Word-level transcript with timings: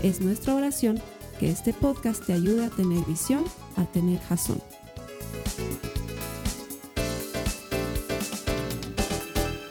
Es 0.00 0.20
nuestra 0.20 0.54
oración 0.54 1.02
que 1.40 1.50
este 1.50 1.74
podcast 1.74 2.24
te 2.24 2.32
ayude 2.32 2.66
a 2.66 2.70
tener 2.70 3.04
visión, 3.04 3.44
a 3.76 3.84
tener 3.84 4.20
jazón. 4.20 4.62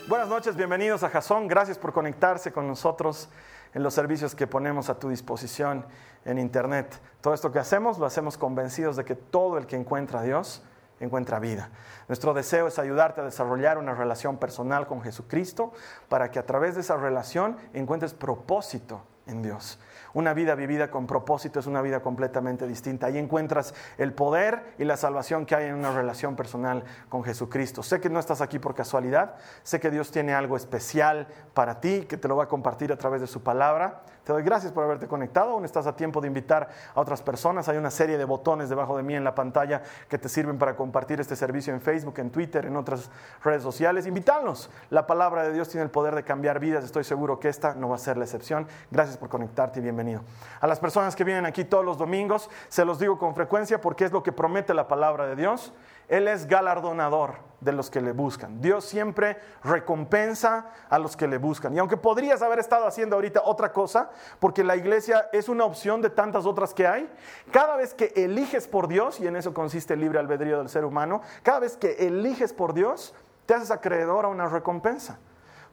Buenas 0.09 0.27
noches, 0.27 0.57
bienvenidos 0.57 1.03
a 1.03 1.09
Jazón. 1.09 1.47
Gracias 1.47 1.77
por 1.77 1.93
conectarse 1.93 2.51
con 2.51 2.67
nosotros 2.67 3.29
en 3.73 3.83
los 3.83 3.93
servicios 3.93 4.35
que 4.35 4.47
ponemos 4.47 4.89
a 4.89 4.99
tu 4.99 5.07
disposición 5.07 5.85
en 6.25 6.39
Internet. 6.39 6.99
Todo 7.21 7.33
esto 7.33 7.53
que 7.53 7.59
hacemos 7.59 7.97
lo 7.97 8.05
hacemos 8.05 8.37
convencidos 8.37 8.97
de 8.97 9.05
que 9.05 9.15
todo 9.15 9.57
el 9.57 9.65
que 9.65 9.77
encuentra 9.77 10.19
a 10.19 10.23
Dios 10.23 10.61
encuentra 10.99 11.39
vida. 11.39 11.69
Nuestro 12.09 12.33
deseo 12.33 12.67
es 12.67 12.79
ayudarte 12.79 13.21
a 13.21 13.23
desarrollar 13.23 13.77
una 13.77 13.93
relación 13.95 14.35
personal 14.35 14.87
con 14.87 15.01
Jesucristo 15.01 15.71
para 16.09 16.31
que 16.31 16.39
a 16.39 16.45
través 16.45 16.75
de 16.75 16.81
esa 16.81 16.97
relación 16.97 17.55
encuentres 17.73 18.13
propósito 18.13 19.03
en 19.27 19.41
Dios. 19.41 19.79
Una 20.13 20.33
vida 20.33 20.55
vivida 20.55 20.89
con 20.89 21.05
propósito 21.05 21.59
es 21.59 21.67
una 21.67 21.81
vida 21.81 21.99
completamente 21.99 22.65
distinta. 22.65 23.07
Ahí 23.07 23.17
encuentras 23.17 23.73
el 23.97 24.13
poder 24.13 24.73
y 24.77 24.83
la 24.83 24.97
salvación 24.97 25.45
que 25.45 25.55
hay 25.55 25.65
en 25.67 25.75
una 25.75 25.91
relación 25.91 26.35
personal 26.35 26.83
con 27.09 27.23
Jesucristo. 27.23 27.83
Sé 27.83 27.99
que 27.99 28.09
no 28.09 28.19
estás 28.19 28.41
aquí 28.41 28.57
por 28.57 28.73
casualidad, 28.73 29.35
sé 29.63 29.79
que 29.79 29.91
Dios 29.91 30.09
tiene 30.11 30.33
algo 30.33 30.57
especial 30.57 31.27
para 31.53 31.79
ti, 31.79 32.05
que 32.09 32.17
te 32.17 32.27
lo 32.27 32.35
va 32.35 32.45
a 32.45 32.47
compartir 32.47 32.91
a 32.91 32.97
través 32.97 33.21
de 33.21 33.27
su 33.27 33.43
palabra. 33.43 34.01
Te 34.27 34.33
doy 34.33 34.43
gracias 34.43 34.73
por 34.73 34.83
haberte 34.83 35.07
conectado, 35.07 35.51
aún 35.51 35.63
estás 35.63 35.87
a 35.87 35.95
tiempo 35.95 36.19
de 36.19 36.27
invitar 36.27 36.67
a 36.93 36.99
otras 36.99 37.21
personas. 37.21 37.69
Hay 37.69 37.77
una 37.77 37.89
serie 37.89 38.17
de 38.17 38.25
botones 38.25 38.67
debajo 38.67 38.97
de 38.97 39.01
mí 39.01 39.15
en 39.15 39.23
la 39.23 39.33
pantalla 39.33 39.81
que 40.09 40.17
te 40.17 40.27
sirven 40.27 40.57
para 40.57 40.75
compartir 40.75 41.21
este 41.21 41.37
servicio 41.37 41.73
en 41.73 41.79
Facebook, 41.79 42.15
en 42.17 42.29
Twitter, 42.29 42.65
en 42.65 42.75
otras 42.75 43.09
redes 43.41 43.63
sociales. 43.63 44.05
Invítalos. 44.05 44.69
La 44.89 45.07
palabra 45.07 45.43
de 45.43 45.53
Dios 45.53 45.69
tiene 45.69 45.85
el 45.85 45.91
poder 45.91 46.13
de 46.13 46.25
cambiar 46.25 46.59
vidas. 46.59 46.83
Estoy 46.83 47.05
seguro 47.05 47.39
que 47.39 47.47
esta 47.47 47.73
no 47.75 47.87
va 47.87 47.95
a 47.95 47.99
ser 47.99 48.17
la 48.17 48.25
excepción. 48.25 48.67
Gracias 48.91 49.15
por 49.15 49.29
conectarte 49.29 49.79
y 49.79 49.83
bienvenido. 49.83 50.23
A 50.59 50.67
las 50.67 50.81
personas 50.81 51.15
que 51.15 51.23
vienen 51.23 51.45
aquí 51.45 51.63
todos 51.63 51.85
los 51.85 51.97
domingos, 51.97 52.49
se 52.67 52.83
los 52.83 52.99
digo 52.99 53.17
con 53.17 53.33
frecuencia 53.33 53.79
porque 53.79 54.03
es 54.03 54.11
lo 54.11 54.23
que 54.23 54.33
promete 54.33 54.73
la 54.73 54.89
palabra 54.89 55.25
de 55.25 55.37
Dios. 55.37 55.71
Él 56.09 56.27
es 56.27 56.47
galardonador 56.47 57.46
de 57.59 57.71
los 57.71 57.89
que 57.89 58.01
le 58.01 58.11
buscan. 58.11 58.61
Dios 58.61 58.85
siempre 58.85 59.37
recompensa 59.63 60.67
a 60.89 60.99
los 60.99 61.17
que 61.17 61.27
le 61.27 61.37
buscan. 61.37 61.75
Y 61.75 61.79
aunque 61.79 61.97
podrías 61.97 62.41
haber 62.41 62.59
estado 62.59 62.85
haciendo 62.85 63.15
ahorita 63.15 63.41
otra 63.43 63.71
cosa, 63.71 64.11
porque 64.39 64.63
la 64.63 64.75
iglesia 64.75 65.29
es 65.33 65.49
una 65.49 65.65
opción 65.65 66.01
de 66.01 66.09
tantas 66.09 66.45
otras 66.45 66.73
que 66.73 66.85
hay, 66.85 67.09
cada 67.51 67.75
vez 67.75 67.93
que 67.93 68.13
eliges 68.15 68.67
por 68.67 68.87
Dios, 68.87 69.19
y 69.19 69.27
en 69.27 69.35
eso 69.35 69.53
consiste 69.53 69.95
el 69.95 70.01
libre 70.01 70.19
albedrío 70.19 70.59
del 70.59 70.69
ser 70.69 70.85
humano, 70.85 71.21
cada 71.41 71.59
vez 71.59 71.77
que 71.77 71.93
eliges 72.07 72.53
por 72.53 72.73
Dios, 72.73 73.15
te 73.45 73.55
haces 73.55 73.71
acreedor 73.71 74.25
a 74.25 74.27
una 74.27 74.47
recompensa. 74.47 75.17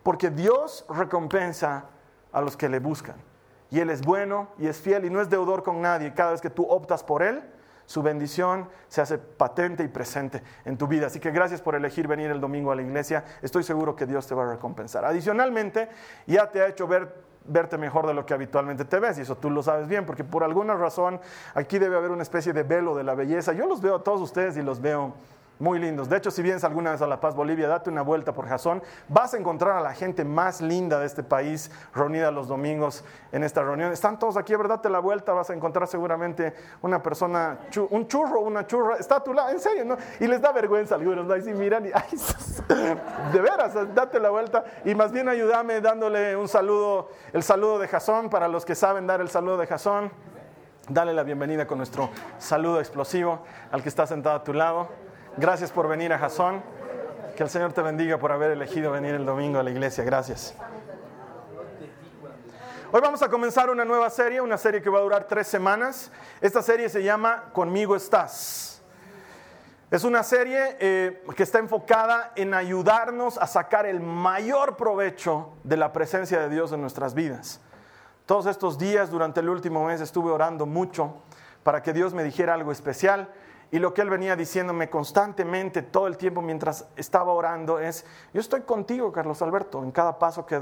Porque 0.03 0.31
Dios 0.31 0.87
recompensa 0.89 1.87
a 2.33 2.41
los 2.41 2.57
que 2.57 2.69
le 2.69 2.79
buscan. 2.79 3.17
Y 3.71 3.81
Él 3.81 3.91
es 3.91 4.03
bueno 4.03 4.49
y 4.59 4.69
es 4.69 4.81
fiel 4.81 5.05
y 5.05 5.11
no 5.11 5.21
es 5.21 5.29
deudor 5.29 5.63
con 5.63 5.83
nadie. 5.83 6.15
Cada 6.15 6.33
vez 6.33 6.41
que 6.41 6.51
tú 6.51 6.65
optas 6.69 7.03
por 7.03 7.23
Él, 7.23 7.43
su 7.87 8.03
bendición 8.03 8.69
se 8.89 9.01
hace 9.01 9.19
patente 9.19 9.83
y 9.83 9.89
presente 9.89 10.43
en 10.65 10.77
tu 10.77 10.87
vida. 10.87 11.07
Así 11.07 11.21
que 11.21 11.31
gracias 11.31 11.61
por 11.61 11.75
elegir 11.75 12.09
venir 12.09 12.31
el 12.31 12.41
domingo 12.41 12.73
a 12.73 12.77
la 12.77 12.83
iglesia. 12.83 13.25
Estoy 13.43 13.63
seguro 13.63 13.95
que 13.95 14.07
Dios 14.07 14.27
te 14.27 14.35
va 14.35 14.45
a 14.45 14.51
recompensar. 14.53 15.05
Adicionalmente, 15.05 15.89
ya 16.27 16.51
te 16.51 16.63
ha 16.63 16.69
hecho 16.69 16.87
ver, 16.87 17.15
verte 17.45 17.79
mejor 17.79 18.07
de 18.07 18.15
lo 18.15 18.25
que 18.25 18.35
habitualmente 18.35 18.85
te 18.85 18.99
ves. 18.99 19.19
Y 19.19 19.23
eso 19.23 19.37
tú 19.37 19.51
lo 19.51 19.63
sabes 19.63 19.89
bien, 19.89 20.07
porque 20.07 20.25
por 20.25 20.45
alguna 20.45 20.75
razón 20.75 21.21
aquí 21.55 21.79
debe 21.79 21.97
haber 21.97 22.11
una 22.11 22.23
especie 22.23 22.53
de 22.53 22.63
velo 22.63 22.95
de 22.95 23.05
la 23.05 23.15
belleza. 23.15 23.53
Yo 23.53 23.67
los 23.67 23.81
veo 23.81 23.97
a 23.97 24.03
todos 24.03 24.21
ustedes 24.21 24.57
y 24.57 24.63
los 24.63 24.81
veo 24.81 25.15
muy 25.59 25.79
lindos. 25.79 26.09
De 26.09 26.17
hecho, 26.17 26.31
si 26.31 26.43
vienes 26.43 26.65
alguna 26.65 26.93
vez 26.93 27.03
a 27.03 27.07
La 27.07 27.21
Paz, 27.21 27.35
Bolivia, 27.35 27.69
date 27.69 27.91
una 27.91 28.03
vuelta 28.03 28.33
por 28.33 28.49
Jazón. 28.49 28.83
Vas 29.09 29.35
a 29.35 29.39
encontrar 29.39 29.77
a 29.77 29.81
la 29.81 29.95
gente 29.95 30.25
más 30.25 30.61
linda 30.61 30.99
de 30.99 31.07
este 31.07 31.23
país 31.23 31.71
reunida 31.95 32.31
los 32.31 32.49
domingos 32.49 33.05
en 33.33 33.45
esta 33.45 33.63
reunión. 33.63 33.93
Están 33.93 34.19
todos 34.19 34.37
aquí, 34.37 34.55
¿verdad? 34.55 34.77
Date 34.77 34.91
la 34.91 34.99
vuelta, 34.99 35.33
vas 35.33 35.51
a 35.51 35.55
encontrar 35.55 35.87
seguramente 35.87 36.55
una 36.83 37.03
persona, 37.03 37.59
un 37.91 38.09
churro, 38.09 38.41
una 38.41 38.67
churra. 38.67 38.97
Está 38.97 39.17
a 39.17 39.25
tu 39.25 39.33
lado, 39.33 39.51
en 39.51 39.61
serio, 39.61 39.85
¿no? 39.85 39.97
Y 40.19 40.27
les 40.27 40.41
da 40.41 40.51
vergüenza 40.51 40.97
a 40.97 40.99
algunos, 40.99 41.25
¿no? 41.25 41.37
Y 41.37 41.43
si 41.43 41.55
miran 41.55 41.87
y, 41.87 41.91
ay, 41.95 42.19
de 43.33 43.41
veras, 43.41 43.75
date 43.95 44.19
la 44.19 44.31
vuelta. 44.31 44.65
Y 44.85 44.95
más 44.95 45.13
bien 45.13 45.29
ayúdame 45.29 45.81
dándole 45.81 46.37
un 46.37 46.49
saludo, 46.49 47.11
el 47.33 47.43
saludo 47.43 47.79
de 47.79 47.89
Jazón, 47.89 48.29
para 48.29 48.49
los 48.49 48.65
que 48.65 48.75
saben 48.75 49.07
dar 49.07 49.21
el 49.21 49.29
saludo 49.29 49.59
de 49.59 49.67
Jazón. 49.67 50.11
Dale 50.89 51.15
la 51.15 51.23
bienvenida 51.23 51.67
con 51.67 51.79
nuestro 51.79 52.11
saludo 52.39 52.79
explosivo 52.79 53.41
al 53.71 53.83
que 53.83 53.89
está 53.89 54.07
sentado 54.07 54.37
a 54.37 54.45
tu 54.45 54.53
lado. 54.53 54.89
Gracias 55.37 55.73
por 55.73 55.89
venir 55.89 56.13
a 56.13 56.19
Jasón. 56.19 56.63
Que 57.37 57.43
el 57.43 57.51
Señor 57.51 57.73
te 57.73 57.83
bendiga 57.83 58.19
por 58.19 58.31
haber 58.31 58.53
elegido 58.53 58.93
venir 58.93 59.17
el 59.17 59.27
domingo 59.27 59.59
a 59.59 59.65
la 59.65 59.71
iglesia. 59.71 60.05
Gracias. 60.05 60.55
Hoy 62.93 63.01
vamos 63.01 63.21
a 63.21 63.29
comenzar 63.29 63.69
una 63.69 63.85
nueva 63.85 64.09
serie, 64.11 64.41
una 64.41 64.57
serie 64.57 64.81
que 64.81 64.89
va 64.89 65.01
a 65.01 65.03
durar 65.03 65.25
tres 65.25 65.49
semanas. 65.49 66.13
Esta 66.41 66.63
serie 66.63 66.89
se 66.89 67.03
llama 67.03 67.47
Conmigo 67.53 67.97
estás. 67.97 68.81
Es 69.91 70.05
una 70.05 70.23
serie 70.23 70.77
eh, 70.79 71.25
que 71.37 71.43
está 71.43 71.59
enfocada 71.59 72.33
en 72.37 72.55
ayudarnos 72.55 73.37
a 73.37 73.49
sacar 73.49 73.87
el 73.87 73.99
mayor 73.99 74.77
provecho 74.77 75.55
de 75.65 75.77
la 75.77 75.93
presencia 75.93 76.39
de 76.39 76.49
Dios 76.49 76.71
en 76.71 76.81
nuestras 76.81 77.15
vidas. 77.15 77.61
Todos 78.27 78.47
estos 78.47 78.79
días, 78.79 79.11
durante 79.11 79.41
el 79.41 79.49
último 79.49 79.85
mes, 79.85 80.01
estuve 80.01 80.31
orando 80.31 80.65
mucho 80.65 81.15
para 81.65 81.83
que 81.83 81.93
Dios 81.93 82.15
me 82.15 82.23
dijera 82.23 82.55
algo 82.55 82.71
especial. 82.71 83.29
Y 83.75 83.81
lo 83.81 83.93
que 83.93 84.03
él 84.03 84.09
venía 84.09 84.37
diciéndome 84.37 84.89
constantemente 84.89 85.83
todo 85.83 86.07
el 86.07 86.17
tiempo 86.17 86.41
mientras 86.41 86.87
estaba 86.95 87.33
orando 87.33 87.81
es, 87.81 88.07
yo 88.33 88.41
estoy 88.41 88.61
contigo, 88.61 89.11
Carlos 89.11 89.43
Alberto, 89.43 89.83
en 89.83 89.91
cada 89.91 90.17
paso 90.17 90.47
que, 90.47 90.61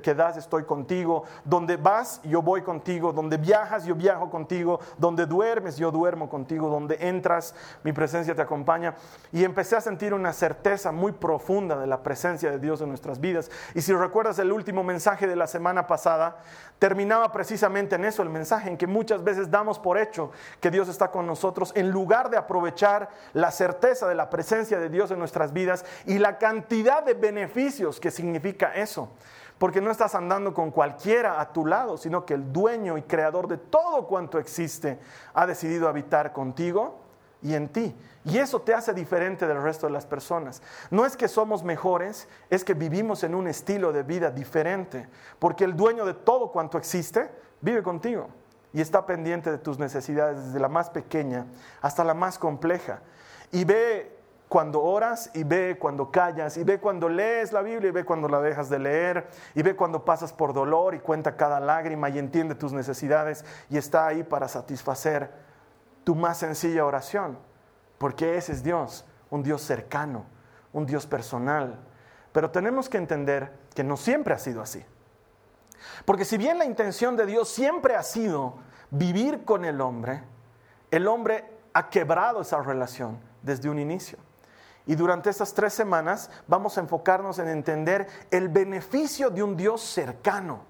que, 0.00 0.14
das 0.16 0.36
estoy 0.36 0.64
contigo, 0.64 1.22
donde 1.44 1.76
vas 1.76 2.20
yo 2.24 2.42
voy 2.42 2.62
contigo, 2.62 3.12
donde 3.12 3.36
viajas 3.36 3.84
yo 3.84 3.94
viajo 3.94 4.28
contigo, 4.28 4.80
donde 4.98 5.24
duermes 5.24 5.76
yo 5.76 5.92
duermo 5.92 6.28
contigo, 6.28 6.68
donde 6.68 6.96
entras 6.98 7.54
mi 7.84 7.92
presencia 7.92 8.34
te 8.34 8.42
acompaña. 8.42 8.96
Y 9.30 9.44
empecé 9.44 9.76
a 9.76 9.80
sentir 9.80 10.12
una 10.12 10.32
certeza 10.32 10.90
muy 10.90 11.12
profunda 11.12 11.78
de 11.78 11.86
la 11.86 12.02
presencia 12.02 12.50
de 12.50 12.58
Dios 12.58 12.80
en 12.80 12.88
nuestras 12.88 13.20
vidas. 13.20 13.52
Y 13.72 13.82
si 13.82 13.92
recuerdas 13.92 14.40
el 14.40 14.50
último 14.50 14.82
mensaje 14.82 15.28
de 15.28 15.36
la 15.36 15.46
semana 15.46 15.86
pasada, 15.86 16.38
terminaba 16.80 17.30
precisamente 17.30 17.94
en 17.94 18.04
eso, 18.04 18.20
el 18.24 18.30
mensaje 18.30 18.68
en 18.68 18.76
que 18.76 18.88
muchas 18.88 19.22
veces 19.22 19.48
damos 19.48 19.78
por 19.78 19.96
hecho 19.96 20.32
que 20.60 20.72
Dios 20.72 20.88
está 20.88 21.12
con 21.12 21.24
nosotros 21.24 21.70
en 21.76 21.92
lugar 21.92 22.31
de 22.31 22.31
aprovechar 22.36 23.08
la 23.32 23.50
certeza 23.50 24.08
de 24.08 24.14
la 24.14 24.30
presencia 24.30 24.78
de 24.78 24.88
Dios 24.88 25.10
en 25.10 25.18
nuestras 25.18 25.52
vidas 25.52 25.84
y 26.06 26.18
la 26.18 26.38
cantidad 26.38 27.02
de 27.02 27.14
beneficios 27.14 28.00
que 28.00 28.10
significa 28.10 28.74
eso. 28.74 29.10
Porque 29.58 29.80
no 29.80 29.90
estás 29.90 30.14
andando 30.14 30.54
con 30.54 30.70
cualquiera 30.70 31.40
a 31.40 31.52
tu 31.52 31.66
lado, 31.66 31.96
sino 31.96 32.26
que 32.26 32.34
el 32.34 32.52
dueño 32.52 32.98
y 32.98 33.02
creador 33.02 33.46
de 33.46 33.58
todo 33.58 34.06
cuanto 34.06 34.38
existe 34.38 34.98
ha 35.34 35.46
decidido 35.46 35.88
habitar 35.88 36.32
contigo 36.32 37.00
y 37.42 37.54
en 37.54 37.68
ti. 37.68 37.94
Y 38.24 38.38
eso 38.38 38.60
te 38.60 38.74
hace 38.74 38.92
diferente 38.92 39.46
del 39.46 39.62
resto 39.62 39.86
de 39.86 39.92
las 39.92 40.06
personas. 40.06 40.62
No 40.90 41.06
es 41.06 41.16
que 41.16 41.28
somos 41.28 41.62
mejores, 41.62 42.28
es 42.50 42.64
que 42.64 42.74
vivimos 42.74 43.24
en 43.24 43.34
un 43.34 43.46
estilo 43.46 43.92
de 43.92 44.02
vida 44.02 44.30
diferente. 44.30 45.08
Porque 45.38 45.64
el 45.64 45.76
dueño 45.76 46.04
de 46.06 46.14
todo 46.14 46.50
cuanto 46.50 46.78
existe 46.78 47.30
vive 47.60 47.82
contigo 47.82 48.28
y 48.72 48.80
está 48.80 49.06
pendiente 49.06 49.50
de 49.50 49.58
tus 49.58 49.78
necesidades, 49.78 50.46
desde 50.46 50.60
la 50.60 50.68
más 50.68 50.90
pequeña 50.90 51.46
hasta 51.80 52.04
la 52.04 52.14
más 52.14 52.38
compleja. 52.38 53.00
Y 53.50 53.64
ve 53.64 54.18
cuando 54.48 54.82
oras 54.82 55.30
y 55.32 55.44
ve 55.44 55.78
cuando 55.78 56.10
callas 56.10 56.58
y 56.58 56.64
ve 56.64 56.78
cuando 56.78 57.08
lees 57.08 57.52
la 57.52 57.62
Biblia 57.62 57.88
y 57.88 57.92
ve 57.92 58.04
cuando 58.04 58.28
la 58.28 58.40
dejas 58.40 58.68
de 58.68 58.78
leer 58.78 59.26
y 59.54 59.62
ve 59.62 59.74
cuando 59.74 60.04
pasas 60.04 60.32
por 60.32 60.52
dolor 60.52 60.94
y 60.94 60.98
cuenta 60.98 61.36
cada 61.36 61.58
lágrima 61.58 62.10
y 62.10 62.18
entiende 62.18 62.54
tus 62.54 62.72
necesidades 62.72 63.46
y 63.70 63.78
está 63.78 64.06
ahí 64.06 64.22
para 64.22 64.48
satisfacer 64.48 65.30
tu 66.04 66.14
más 66.14 66.36
sencilla 66.38 66.84
oración, 66.84 67.38
porque 67.96 68.36
ese 68.36 68.52
es 68.52 68.62
Dios, 68.62 69.06
un 69.30 69.42
Dios 69.42 69.62
cercano, 69.62 70.26
un 70.72 70.84
Dios 70.84 71.06
personal. 71.06 71.78
Pero 72.32 72.50
tenemos 72.50 72.88
que 72.88 72.98
entender 72.98 73.52
que 73.74 73.84
no 73.84 73.96
siempre 73.96 74.34
ha 74.34 74.38
sido 74.38 74.60
así. 74.60 74.84
Porque 76.04 76.24
si 76.24 76.36
bien 76.36 76.58
la 76.58 76.64
intención 76.64 77.16
de 77.16 77.26
Dios 77.26 77.48
siempre 77.48 77.94
ha 77.94 78.02
sido 78.02 78.54
vivir 78.90 79.44
con 79.44 79.64
el 79.64 79.80
hombre, 79.80 80.22
el 80.90 81.06
hombre 81.06 81.44
ha 81.72 81.88
quebrado 81.88 82.42
esa 82.42 82.60
relación 82.60 83.20
desde 83.42 83.68
un 83.68 83.78
inicio. 83.78 84.18
Y 84.86 84.94
durante 84.96 85.30
estas 85.30 85.54
tres 85.54 85.72
semanas 85.72 86.30
vamos 86.48 86.76
a 86.76 86.80
enfocarnos 86.80 87.38
en 87.38 87.48
entender 87.48 88.08
el 88.30 88.48
beneficio 88.48 89.30
de 89.30 89.42
un 89.42 89.56
Dios 89.56 89.80
cercano, 89.80 90.64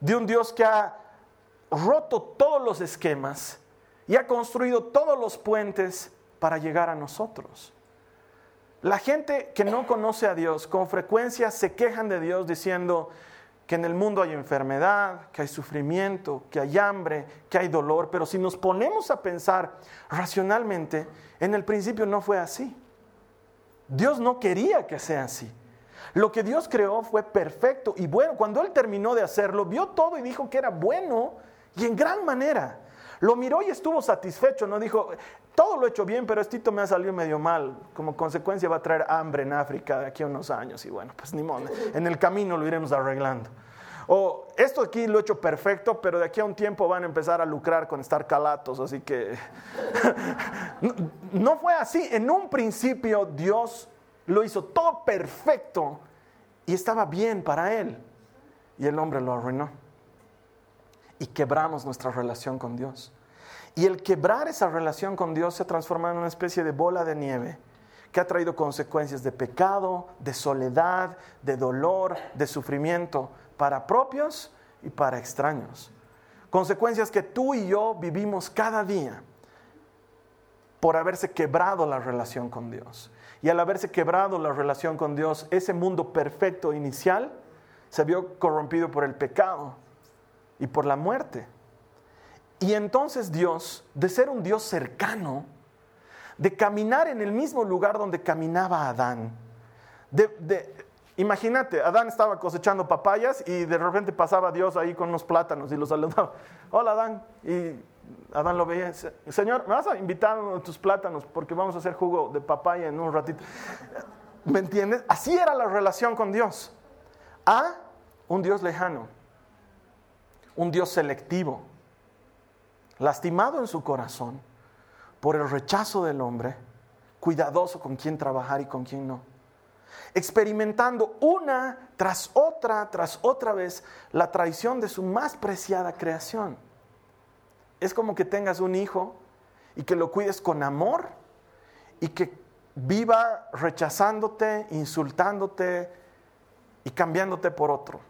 de 0.00 0.16
un 0.16 0.26
Dios 0.26 0.52
que 0.52 0.64
ha 0.64 0.98
roto 1.70 2.20
todos 2.22 2.62
los 2.62 2.80
esquemas 2.80 3.58
y 4.08 4.16
ha 4.16 4.26
construido 4.26 4.84
todos 4.84 5.18
los 5.18 5.38
puentes 5.38 6.12
para 6.38 6.58
llegar 6.58 6.90
a 6.90 6.94
nosotros. 6.94 7.72
La 8.82 8.98
gente 8.98 9.52
que 9.54 9.64
no 9.64 9.86
conoce 9.86 10.26
a 10.26 10.34
Dios 10.34 10.66
con 10.66 10.88
frecuencia 10.88 11.50
se 11.50 11.74
quejan 11.74 12.08
de 12.08 12.20
Dios 12.20 12.46
diciendo 12.46 13.10
que 13.66 13.74
en 13.74 13.84
el 13.84 13.94
mundo 13.94 14.22
hay 14.22 14.32
enfermedad, 14.32 15.30
que 15.32 15.42
hay 15.42 15.48
sufrimiento, 15.48 16.44
que 16.50 16.60
hay 16.60 16.78
hambre, 16.78 17.26
que 17.50 17.58
hay 17.58 17.68
dolor, 17.68 18.10
pero 18.10 18.24
si 18.24 18.38
nos 18.38 18.56
ponemos 18.56 19.10
a 19.10 19.20
pensar 19.20 19.78
racionalmente, 20.08 21.06
en 21.40 21.54
el 21.54 21.64
principio 21.64 22.06
no 22.06 22.20
fue 22.20 22.38
así. 22.38 22.74
Dios 23.88 24.20
no 24.20 24.38
quería 24.38 24.86
que 24.86 24.98
sea 24.98 25.24
así. 25.24 25.52
Lo 26.14 26.32
que 26.32 26.42
Dios 26.42 26.68
creó 26.68 27.02
fue 27.02 27.22
perfecto 27.22 27.94
y 27.96 28.06
bueno. 28.06 28.34
Cuando 28.36 28.62
Él 28.62 28.70
terminó 28.72 29.14
de 29.14 29.22
hacerlo, 29.22 29.64
vio 29.64 29.88
todo 29.88 30.16
y 30.18 30.22
dijo 30.22 30.48
que 30.48 30.58
era 30.58 30.70
bueno 30.70 31.34
y 31.76 31.84
en 31.84 31.96
gran 31.96 32.24
manera. 32.24 32.80
Lo 33.20 33.34
miró 33.34 33.62
y 33.62 33.66
estuvo 33.66 34.00
satisfecho, 34.02 34.66
no 34.66 34.78
dijo, 34.78 35.10
todo 35.56 35.78
lo 35.78 35.86
he 35.86 35.88
hecho 35.88 36.04
bien, 36.04 36.26
pero 36.26 36.40
esto 36.40 36.70
me 36.70 36.82
ha 36.82 36.86
salido 36.86 37.12
medio 37.12 37.38
mal. 37.38 37.76
Como 37.94 38.14
consecuencia 38.14 38.68
va 38.68 38.76
a 38.76 38.82
traer 38.82 39.06
hambre 39.08 39.42
en 39.42 39.52
África 39.52 39.98
de 39.98 40.06
aquí 40.06 40.22
a 40.22 40.26
unos 40.26 40.50
años 40.50 40.84
y 40.84 40.90
bueno, 40.90 41.12
pues 41.16 41.34
ni 41.34 41.42
modo, 41.42 41.64
en 41.92 42.06
el 42.06 42.18
camino 42.18 42.56
lo 42.56 42.66
iremos 42.66 42.92
arreglando. 42.92 43.50
O 44.06 44.46
esto 44.56 44.82
aquí 44.82 45.06
lo 45.06 45.18
he 45.18 45.22
hecho 45.22 45.40
perfecto, 45.40 46.00
pero 46.00 46.18
de 46.18 46.26
aquí 46.26 46.40
a 46.40 46.44
un 46.44 46.54
tiempo 46.54 46.86
van 46.86 47.02
a 47.02 47.06
empezar 47.06 47.40
a 47.40 47.46
lucrar 47.46 47.88
con 47.88 48.00
estar 48.00 48.26
calatos, 48.26 48.78
así 48.78 49.00
que 49.00 49.36
no 51.32 51.58
fue 51.58 51.74
así. 51.74 52.06
En 52.12 52.30
un 52.30 52.48
principio 52.48 53.24
Dios 53.24 53.88
lo 54.26 54.44
hizo 54.44 54.62
todo 54.62 55.04
perfecto 55.04 56.00
y 56.66 56.74
estaba 56.74 57.06
bien 57.06 57.42
para 57.42 57.72
él. 57.72 57.98
Y 58.78 58.86
el 58.86 58.98
hombre 58.98 59.20
lo 59.20 59.32
arruinó. 59.32 59.70
Y 61.18 61.26
quebramos 61.28 61.86
nuestra 61.86 62.10
relación 62.10 62.58
con 62.58 62.76
Dios. 62.76 63.12
Y 63.76 63.84
el 63.84 64.02
quebrar 64.02 64.48
esa 64.48 64.70
relación 64.70 65.16
con 65.16 65.34
Dios 65.34 65.54
se 65.54 65.62
ha 65.62 65.66
transformado 65.66 66.14
en 66.14 66.18
una 66.20 66.28
especie 66.28 66.64
de 66.64 66.72
bola 66.72 67.04
de 67.04 67.14
nieve 67.14 67.58
que 68.10 68.20
ha 68.20 68.26
traído 68.26 68.56
consecuencias 68.56 69.22
de 69.22 69.32
pecado, 69.32 70.08
de 70.18 70.32
soledad, 70.32 71.18
de 71.42 71.58
dolor, 71.58 72.16
de 72.32 72.46
sufrimiento 72.46 73.30
para 73.58 73.86
propios 73.86 74.50
y 74.82 74.88
para 74.88 75.18
extraños. 75.18 75.92
Consecuencias 76.48 77.10
que 77.10 77.22
tú 77.22 77.52
y 77.52 77.68
yo 77.68 77.94
vivimos 77.94 78.48
cada 78.48 78.82
día 78.82 79.22
por 80.80 80.96
haberse 80.96 81.32
quebrado 81.32 81.84
la 81.84 81.98
relación 81.98 82.48
con 82.48 82.70
Dios. 82.70 83.10
Y 83.42 83.50
al 83.50 83.60
haberse 83.60 83.90
quebrado 83.90 84.38
la 84.38 84.52
relación 84.54 84.96
con 84.96 85.16
Dios, 85.16 85.48
ese 85.50 85.74
mundo 85.74 86.14
perfecto 86.14 86.72
inicial 86.72 87.30
se 87.90 88.04
vio 88.04 88.38
corrompido 88.38 88.90
por 88.90 89.04
el 89.04 89.14
pecado 89.14 89.74
y 90.58 90.66
por 90.66 90.86
la 90.86 90.96
muerte. 90.96 91.46
Y 92.58 92.74
entonces 92.74 93.30
Dios, 93.32 93.84
de 93.94 94.08
ser 94.08 94.28
un 94.28 94.42
Dios 94.42 94.62
cercano, 94.62 95.44
de 96.38 96.54
caminar 96.54 97.08
en 97.08 97.20
el 97.20 97.32
mismo 97.32 97.64
lugar 97.64 97.98
donde 97.98 98.22
caminaba 98.22 98.88
Adán, 98.88 99.32
de, 100.10 100.86
imagínate, 101.16 101.82
Adán 101.82 102.08
estaba 102.08 102.38
cosechando 102.38 102.88
papayas 102.88 103.42
y 103.46 103.64
de 103.64 103.78
repente 103.78 104.12
pasaba 104.12 104.52
Dios 104.52 104.76
ahí 104.76 104.94
con 104.94 105.08
unos 105.08 105.24
plátanos 105.24 105.70
y 105.72 105.76
los 105.76 105.88
saludaba. 105.88 106.32
Hola 106.70 106.92
Adán. 106.92 107.22
Y 107.42 107.74
Adán 108.32 108.56
lo 108.56 108.66
veía. 108.66 108.92
Señor, 108.92 109.66
¿me 109.66 109.74
vas 109.74 109.86
a 109.86 109.96
invitar 109.96 110.38
a 110.38 110.60
tus 110.60 110.78
plátanos? 110.78 111.26
Porque 111.26 111.54
vamos 111.54 111.74
a 111.74 111.78
hacer 111.78 111.94
jugo 111.94 112.30
de 112.32 112.40
papaya 112.40 112.86
en 112.86 113.00
un 113.00 113.12
ratito. 113.12 113.42
¿Me 114.44 114.60
entiendes? 114.60 115.04
Así 115.08 115.36
era 115.36 115.54
la 115.54 115.66
relación 115.66 116.14
con 116.14 116.32
Dios. 116.32 116.72
A 117.44 117.74
un 118.28 118.42
Dios 118.42 118.62
lejano, 118.62 119.08
un 120.54 120.70
Dios 120.70 120.88
selectivo, 120.90 121.62
lastimado 122.98 123.58
en 123.60 123.66
su 123.66 123.82
corazón 123.82 124.40
por 125.20 125.36
el 125.36 125.48
rechazo 125.48 126.04
del 126.04 126.20
hombre, 126.20 126.56
cuidadoso 127.20 127.80
con 127.80 127.96
quién 127.96 128.18
trabajar 128.18 128.60
y 128.60 128.66
con 128.66 128.84
quién 128.84 129.06
no, 129.06 129.20
experimentando 130.14 131.16
una 131.20 131.90
tras 131.96 132.30
otra, 132.34 132.88
tras 132.90 133.18
otra 133.22 133.52
vez 133.52 133.82
la 134.12 134.30
traición 134.30 134.80
de 134.80 134.88
su 134.88 135.02
más 135.02 135.36
preciada 135.36 135.92
creación. 135.92 136.56
Es 137.80 137.92
como 137.92 138.14
que 138.14 138.24
tengas 138.24 138.60
un 138.60 138.74
hijo 138.74 139.14
y 139.74 139.82
que 139.82 139.96
lo 139.96 140.10
cuides 140.10 140.40
con 140.40 140.62
amor 140.62 141.08
y 142.00 142.08
que 142.08 142.38
viva 142.74 143.48
rechazándote, 143.52 144.66
insultándote 144.70 145.90
y 146.84 146.90
cambiándote 146.90 147.50
por 147.50 147.70
otro. 147.70 148.00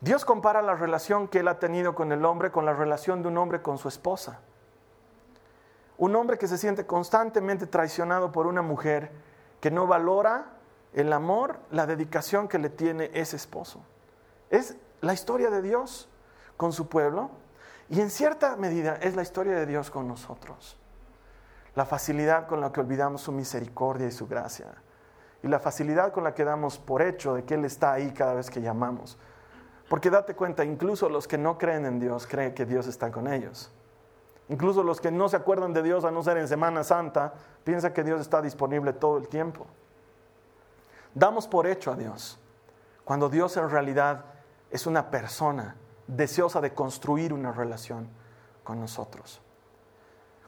Dios 0.00 0.24
compara 0.24 0.62
la 0.62 0.74
relación 0.74 1.28
que 1.28 1.40
él 1.40 1.48
ha 1.48 1.58
tenido 1.58 1.94
con 1.94 2.10
el 2.12 2.24
hombre 2.24 2.50
con 2.50 2.64
la 2.64 2.72
relación 2.72 3.22
de 3.22 3.28
un 3.28 3.36
hombre 3.36 3.60
con 3.60 3.76
su 3.76 3.88
esposa. 3.88 4.40
Un 5.98 6.16
hombre 6.16 6.38
que 6.38 6.48
se 6.48 6.56
siente 6.56 6.86
constantemente 6.86 7.66
traicionado 7.66 8.32
por 8.32 8.46
una 8.46 8.62
mujer 8.62 9.10
que 9.60 9.70
no 9.70 9.86
valora 9.86 10.52
el 10.94 11.12
amor, 11.12 11.58
la 11.70 11.86
dedicación 11.86 12.48
que 12.48 12.58
le 12.58 12.70
tiene 12.70 13.10
ese 13.12 13.36
esposo. 13.36 13.82
Es 14.48 14.76
la 15.02 15.12
historia 15.12 15.50
de 15.50 15.60
Dios 15.60 16.08
con 16.56 16.72
su 16.72 16.88
pueblo 16.88 17.30
y 17.90 18.00
en 18.00 18.08
cierta 18.08 18.56
medida 18.56 18.96
es 18.96 19.16
la 19.16 19.22
historia 19.22 19.52
de 19.52 19.66
Dios 19.66 19.90
con 19.90 20.08
nosotros. 20.08 20.78
La 21.74 21.84
facilidad 21.84 22.46
con 22.46 22.62
la 22.62 22.72
que 22.72 22.80
olvidamos 22.80 23.20
su 23.20 23.32
misericordia 23.32 24.06
y 24.06 24.12
su 24.12 24.26
gracia. 24.26 24.66
Y 25.42 25.48
la 25.48 25.58
facilidad 25.58 26.12
con 26.12 26.24
la 26.24 26.34
que 26.34 26.44
damos 26.44 26.78
por 26.78 27.02
hecho 27.02 27.34
de 27.34 27.44
que 27.44 27.54
Él 27.54 27.66
está 27.66 27.92
ahí 27.92 28.12
cada 28.12 28.34
vez 28.34 28.48
que 28.48 28.62
llamamos. 28.62 29.18
Porque 29.90 30.08
date 30.08 30.36
cuenta, 30.36 30.64
incluso 30.64 31.08
los 31.08 31.26
que 31.26 31.36
no 31.36 31.58
creen 31.58 31.84
en 31.84 31.98
Dios 31.98 32.24
creen 32.24 32.54
que 32.54 32.64
Dios 32.64 32.86
está 32.86 33.10
con 33.10 33.26
ellos. 33.26 33.72
Incluso 34.48 34.84
los 34.84 35.00
que 35.00 35.10
no 35.10 35.28
se 35.28 35.34
acuerdan 35.34 35.72
de 35.72 35.82
Dios 35.82 36.04
a 36.04 36.12
no 36.12 36.22
ser 36.22 36.36
en 36.36 36.46
Semana 36.46 36.84
Santa, 36.84 37.34
piensan 37.64 37.92
que 37.92 38.04
Dios 38.04 38.20
está 38.20 38.40
disponible 38.40 38.92
todo 38.92 39.18
el 39.18 39.26
tiempo. 39.26 39.66
Damos 41.12 41.48
por 41.48 41.66
hecho 41.66 41.90
a 41.90 41.96
Dios, 41.96 42.38
cuando 43.04 43.28
Dios 43.28 43.56
en 43.56 43.68
realidad 43.68 44.26
es 44.70 44.86
una 44.86 45.10
persona 45.10 45.74
deseosa 46.06 46.60
de 46.60 46.72
construir 46.72 47.32
una 47.32 47.50
relación 47.50 48.08
con 48.62 48.78
nosotros. 48.78 49.40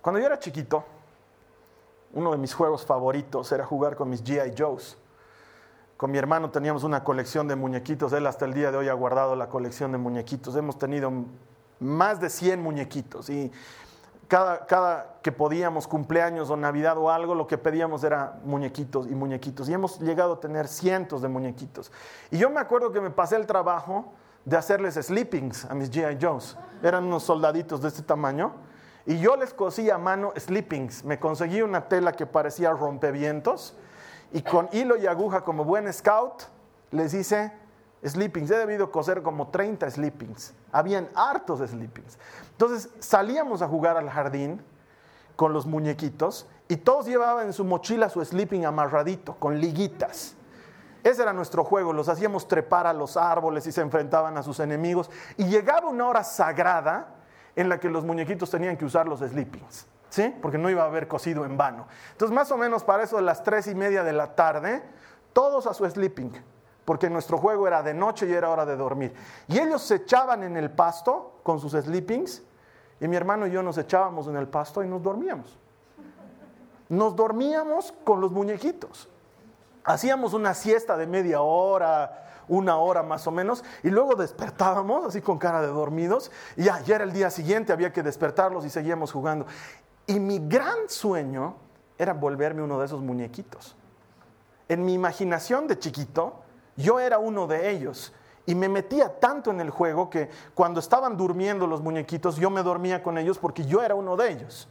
Cuando 0.03 0.21
yo 0.21 0.27
era 0.27 0.39
chiquito, 0.39 0.85
uno 2.13 2.31
de 2.31 2.39
mis 2.39 2.55
juegos 2.55 2.87
favoritos 2.87 3.51
era 3.51 3.67
jugar 3.67 3.97
con 3.97 4.09
mis 4.09 4.23
GI 4.23 4.55
Joes. 4.57 4.97
Con 6.03 6.11
mi 6.11 6.19
hermano 6.19 6.51
teníamos 6.51 6.83
una 6.83 7.05
colección 7.05 7.47
de 7.47 7.55
muñequitos. 7.55 8.13
Él 8.13 8.27
hasta 8.27 8.45
el 8.45 8.55
día 8.55 8.73
de 8.73 8.77
hoy 8.77 8.89
ha 8.89 8.93
guardado 8.93 9.37
la 9.37 9.49
colección 9.49 9.93
de 9.93 9.99
muñequitos. 9.99 10.57
Hemos 10.57 10.77
tenido 10.77 11.13
más 11.79 12.21
de 12.21 12.29
100 12.29 12.61
muñequitos 12.61 13.31
y 13.31 13.53
cada, 14.27 14.67
cada, 14.67 15.21
que 15.23 15.31
podíamos, 15.31 15.87
cumpleaños 15.87 16.51
o 16.51 16.57
Navidad 16.57 16.99
o 16.99 17.09
algo, 17.09 17.37
lo 17.37 17.47
que 17.47 17.57
pedíamos 17.57 18.03
era 18.03 18.41
muñequitos 18.45 19.07
y 19.07 19.15
muñequitos. 19.15 19.69
Y 19.69 19.75
hemos 19.75 20.01
llegado 20.01 20.33
a 20.33 20.41
tener 20.41 20.67
cientos 20.67 21.23
de 21.23 21.29
muñequitos. 21.29 21.93
Y 22.33 22.39
yo 22.39 22.51
me 22.51 22.59
acuerdo 22.59 22.91
que 22.91 23.01
me 23.01 23.11
pasé 23.11 23.37
el 23.37 23.47
trabajo 23.47 24.13
de 24.45 24.57
hacerles 24.57 24.95
sleepings 24.95 25.67
a 25.67 25.75
mis 25.77 25.89
GI 25.89 26.19
Joes. 26.21 26.57
Eran 26.83 27.05
unos 27.05 27.23
soldaditos 27.23 27.81
de 27.81 27.87
este 27.87 28.03
tamaño. 28.03 28.55
Y 29.07 29.21
yo 29.21 29.37
les 29.37 29.55
cosía 29.55 29.95
a 29.95 29.99
mano 29.99 30.33
sleepings. 30.37 31.05
Me 31.05 31.21
conseguí 31.21 31.63
una 31.63 31.87
tela 31.87 32.11
que 32.11 32.27
parecía 32.27 32.73
rompevientos 32.73 33.77
y 34.33 34.43
con 34.43 34.69
hilo 34.73 34.97
y 34.97 35.07
aguja 35.07 35.43
como 35.43 35.65
buen 35.65 35.93
scout 35.93 36.45
les 36.91 37.15
hice 37.15 37.53
sleepings. 38.05 38.51
He 38.51 38.57
debido 38.57 38.91
coser 38.91 39.23
como 39.23 39.49
30 39.49 39.91
sleepings. 39.91 40.55
Habían 40.73 41.09
hartos 41.15 41.61
sleepings. 41.69 42.19
Entonces 42.53 42.91
salíamos 43.01 43.63
a 43.63 43.69
jugar 43.69 43.97
al 43.97 44.09
jardín 44.11 44.63
con 45.37 45.53
los 45.53 45.67
muñequitos 45.67 46.47
y 46.69 46.77
todos 46.77 47.07
llevaban 47.07 47.47
en 47.47 47.53
su 47.53 47.65
mochila 47.65 48.09
su 48.09 48.25
sleeping 48.25 48.65
amarradito 48.65 49.35
con 49.37 49.59
liguitas. 49.59 50.35
Ese 51.03 51.23
era 51.23 51.33
nuestro 51.33 51.65
juego, 51.65 51.93
los 51.93 52.09
hacíamos 52.09 52.47
trepar 52.47 52.87
a 52.87 52.93
los 52.93 53.17
árboles 53.17 53.67
y 53.67 53.73
se 53.73 53.81
enfrentaban 53.81 54.39
a 54.39 54.43
sus 54.43 54.61
enemigos. 54.61 55.11
Y 55.37 55.47
llegaba 55.47 55.89
una 55.89 56.07
hora 56.07 56.23
sagrada 56.23 57.17
en 57.57 57.69
la 57.69 57.81
que 57.81 57.91
los 57.91 58.05
muñequitos 58.05 58.51
tenían 58.51 58.77
que 58.77 58.85
usar 58.85 59.09
los 59.09 59.21
sleepings. 59.21 59.87
¿Sí? 60.13 60.35
Porque 60.43 60.59
no 60.59 60.69
iba 60.69 60.83
a 60.83 60.87
haber 60.87 61.09
cocido 61.09 61.47
en 61.47 61.57
vano. 61.57 61.87
Entonces, 62.13 62.35
más 62.35 62.51
o 62.53 62.59
menos 62.59 62.85
para 62.85 63.03
eso 63.03 63.17
de 63.17 63.23
las 63.23 63.43
tres 63.43 63.67
y 63.67 63.75
media 63.75 64.05
de 64.05 64.13
la 64.13 64.35
tarde, 64.35 64.83
todos 65.33 65.67
a 65.67 65.73
su 65.73 65.89
sleeping, 65.89 66.33
porque 66.85 67.09
nuestro 67.09 67.39
juego 67.39 67.67
era 67.67 67.83
de 67.83 67.95
noche 67.95 68.29
y 68.29 68.33
era 68.33 68.51
hora 68.51 68.67
de 68.67 68.77
dormir. 68.77 69.15
Y 69.49 69.59
ellos 69.59 69.81
se 69.81 69.97
echaban 69.97 70.43
en 70.43 70.59
el 70.59 70.71
pasto 70.71 71.41
con 71.43 71.59
sus 71.59 71.73
sleepings, 71.73 72.43
y 73.01 73.09
mi 73.09 73.17
hermano 73.17 73.47
y 73.47 73.53
yo 73.53 73.63
nos 73.63 73.79
echábamos 73.79 74.29
en 74.29 74.37
el 74.37 74.49
pasto 74.49 74.85
y 74.85 74.87
nos 74.87 75.03
dormíamos. 75.03 75.59
Nos 76.91 77.17
dormíamos 77.17 77.95
con 78.05 78.21
los 78.21 78.33
muñequitos. 78.33 79.09
Hacíamos 79.83 80.35
una 80.35 80.53
siesta 80.53 80.99
de 80.99 81.07
media 81.07 81.41
hora, 81.41 82.45
una 82.49 82.77
hora 82.77 83.03
más 83.03 83.27
o 83.27 83.31
menos, 83.31 83.65
y 83.83 83.89
luego 83.89 84.15
despertábamos 84.15 85.07
así 85.07 85.23
con 85.23 85.39
cara 85.39 85.63
de 85.63 85.69
dormidos, 85.69 86.31
y 86.57 86.65
ya, 86.65 86.81
ya 86.83 86.97
era 86.97 87.05
el 87.05 87.13
día 87.13 87.31
siguiente, 87.31 87.73
había 87.73 87.93
que 87.95 88.03
despertarlos 88.03 88.67
y 88.67 88.71
seguíamos 88.71 89.11
jugando. 89.11 89.47
Y 90.07 90.19
mi 90.19 90.39
gran 90.41 90.89
sueño 90.89 91.57
era 91.99 92.13
volverme 92.13 92.63
uno 92.63 92.79
de 92.79 92.87
esos 92.87 93.01
muñequitos. 93.01 93.77
En 94.69 94.85
mi 94.85 94.95
imaginación 94.95 95.67
de 95.69 95.79
chiquito, 95.79 96.43
yo 96.77 96.99
era 96.99 97.19
uno 97.19 97.47
de 97.47 97.71
ellos 97.71 98.13
Y 98.47 98.55
me 98.55 98.69
metía 98.69 99.21
tanto 99.21 99.51
en 99.51 99.61
el 99.61 99.71
juego 99.71 100.11
que 100.11 100.29
cuando 100.55 100.81
estaban 100.81 101.17
durmiendo 101.17 101.67
los 101.67 101.81
muñequitos, 101.81 102.37
yo 102.37 102.51
me 102.51 102.63
dormía 102.63 103.03
con 103.03 103.17
ellos 103.17 103.39
porque 103.39 103.65
yo 103.65 103.83
era 103.83 103.95
uno 103.95 104.17
de 104.17 104.33
ellos. 104.33 104.69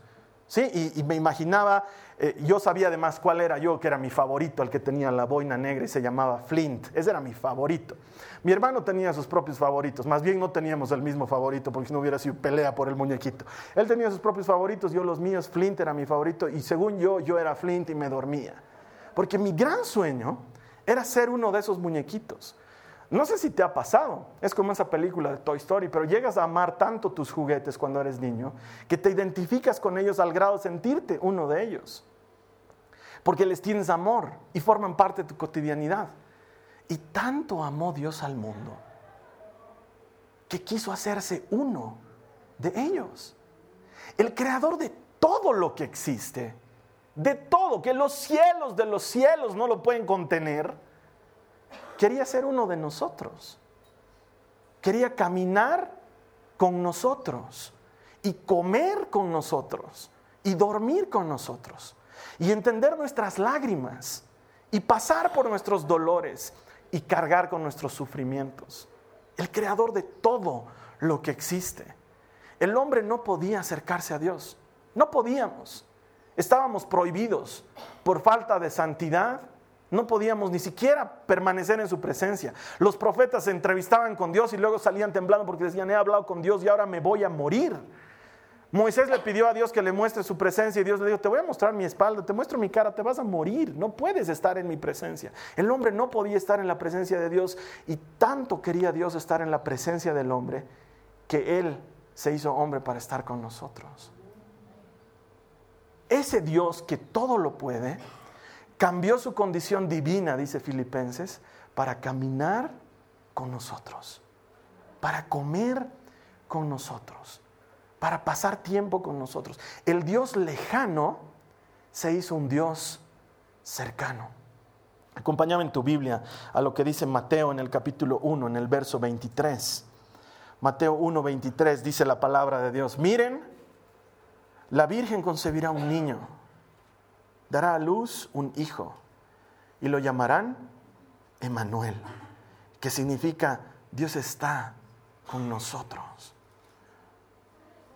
¿Sí? 0.51 0.91
Y, 0.97 1.03
me 1.03 1.15
imaginaba, 1.15 1.85
eh, 2.19 2.35
yo 2.43 2.59
sabía 2.59 2.89
además 2.89 3.21
cuál 3.21 3.39
era 3.39 3.57
yo, 3.57 3.79
que 3.79 3.87
era 3.87 3.97
mi 3.97 4.09
favorito, 4.09 4.61
el 4.63 4.69
que 4.69 4.81
tenía 4.81 5.09
la 5.09 5.23
boina 5.23 5.57
negra 5.57 5.85
y 5.85 5.87
se 5.87 6.01
llamaba 6.01 6.39
Flint. 6.39 6.87
Ese 6.93 7.09
era 7.09 7.21
mi 7.21 7.33
favorito. 7.33 7.95
Mi 8.43 8.51
hermano 8.51 8.83
tenía 8.83 9.13
sus 9.13 9.27
propios 9.27 9.57
favoritos, 9.57 10.05
más 10.05 10.21
bien 10.21 10.41
no 10.41 10.51
teníamos 10.51 10.91
el 10.91 11.01
mismo 11.01 11.25
favorito 11.25 11.71
porque 11.71 11.93
no 11.93 12.01
hubiera 12.01 12.19
sido 12.19 12.35
pelea 12.35 12.75
por 12.75 12.89
el 12.89 12.97
muñequito. 12.97 13.45
Él 13.75 13.87
tenía 13.87 14.11
sus 14.11 14.19
propios 14.19 14.45
favoritos, 14.45 14.91
yo 14.91 15.05
los 15.05 15.21
míos, 15.21 15.47
Flint 15.47 15.79
era 15.79 15.93
mi 15.93 16.05
favorito 16.05 16.49
y 16.49 16.59
según 16.59 16.99
yo, 16.99 17.21
yo 17.21 17.39
era 17.39 17.55
Flint 17.55 17.89
y 17.89 17.95
me 17.95 18.09
dormía. 18.09 18.55
Porque 19.15 19.37
mi 19.37 19.53
gran 19.53 19.85
sueño 19.85 20.39
era 20.85 21.05
ser 21.05 21.29
uno 21.29 21.53
de 21.53 21.59
esos 21.59 21.79
muñequitos. 21.79 22.57
No 23.11 23.25
sé 23.25 23.37
si 23.37 23.49
te 23.49 23.61
ha 23.61 23.73
pasado, 23.73 24.25
es 24.39 24.55
como 24.55 24.71
esa 24.71 24.89
película 24.89 25.31
de 25.31 25.37
Toy 25.37 25.57
Story, 25.57 25.89
pero 25.89 26.05
llegas 26.05 26.37
a 26.37 26.43
amar 26.43 26.77
tanto 26.77 27.11
tus 27.11 27.29
juguetes 27.29 27.77
cuando 27.77 27.99
eres 27.99 28.21
niño 28.21 28.53
que 28.87 28.97
te 28.97 29.09
identificas 29.11 29.81
con 29.81 29.97
ellos 29.97 30.17
al 30.21 30.31
grado 30.31 30.55
de 30.55 30.63
sentirte 30.63 31.19
uno 31.21 31.49
de 31.49 31.61
ellos. 31.61 32.05
Porque 33.21 33.45
les 33.45 33.61
tienes 33.61 33.89
amor 33.89 34.29
y 34.53 34.61
forman 34.61 34.95
parte 34.95 35.23
de 35.23 35.27
tu 35.27 35.35
cotidianidad. 35.35 36.07
Y 36.87 36.97
tanto 36.97 37.65
amó 37.65 37.91
Dios 37.91 38.23
al 38.23 38.35
mundo 38.35 38.77
que 40.47 40.63
quiso 40.63 40.93
hacerse 40.93 41.45
uno 41.51 41.97
de 42.57 42.71
ellos. 42.79 43.35
El 44.17 44.33
creador 44.33 44.77
de 44.77 44.89
todo 45.19 45.51
lo 45.51 45.75
que 45.75 45.83
existe, 45.83 46.55
de 47.15 47.35
todo, 47.35 47.81
que 47.81 47.93
los 47.93 48.13
cielos 48.13 48.77
de 48.77 48.85
los 48.85 49.03
cielos 49.03 49.53
no 49.53 49.67
lo 49.67 49.83
pueden 49.83 50.05
contener 50.05 50.73
quería 52.01 52.25
ser 52.25 52.45
uno 52.45 52.65
de 52.65 52.75
nosotros. 52.75 53.59
Quería 54.81 55.15
caminar 55.15 55.91
con 56.57 56.81
nosotros 56.81 57.71
y 58.23 58.33
comer 58.33 59.11
con 59.11 59.31
nosotros 59.31 60.09
y 60.41 60.55
dormir 60.55 61.11
con 61.11 61.29
nosotros 61.29 61.95
y 62.39 62.51
entender 62.51 62.97
nuestras 62.97 63.37
lágrimas 63.37 64.23
y 64.71 64.79
pasar 64.79 65.31
por 65.31 65.47
nuestros 65.47 65.87
dolores 65.87 66.53
y 66.89 67.01
cargar 67.01 67.51
con 67.51 67.61
nuestros 67.61 67.93
sufrimientos. 67.93 68.89
El 69.37 69.51
creador 69.51 69.93
de 69.93 70.01
todo 70.01 70.65
lo 71.01 71.21
que 71.21 71.29
existe. 71.29 71.85
El 72.59 72.77
hombre 72.77 73.03
no 73.03 73.23
podía 73.23 73.59
acercarse 73.59 74.15
a 74.15 74.17
Dios. 74.17 74.57
No 74.95 75.11
podíamos. 75.11 75.85
Estábamos 76.35 76.83
prohibidos 76.83 77.63
por 78.03 78.23
falta 78.23 78.57
de 78.57 78.71
santidad, 78.71 79.41
no 79.91 80.07
podíamos 80.07 80.49
ni 80.51 80.59
siquiera 80.59 81.11
permanecer 81.25 81.79
en 81.79 81.87
su 81.87 81.99
presencia. 81.99 82.53
Los 82.79 82.97
profetas 82.97 83.43
se 83.43 83.51
entrevistaban 83.51 84.15
con 84.15 84.31
Dios 84.31 84.53
y 84.53 84.57
luego 84.57 84.79
salían 84.79 85.13
temblando 85.13 85.45
porque 85.45 85.65
decían, 85.65 85.91
he 85.91 85.95
hablado 85.95 86.25
con 86.25 86.41
Dios 86.41 86.63
y 86.63 86.69
ahora 86.69 86.85
me 86.85 87.01
voy 87.01 87.23
a 87.23 87.29
morir. 87.29 87.77
Moisés 88.71 89.09
le 89.09 89.19
pidió 89.19 89.49
a 89.49 89.53
Dios 89.53 89.73
que 89.73 89.81
le 89.81 89.91
muestre 89.91 90.23
su 90.23 90.37
presencia 90.37 90.79
y 90.79 90.85
Dios 90.85 91.01
le 91.01 91.07
dijo, 91.07 91.19
te 91.19 91.27
voy 91.27 91.39
a 91.39 91.43
mostrar 91.43 91.73
mi 91.73 91.83
espalda, 91.83 92.25
te 92.25 92.31
muestro 92.31 92.57
mi 92.57 92.69
cara, 92.69 92.95
te 92.95 93.01
vas 93.01 93.19
a 93.19 93.23
morir, 93.23 93.75
no 93.75 93.91
puedes 93.97 94.29
estar 94.29 94.57
en 94.57 94.69
mi 94.69 94.77
presencia. 94.77 95.33
El 95.57 95.69
hombre 95.69 95.91
no 95.91 96.09
podía 96.09 96.37
estar 96.37 96.61
en 96.61 96.67
la 96.67 96.77
presencia 96.77 97.19
de 97.19 97.29
Dios 97.29 97.57
y 97.85 97.97
tanto 98.17 98.61
quería 98.61 98.93
Dios 98.93 99.15
estar 99.15 99.41
en 99.41 99.51
la 99.51 99.61
presencia 99.61 100.13
del 100.13 100.31
hombre 100.31 100.63
que 101.27 101.59
Él 101.59 101.77
se 102.13 102.33
hizo 102.33 102.53
hombre 102.53 102.79
para 102.79 102.97
estar 102.97 103.25
con 103.25 103.41
nosotros. 103.41 104.13
Ese 106.07 106.39
Dios 106.39 106.81
que 106.81 106.95
todo 106.97 107.37
lo 107.37 107.57
puede, 107.57 107.97
cambió 108.81 109.19
su 109.19 109.35
condición 109.35 109.87
divina, 109.87 110.35
dice 110.35 110.59
Filipenses, 110.59 111.39
para 111.75 112.01
caminar 112.01 112.71
con 113.35 113.51
nosotros, 113.51 114.23
para 114.99 115.29
comer 115.29 115.85
con 116.47 116.67
nosotros, 116.67 117.41
para 117.99 118.25
pasar 118.25 118.63
tiempo 118.63 119.03
con 119.03 119.19
nosotros. 119.19 119.59
El 119.85 120.01
Dios 120.01 120.35
lejano 120.35 121.19
se 121.91 122.11
hizo 122.13 122.33
un 122.33 122.49
Dios 122.49 122.99
cercano. 123.61 124.29
Acompáñame 125.13 125.63
en 125.63 125.71
tu 125.71 125.83
Biblia 125.83 126.23
a 126.51 126.59
lo 126.59 126.73
que 126.73 126.83
dice 126.83 127.05
Mateo 127.05 127.51
en 127.51 127.59
el 127.59 127.69
capítulo 127.69 128.17
1, 128.23 128.47
en 128.47 128.55
el 128.55 128.67
verso 128.67 128.99
23. 128.99 129.85
Mateo 130.59 130.93
1, 130.93 131.21
23 131.21 131.83
dice 131.83 132.03
la 132.03 132.19
palabra 132.19 132.57
de 132.63 132.71
Dios. 132.71 132.97
Miren, 132.97 133.43
la 134.71 134.87
Virgen 134.87 135.21
concebirá 135.21 135.69
un 135.69 135.87
niño 135.87 136.40
dará 137.51 137.75
a 137.75 137.79
luz 137.79 138.29
un 138.33 138.53
hijo 138.55 138.95
y 139.81 139.89
lo 139.89 139.99
llamarán 139.99 140.57
Emanuel, 141.41 141.95
que 142.79 142.89
significa 142.89 143.59
Dios 143.91 144.15
está 144.15 144.73
con 145.29 145.49
nosotros. 145.49 146.33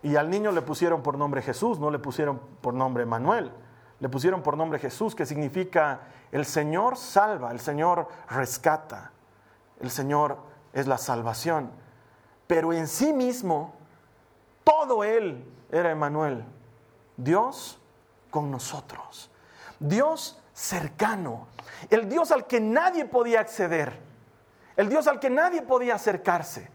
Y 0.02 0.16
al 0.16 0.28
niño 0.28 0.52
le 0.52 0.62
pusieron 0.62 1.02
por 1.02 1.16
nombre 1.16 1.40
Jesús, 1.40 1.78
no 1.80 1.90
le 1.90 1.98
pusieron 1.98 2.38
por 2.60 2.74
nombre 2.74 3.04
Emanuel, 3.04 3.50
le 3.98 4.08
pusieron 4.10 4.42
por 4.42 4.58
nombre 4.58 4.78
Jesús, 4.78 5.14
que 5.14 5.24
significa 5.24 6.02
el 6.30 6.44
Señor 6.44 6.98
salva, 6.98 7.50
el 7.50 7.60
Señor 7.60 8.08
rescata, 8.28 9.10
el 9.80 9.90
Señor 9.90 10.36
es 10.74 10.86
la 10.86 10.98
salvación. 10.98 11.70
Pero 12.46 12.74
en 12.74 12.86
sí 12.86 13.12
mismo, 13.12 13.74
todo 14.64 15.02
Él 15.02 15.50
era 15.72 15.90
Emanuel, 15.90 16.44
Dios 17.16 17.80
con 18.30 18.50
nosotros. 18.50 19.30
Dios 19.80 20.40
cercano, 20.52 21.48
el 21.90 22.08
Dios 22.08 22.30
al 22.30 22.46
que 22.46 22.60
nadie 22.60 23.04
podía 23.04 23.40
acceder, 23.40 23.98
el 24.76 24.88
Dios 24.88 25.06
al 25.06 25.20
que 25.20 25.30
nadie 25.30 25.62
podía 25.62 25.94
acercarse. 25.94 26.70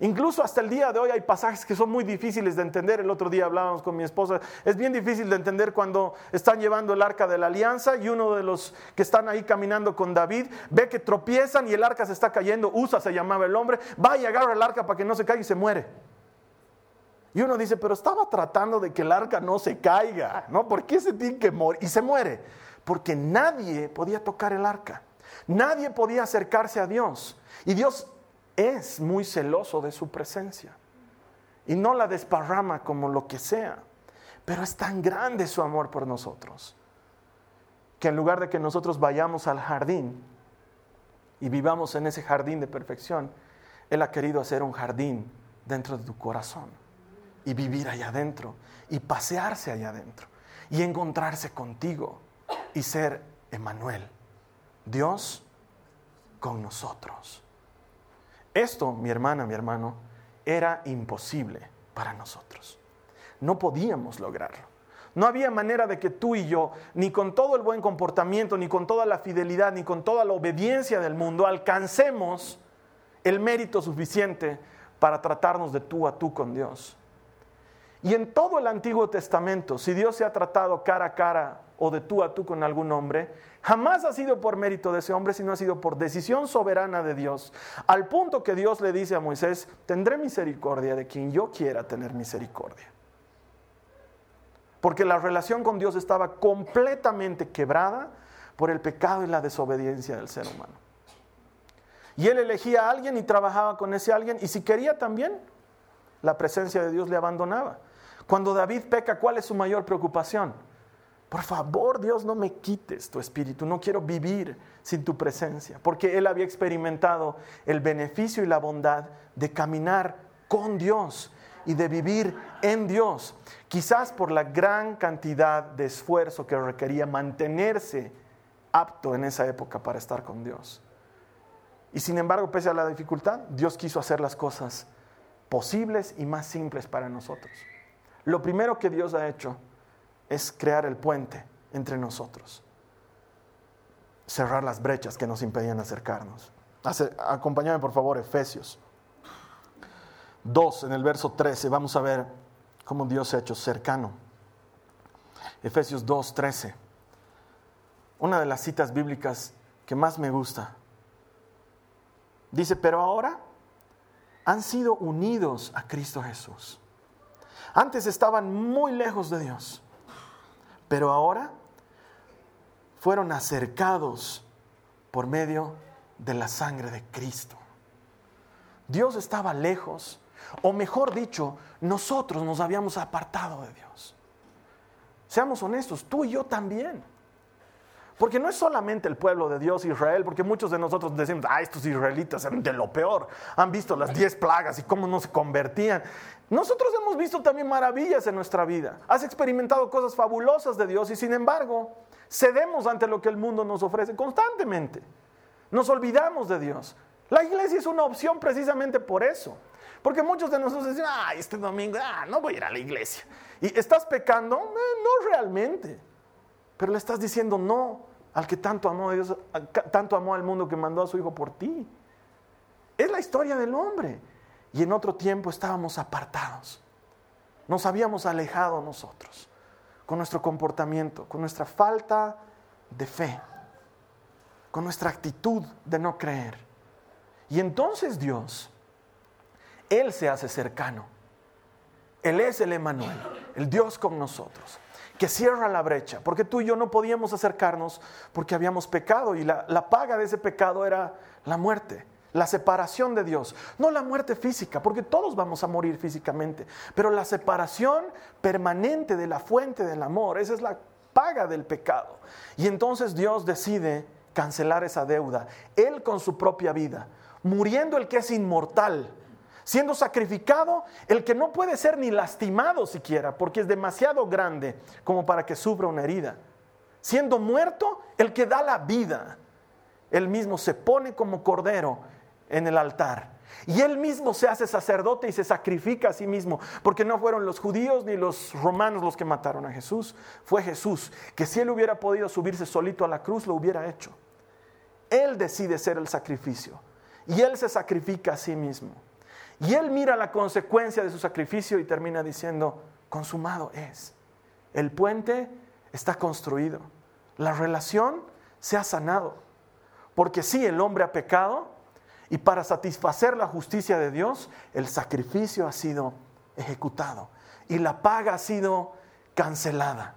Incluso 0.00 0.42
hasta 0.42 0.60
el 0.60 0.68
día 0.68 0.92
de 0.92 0.98
hoy 0.98 1.10
hay 1.10 1.20
pasajes 1.20 1.64
que 1.64 1.76
son 1.76 1.88
muy 1.88 2.02
difíciles 2.02 2.56
de 2.56 2.62
entender. 2.62 3.00
El 3.00 3.10
otro 3.10 3.30
día 3.30 3.44
hablábamos 3.44 3.82
con 3.82 3.96
mi 3.96 4.02
esposa. 4.02 4.40
Es 4.64 4.76
bien 4.76 4.92
difícil 4.92 5.30
de 5.30 5.36
entender 5.36 5.72
cuando 5.72 6.14
están 6.32 6.60
llevando 6.60 6.92
el 6.92 7.02
arca 7.02 7.28
de 7.28 7.38
la 7.38 7.46
alianza 7.46 7.96
y 7.96 8.08
uno 8.08 8.34
de 8.34 8.42
los 8.42 8.74
que 8.96 9.02
están 9.02 9.28
ahí 9.28 9.44
caminando 9.44 9.94
con 9.94 10.12
David 10.12 10.46
ve 10.70 10.88
que 10.88 10.98
tropiezan 10.98 11.68
y 11.68 11.74
el 11.74 11.84
arca 11.84 12.04
se 12.04 12.12
está 12.12 12.32
cayendo. 12.32 12.70
Usa 12.74 13.00
se 13.00 13.12
llamaba 13.12 13.46
el 13.46 13.54
hombre. 13.54 13.78
Va 14.04 14.16
y 14.16 14.26
agarra 14.26 14.52
el 14.52 14.62
arca 14.62 14.84
para 14.84 14.96
que 14.96 15.04
no 15.04 15.14
se 15.14 15.24
caiga 15.24 15.40
y 15.40 15.44
se 15.44 15.54
muere. 15.54 15.86
Y 17.34 17.42
uno 17.42 17.58
dice, 17.58 17.76
pero 17.76 17.94
estaba 17.94 18.30
tratando 18.30 18.78
de 18.78 18.92
que 18.92 19.02
el 19.02 19.10
arca 19.10 19.40
no 19.40 19.58
se 19.58 19.78
caiga, 19.78 20.46
¿no? 20.48 20.68
¿Por 20.68 20.86
qué 20.86 21.00
se 21.00 21.12
tiene 21.12 21.36
que 21.36 21.50
morir? 21.50 21.82
Y 21.82 21.88
se 21.88 22.00
muere. 22.00 22.40
Porque 22.84 23.16
nadie 23.16 23.88
podía 23.88 24.22
tocar 24.22 24.52
el 24.52 24.64
arca. 24.64 25.02
Nadie 25.48 25.90
podía 25.90 26.22
acercarse 26.22 26.78
a 26.78 26.86
Dios. 26.86 27.36
Y 27.64 27.74
Dios 27.74 28.06
es 28.54 29.00
muy 29.00 29.24
celoso 29.24 29.80
de 29.80 29.90
su 29.90 30.10
presencia. 30.10 30.76
Y 31.66 31.74
no 31.74 31.92
la 31.92 32.06
desparrama 32.06 32.84
como 32.84 33.08
lo 33.08 33.26
que 33.26 33.40
sea. 33.40 33.82
Pero 34.44 34.62
es 34.62 34.76
tan 34.76 35.02
grande 35.02 35.48
su 35.48 35.60
amor 35.60 35.90
por 35.90 36.06
nosotros. 36.06 36.76
Que 37.98 38.08
en 38.08 38.16
lugar 38.16 38.38
de 38.38 38.48
que 38.48 38.60
nosotros 38.60 39.00
vayamos 39.00 39.48
al 39.48 39.58
jardín 39.58 40.22
y 41.40 41.48
vivamos 41.48 41.96
en 41.96 42.06
ese 42.06 42.22
jardín 42.22 42.60
de 42.60 42.68
perfección, 42.68 43.32
Él 43.90 44.02
ha 44.02 44.12
querido 44.12 44.40
hacer 44.40 44.62
un 44.62 44.70
jardín 44.70 45.28
dentro 45.66 45.98
de 45.98 46.04
tu 46.04 46.16
corazón 46.16 46.83
y 47.44 47.54
vivir 47.54 47.88
allá 47.88 48.08
adentro 48.08 48.54
y 48.88 49.00
pasearse 49.00 49.70
allá 49.72 49.90
adentro 49.90 50.26
y 50.70 50.82
encontrarse 50.82 51.50
contigo 51.50 52.20
y 52.72 52.82
ser 52.82 53.22
Emanuel, 53.50 54.08
Dios 54.84 55.44
con 56.40 56.62
nosotros. 56.62 57.42
Esto, 58.52 58.92
mi 58.92 59.10
hermana, 59.10 59.46
mi 59.46 59.54
hermano, 59.54 59.94
era 60.44 60.82
imposible 60.84 61.68
para 61.94 62.12
nosotros. 62.12 62.78
No 63.40 63.58
podíamos 63.58 64.20
lograrlo. 64.20 64.74
No 65.14 65.26
había 65.26 65.50
manera 65.50 65.86
de 65.86 65.98
que 65.98 66.10
tú 66.10 66.34
y 66.34 66.46
yo, 66.46 66.72
ni 66.94 67.10
con 67.10 67.34
todo 67.34 67.54
el 67.54 67.62
buen 67.62 67.80
comportamiento, 67.80 68.58
ni 68.58 68.68
con 68.68 68.86
toda 68.86 69.06
la 69.06 69.18
fidelidad, 69.18 69.72
ni 69.72 69.84
con 69.84 70.02
toda 70.02 70.24
la 70.24 70.32
obediencia 70.32 70.98
del 70.98 71.14
mundo, 71.14 71.46
alcancemos 71.46 72.58
el 73.22 73.38
mérito 73.38 73.80
suficiente 73.80 74.58
para 74.98 75.22
tratarnos 75.22 75.72
de 75.72 75.80
tú 75.80 76.06
a 76.08 76.18
tú 76.18 76.34
con 76.34 76.52
Dios. 76.52 76.96
Y 78.04 78.12
en 78.12 78.34
todo 78.34 78.58
el 78.58 78.66
Antiguo 78.66 79.08
Testamento, 79.08 79.78
si 79.78 79.94
Dios 79.94 80.16
se 80.16 80.26
ha 80.26 80.32
tratado 80.32 80.84
cara 80.84 81.06
a 81.06 81.14
cara 81.14 81.62
o 81.78 81.90
de 81.90 82.02
tú 82.02 82.22
a 82.22 82.34
tú 82.34 82.44
con 82.44 82.62
algún 82.62 82.92
hombre, 82.92 83.32
jamás 83.62 84.04
ha 84.04 84.12
sido 84.12 84.42
por 84.42 84.56
mérito 84.56 84.92
de 84.92 84.98
ese 84.98 85.14
hombre, 85.14 85.32
sino 85.32 85.52
ha 85.52 85.56
sido 85.56 85.80
por 85.80 85.96
decisión 85.96 86.46
soberana 86.46 87.02
de 87.02 87.14
Dios. 87.14 87.54
Al 87.86 88.06
punto 88.06 88.42
que 88.42 88.54
Dios 88.54 88.82
le 88.82 88.92
dice 88.92 89.14
a 89.14 89.20
Moisés, 89.20 89.68
tendré 89.86 90.18
misericordia 90.18 90.94
de 90.94 91.06
quien 91.06 91.32
yo 91.32 91.50
quiera 91.50 91.84
tener 91.84 92.12
misericordia. 92.12 92.92
Porque 94.82 95.06
la 95.06 95.18
relación 95.18 95.64
con 95.64 95.78
Dios 95.78 95.96
estaba 95.96 96.34
completamente 96.34 97.48
quebrada 97.48 98.10
por 98.56 98.68
el 98.68 98.82
pecado 98.82 99.24
y 99.24 99.28
la 99.28 99.40
desobediencia 99.40 100.16
del 100.16 100.28
ser 100.28 100.46
humano. 100.46 100.74
Y 102.18 102.28
él 102.28 102.36
elegía 102.36 102.82
a 102.82 102.90
alguien 102.90 103.16
y 103.16 103.22
trabajaba 103.22 103.78
con 103.78 103.94
ese 103.94 104.12
alguien, 104.12 104.36
y 104.42 104.48
si 104.48 104.60
quería 104.60 104.98
también, 104.98 105.40
la 106.20 106.36
presencia 106.36 106.82
de 106.82 106.90
Dios 106.90 107.08
le 107.08 107.16
abandonaba. 107.16 107.78
Cuando 108.26 108.54
David 108.54 108.84
peca, 108.84 109.18
¿cuál 109.18 109.38
es 109.38 109.44
su 109.44 109.54
mayor 109.54 109.84
preocupación? 109.84 110.54
Por 111.28 111.42
favor, 111.42 112.00
Dios, 112.00 112.24
no 112.24 112.34
me 112.34 112.52
quites 112.52 113.10
tu 113.10 113.18
espíritu, 113.18 113.66
no 113.66 113.80
quiero 113.80 114.00
vivir 114.00 114.56
sin 114.82 115.04
tu 115.04 115.16
presencia, 115.16 115.80
porque 115.82 116.16
él 116.16 116.26
había 116.26 116.44
experimentado 116.44 117.36
el 117.66 117.80
beneficio 117.80 118.44
y 118.44 118.46
la 118.46 118.58
bondad 118.58 119.06
de 119.34 119.52
caminar 119.52 120.16
con 120.48 120.78
Dios 120.78 121.32
y 121.66 121.74
de 121.74 121.88
vivir 121.88 122.36
en 122.62 122.86
Dios, 122.86 123.34
quizás 123.68 124.12
por 124.12 124.30
la 124.30 124.44
gran 124.44 124.96
cantidad 124.96 125.64
de 125.64 125.86
esfuerzo 125.86 126.46
que 126.46 126.56
requería 126.56 127.06
mantenerse 127.06 128.12
apto 128.70 129.14
en 129.14 129.24
esa 129.24 129.46
época 129.46 129.82
para 129.82 129.98
estar 129.98 130.22
con 130.22 130.44
Dios. 130.44 130.82
Y 131.92 132.00
sin 132.00 132.18
embargo, 132.18 132.50
pese 132.50 132.68
a 132.68 132.74
la 132.74 132.86
dificultad, 132.86 133.40
Dios 133.50 133.76
quiso 133.76 133.98
hacer 133.98 134.20
las 134.20 134.36
cosas 134.36 134.86
posibles 135.48 136.14
y 136.18 136.26
más 136.26 136.46
simples 136.46 136.86
para 136.86 137.08
nosotros. 137.08 137.52
Lo 138.24 138.40
primero 138.40 138.78
que 138.78 138.90
Dios 138.90 139.14
ha 139.14 139.28
hecho 139.28 139.56
es 140.28 140.52
crear 140.52 140.86
el 140.86 140.96
puente 140.96 141.44
entre 141.72 141.98
nosotros, 141.98 142.62
cerrar 144.26 144.64
las 144.64 144.80
brechas 144.80 145.18
que 145.18 145.26
nos 145.26 145.42
impedían 145.42 145.78
acercarnos. 145.80 146.52
acompáñame 147.18 147.78
por 147.78 147.92
favor, 147.92 148.16
Efesios 148.18 148.78
2, 150.44 150.84
en 150.84 150.92
el 150.92 151.02
verso 151.02 151.32
13, 151.32 151.68
vamos 151.68 151.96
a 151.96 152.00
ver 152.00 152.26
cómo 152.84 153.06
Dios 153.06 153.28
se 153.28 153.36
ha 153.36 153.40
hecho 153.40 153.54
cercano. 153.54 154.12
Efesios 155.62 156.04
2, 156.04 156.34
13. 156.34 156.74
Una 158.18 158.40
de 158.40 158.46
las 158.46 158.60
citas 158.60 158.92
bíblicas 158.92 159.54
que 159.86 159.94
más 159.94 160.18
me 160.18 160.30
gusta. 160.30 160.74
Dice, 162.50 162.76
pero 162.76 163.00
ahora 163.00 163.40
han 164.44 164.62
sido 164.62 164.94
unidos 164.94 165.72
a 165.74 165.86
Cristo 165.86 166.22
Jesús. 166.22 166.78
Antes 167.74 168.06
estaban 168.06 168.54
muy 168.54 168.92
lejos 168.92 169.30
de 169.30 169.40
Dios, 169.40 169.82
pero 170.86 171.12
ahora 171.12 171.50
fueron 173.00 173.32
acercados 173.32 174.46
por 175.10 175.26
medio 175.26 175.74
de 176.18 176.34
la 176.34 176.46
sangre 176.46 176.92
de 176.92 177.02
Cristo. 177.10 177.56
Dios 178.86 179.16
estaba 179.16 179.52
lejos, 179.52 180.20
o 180.62 180.72
mejor 180.72 181.12
dicho, 181.14 181.56
nosotros 181.80 182.44
nos 182.44 182.60
habíamos 182.60 182.96
apartado 182.96 183.62
de 183.62 183.72
Dios. 183.72 184.14
Seamos 185.26 185.62
honestos, 185.64 186.04
tú 186.04 186.24
y 186.24 186.30
yo 186.30 186.44
también. 186.44 187.02
Porque 188.18 188.38
no 188.38 188.48
es 188.48 188.54
solamente 188.54 189.08
el 189.08 189.16
pueblo 189.16 189.48
de 189.48 189.58
Dios 189.58 189.84
Israel, 189.84 190.24
porque 190.24 190.44
muchos 190.44 190.70
de 190.70 190.78
nosotros 190.78 191.16
decimos, 191.16 191.44
ah, 191.48 191.60
estos 191.60 191.84
israelitas 191.84 192.44
eran 192.44 192.62
de 192.62 192.72
lo 192.72 192.92
peor, 192.92 193.26
han 193.56 193.72
visto 193.72 193.96
las 193.96 194.14
diez 194.14 194.36
plagas 194.36 194.78
y 194.78 194.84
cómo 194.84 195.06
no 195.08 195.18
se 195.18 195.28
convertían. 195.30 196.02
Nosotros 196.48 196.90
hemos 197.00 197.16
visto 197.16 197.42
también 197.42 197.68
maravillas 197.68 198.26
en 198.28 198.36
nuestra 198.36 198.64
vida, 198.64 199.00
has 199.08 199.24
experimentado 199.24 199.90
cosas 199.90 200.14
fabulosas 200.14 200.76
de 200.76 200.86
Dios 200.86 201.10
y 201.10 201.16
sin 201.16 201.32
embargo 201.32 201.96
cedemos 202.30 202.86
ante 202.86 203.08
lo 203.08 203.20
que 203.20 203.28
el 203.28 203.36
mundo 203.36 203.64
nos 203.64 203.82
ofrece 203.82 204.14
constantemente. 204.14 205.02
Nos 205.72 205.88
olvidamos 205.88 206.48
de 206.48 206.60
Dios. 206.60 206.96
La 207.30 207.42
iglesia 207.42 207.78
es 207.78 207.86
una 207.86 208.04
opción 208.04 208.38
precisamente 208.38 209.00
por 209.00 209.24
eso. 209.24 209.56
Porque 210.02 210.22
muchos 210.22 210.50
de 210.50 210.58
nosotros 210.58 210.88
dicen, 210.88 211.06
ah, 211.08 211.32
este 211.34 211.56
domingo, 211.56 211.98
ah, 212.00 212.26
no 212.28 212.40
voy 212.40 212.54
a 212.54 212.56
ir 212.58 212.64
a 212.64 212.70
la 212.70 212.78
iglesia. 212.78 213.24
¿Y 213.60 213.76
estás 213.76 214.04
pecando? 214.04 214.56
Eh, 214.56 215.02
no 215.02 215.30
realmente. 215.30 215.98
Pero 216.76 216.92
le 216.92 216.98
estás 216.98 217.20
diciendo 217.20 217.58
no 217.58 218.00
al 218.32 218.46
que 218.46 218.56
tanto 218.56 218.88
amó 218.88 219.10
a 219.10 219.14
Dios, 219.14 219.36
tanto 219.92 220.16
amó 220.16 220.34
al 220.34 220.42
mundo 220.42 220.68
que 220.68 220.76
mandó 220.76 221.02
a 221.02 221.06
su 221.06 221.16
hijo 221.16 221.34
por 221.34 221.50
ti. 221.56 221.86
Es 222.98 223.10
la 223.10 223.20
historia 223.20 223.56
del 223.56 223.74
hombre. 223.74 224.20
Y 224.72 224.82
en 224.82 224.92
otro 224.92 225.14
tiempo 225.14 225.50
estábamos 225.50 225.98
apartados. 225.98 226.82
Nos 227.68 227.86
habíamos 227.86 228.26
alejado 228.26 228.82
nosotros 228.82 229.48
con 230.04 230.18
nuestro 230.18 230.42
comportamiento, 230.42 231.26
con 231.28 231.40
nuestra 231.40 231.64
falta 231.64 232.36
de 232.90 233.06
fe, 233.06 233.40
con 234.70 234.84
nuestra 234.84 235.10
actitud 235.10 235.62
de 235.84 235.98
no 235.98 236.18
creer. 236.18 236.58
Y 237.48 237.60
entonces 237.60 238.18
Dios, 238.18 238.68
Él 239.88 240.12
se 240.12 240.28
hace 240.28 240.48
cercano. 240.48 241.06
Él 242.22 242.40
es 242.40 242.60
el 242.60 242.72
Emanuel, 242.72 243.16
el 243.54 243.70
Dios 243.70 243.98
con 243.98 244.18
nosotros 244.18 244.80
que 245.18 245.28
cierra 245.28 245.68
la 245.68 245.82
brecha, 245.82 246.20
porque 246.22 246.44
tú 246.44 246.60
y 246.60 246.66
yo 246.66 246.76
no 246.76 246.90
podíamos 246.90 247.32
acercarnos 247.32 248.00
porque 248.32 248.54
habíamos 248.54 248.86
pecado 248.86 249.34
y 249.34 249.44
la, 249.44 249.64
la, 249.68 249.88
paga 249.88 250.16
de 250.16 250.24
ese 250.24 250.38
pecado 250.38 250.86
era 250.86 251.14
la 251.44 251.56
muerte, 251.56 252.04
la 252.32 252.46
separación 252.46 253.14
de 253.14 253.22
Dios, 253.22 253.54
no 253.78 253.90
la 253.90 254.02
muerte 254.02 254.34
física, 254.34 254.82
porque 254.82 255.02
todos 255.02 255.36
vamos 255.36 255.62
a 255.62 255.68
morir 255.68 255.98
físicamente, 255.98 256.66
pero 256.94 257.10
la 257.10 257.24
separación 257.24 258.04
permanente 258.40 259.16
de 259.16 259.28
la 259.28 259.38
fuente 259.38 259.84
del 259.84 260.02
amor, 260.02 260.38
esa 260.38 260.54
es 260.54 260.60
la 260.60 260.78
paga 261.12 261.46
del 261.46 261.64
pecado. 261.64 262.18
Y 262.56 262.66
entonces 262.66 263.14
Dios 263.14 263.46
decide 263.46 264.04
cancelar 264.32 264.82
esa 264.82 265.06
deuda, 265.06 265.46
Él 265.76 266.02
con 266.02 266.18
su 266.18 266.36
propia 266.36 266.72
vida, 266.72 267.06
muriendo 267.44 267.96
el 267.96 268.08
que 268.08 268.18
es 268.18 268.30
inmortal 268.30 269.08
siendo 269.64 269.94
sacrificado 269.94 270.84
el 271.08 271.24
que 271.24 271.34
no 271.34 271.52
puede 271.52 271.76
ser 271.76 271.98
ni 271.98 272.10
lastimado 272.10 272.86
siquiera, 272.86 273.36
porque 273.36 273.60
es 273.60 273.68
demasiado 273.68 274.26
grande 274.26 274.76
como 275.02 275.26
para 275.26 275.44
que 275.44 275.56
sufra 275.56 275.88
una 275.88 276.04
herida. 276.04 276.36
Siendo 277.00 277.38
muerto 277.38 278.00
el 278.16 278.32
que 278.32 278.46
da 278.46 278.62
la 278.62 278.78
vida. 278.78 279.38
Él 280.10 280.28
mismo 280.28 280.56
se 280.56 280.74
pone 280.74 281.14
como 281.14 281.42
cordero 281.42 281.98
en 282.48 282.66
el 282.66 282.78
altar. 282.78 283.34
Y 283.66 283.80
él 283.80 283.98
mismo 283.98 284.34
se 284.34 284.48
hace 284.48 284.66
sacerdote 284.66 285.28
y 285.28 285.32
se 285.32 285.44
sacrifica 285.44 286.08
a 286.08 286.12
sí 286.12 286.26
mismo, 286.26 286.60
porque 286.82 287.04
no 287.04 287.18
fueron 287.18 287.46
los 287.46 287.60
judíos 287.60 288.04
ni 288.04 288.16
los 288.16 288.52
romanos 288.54 289.02
los 289.02 289.16
que 289.16 289.24
mataron 289.24 289.64
a 289.64 289.72
Jesús, 289.72 290.14
fue 290.44 290.62
Jesús, 290.62 291.12
que 291.34 291.46
si 291.46 291.60
él 291.60 291.70
hubiera 291.70 291.98
podido 291.98 292.28
subirse 292.28 292.66
solito 292.66 293.04
a 293.04 293.08
la 293.08 293.22
cruz, 293.22 293.46
lo 293.46 293.54
hubiera 293.54 293.86
hecho. 293.88 294.10
Él 295.08 295.38
decide 295.38 295.78
ser 295.78 295.98
el 295.98 296.08
sacrificio 296.08 296.80
y 297.26 297.40
él 297.40 297.56
se 297.56 297.68
sacrifica 297.68 298.32
a 298.32 298.36
sí 298.36 298.56
mismo. 298.56 298.90
Y 299.60 299.74
él 299.74 299.90
mira 299.90 300.16
la 300.16 300.32
consecuencia 300.32 301.02
de 301.02 301.10
su 301.10 301.18
sacrificio 301.18 301.78
y 301.78 301.84
termina 301.84 302.22
diciendo, 302.22 302.82
consumado 303.08 303.70
es. 303.74 304.14
El 304.72 304.90
puente 304.90 305.48
está 305.92 306.16
construido. 306.16 306.80
La 307.36 307.52
relación 307.52 308.22
se 308.60 308.76
ha 308.76 308.84
sanado. 308.84 309.36
Porque 310.14 310.42
sí, 310.42 310.64
el 310.64 310.80
hombre 310.80 311.04
ha 311.04 311.12
pecado 311.12 311.68
y 312.30 312.38
para 312.38 312.64
satisfacer 312.64 313.36
la 313.36 313.46
justicia 313.46 313.98
de 313.98 314.10
Dios, 314.10 314.50
el 314.72 314.88
sacrificio 314.88 315.66
ha 315.68 315.72
sido 315.72 316.14
ejecutado 316.56 317.28
y 317.68 317.78
la 317.78 318.02
paga 318.02 318.34
ha 318.34 318.38
sido 318.38 318.92
cancelada 319.34 320.14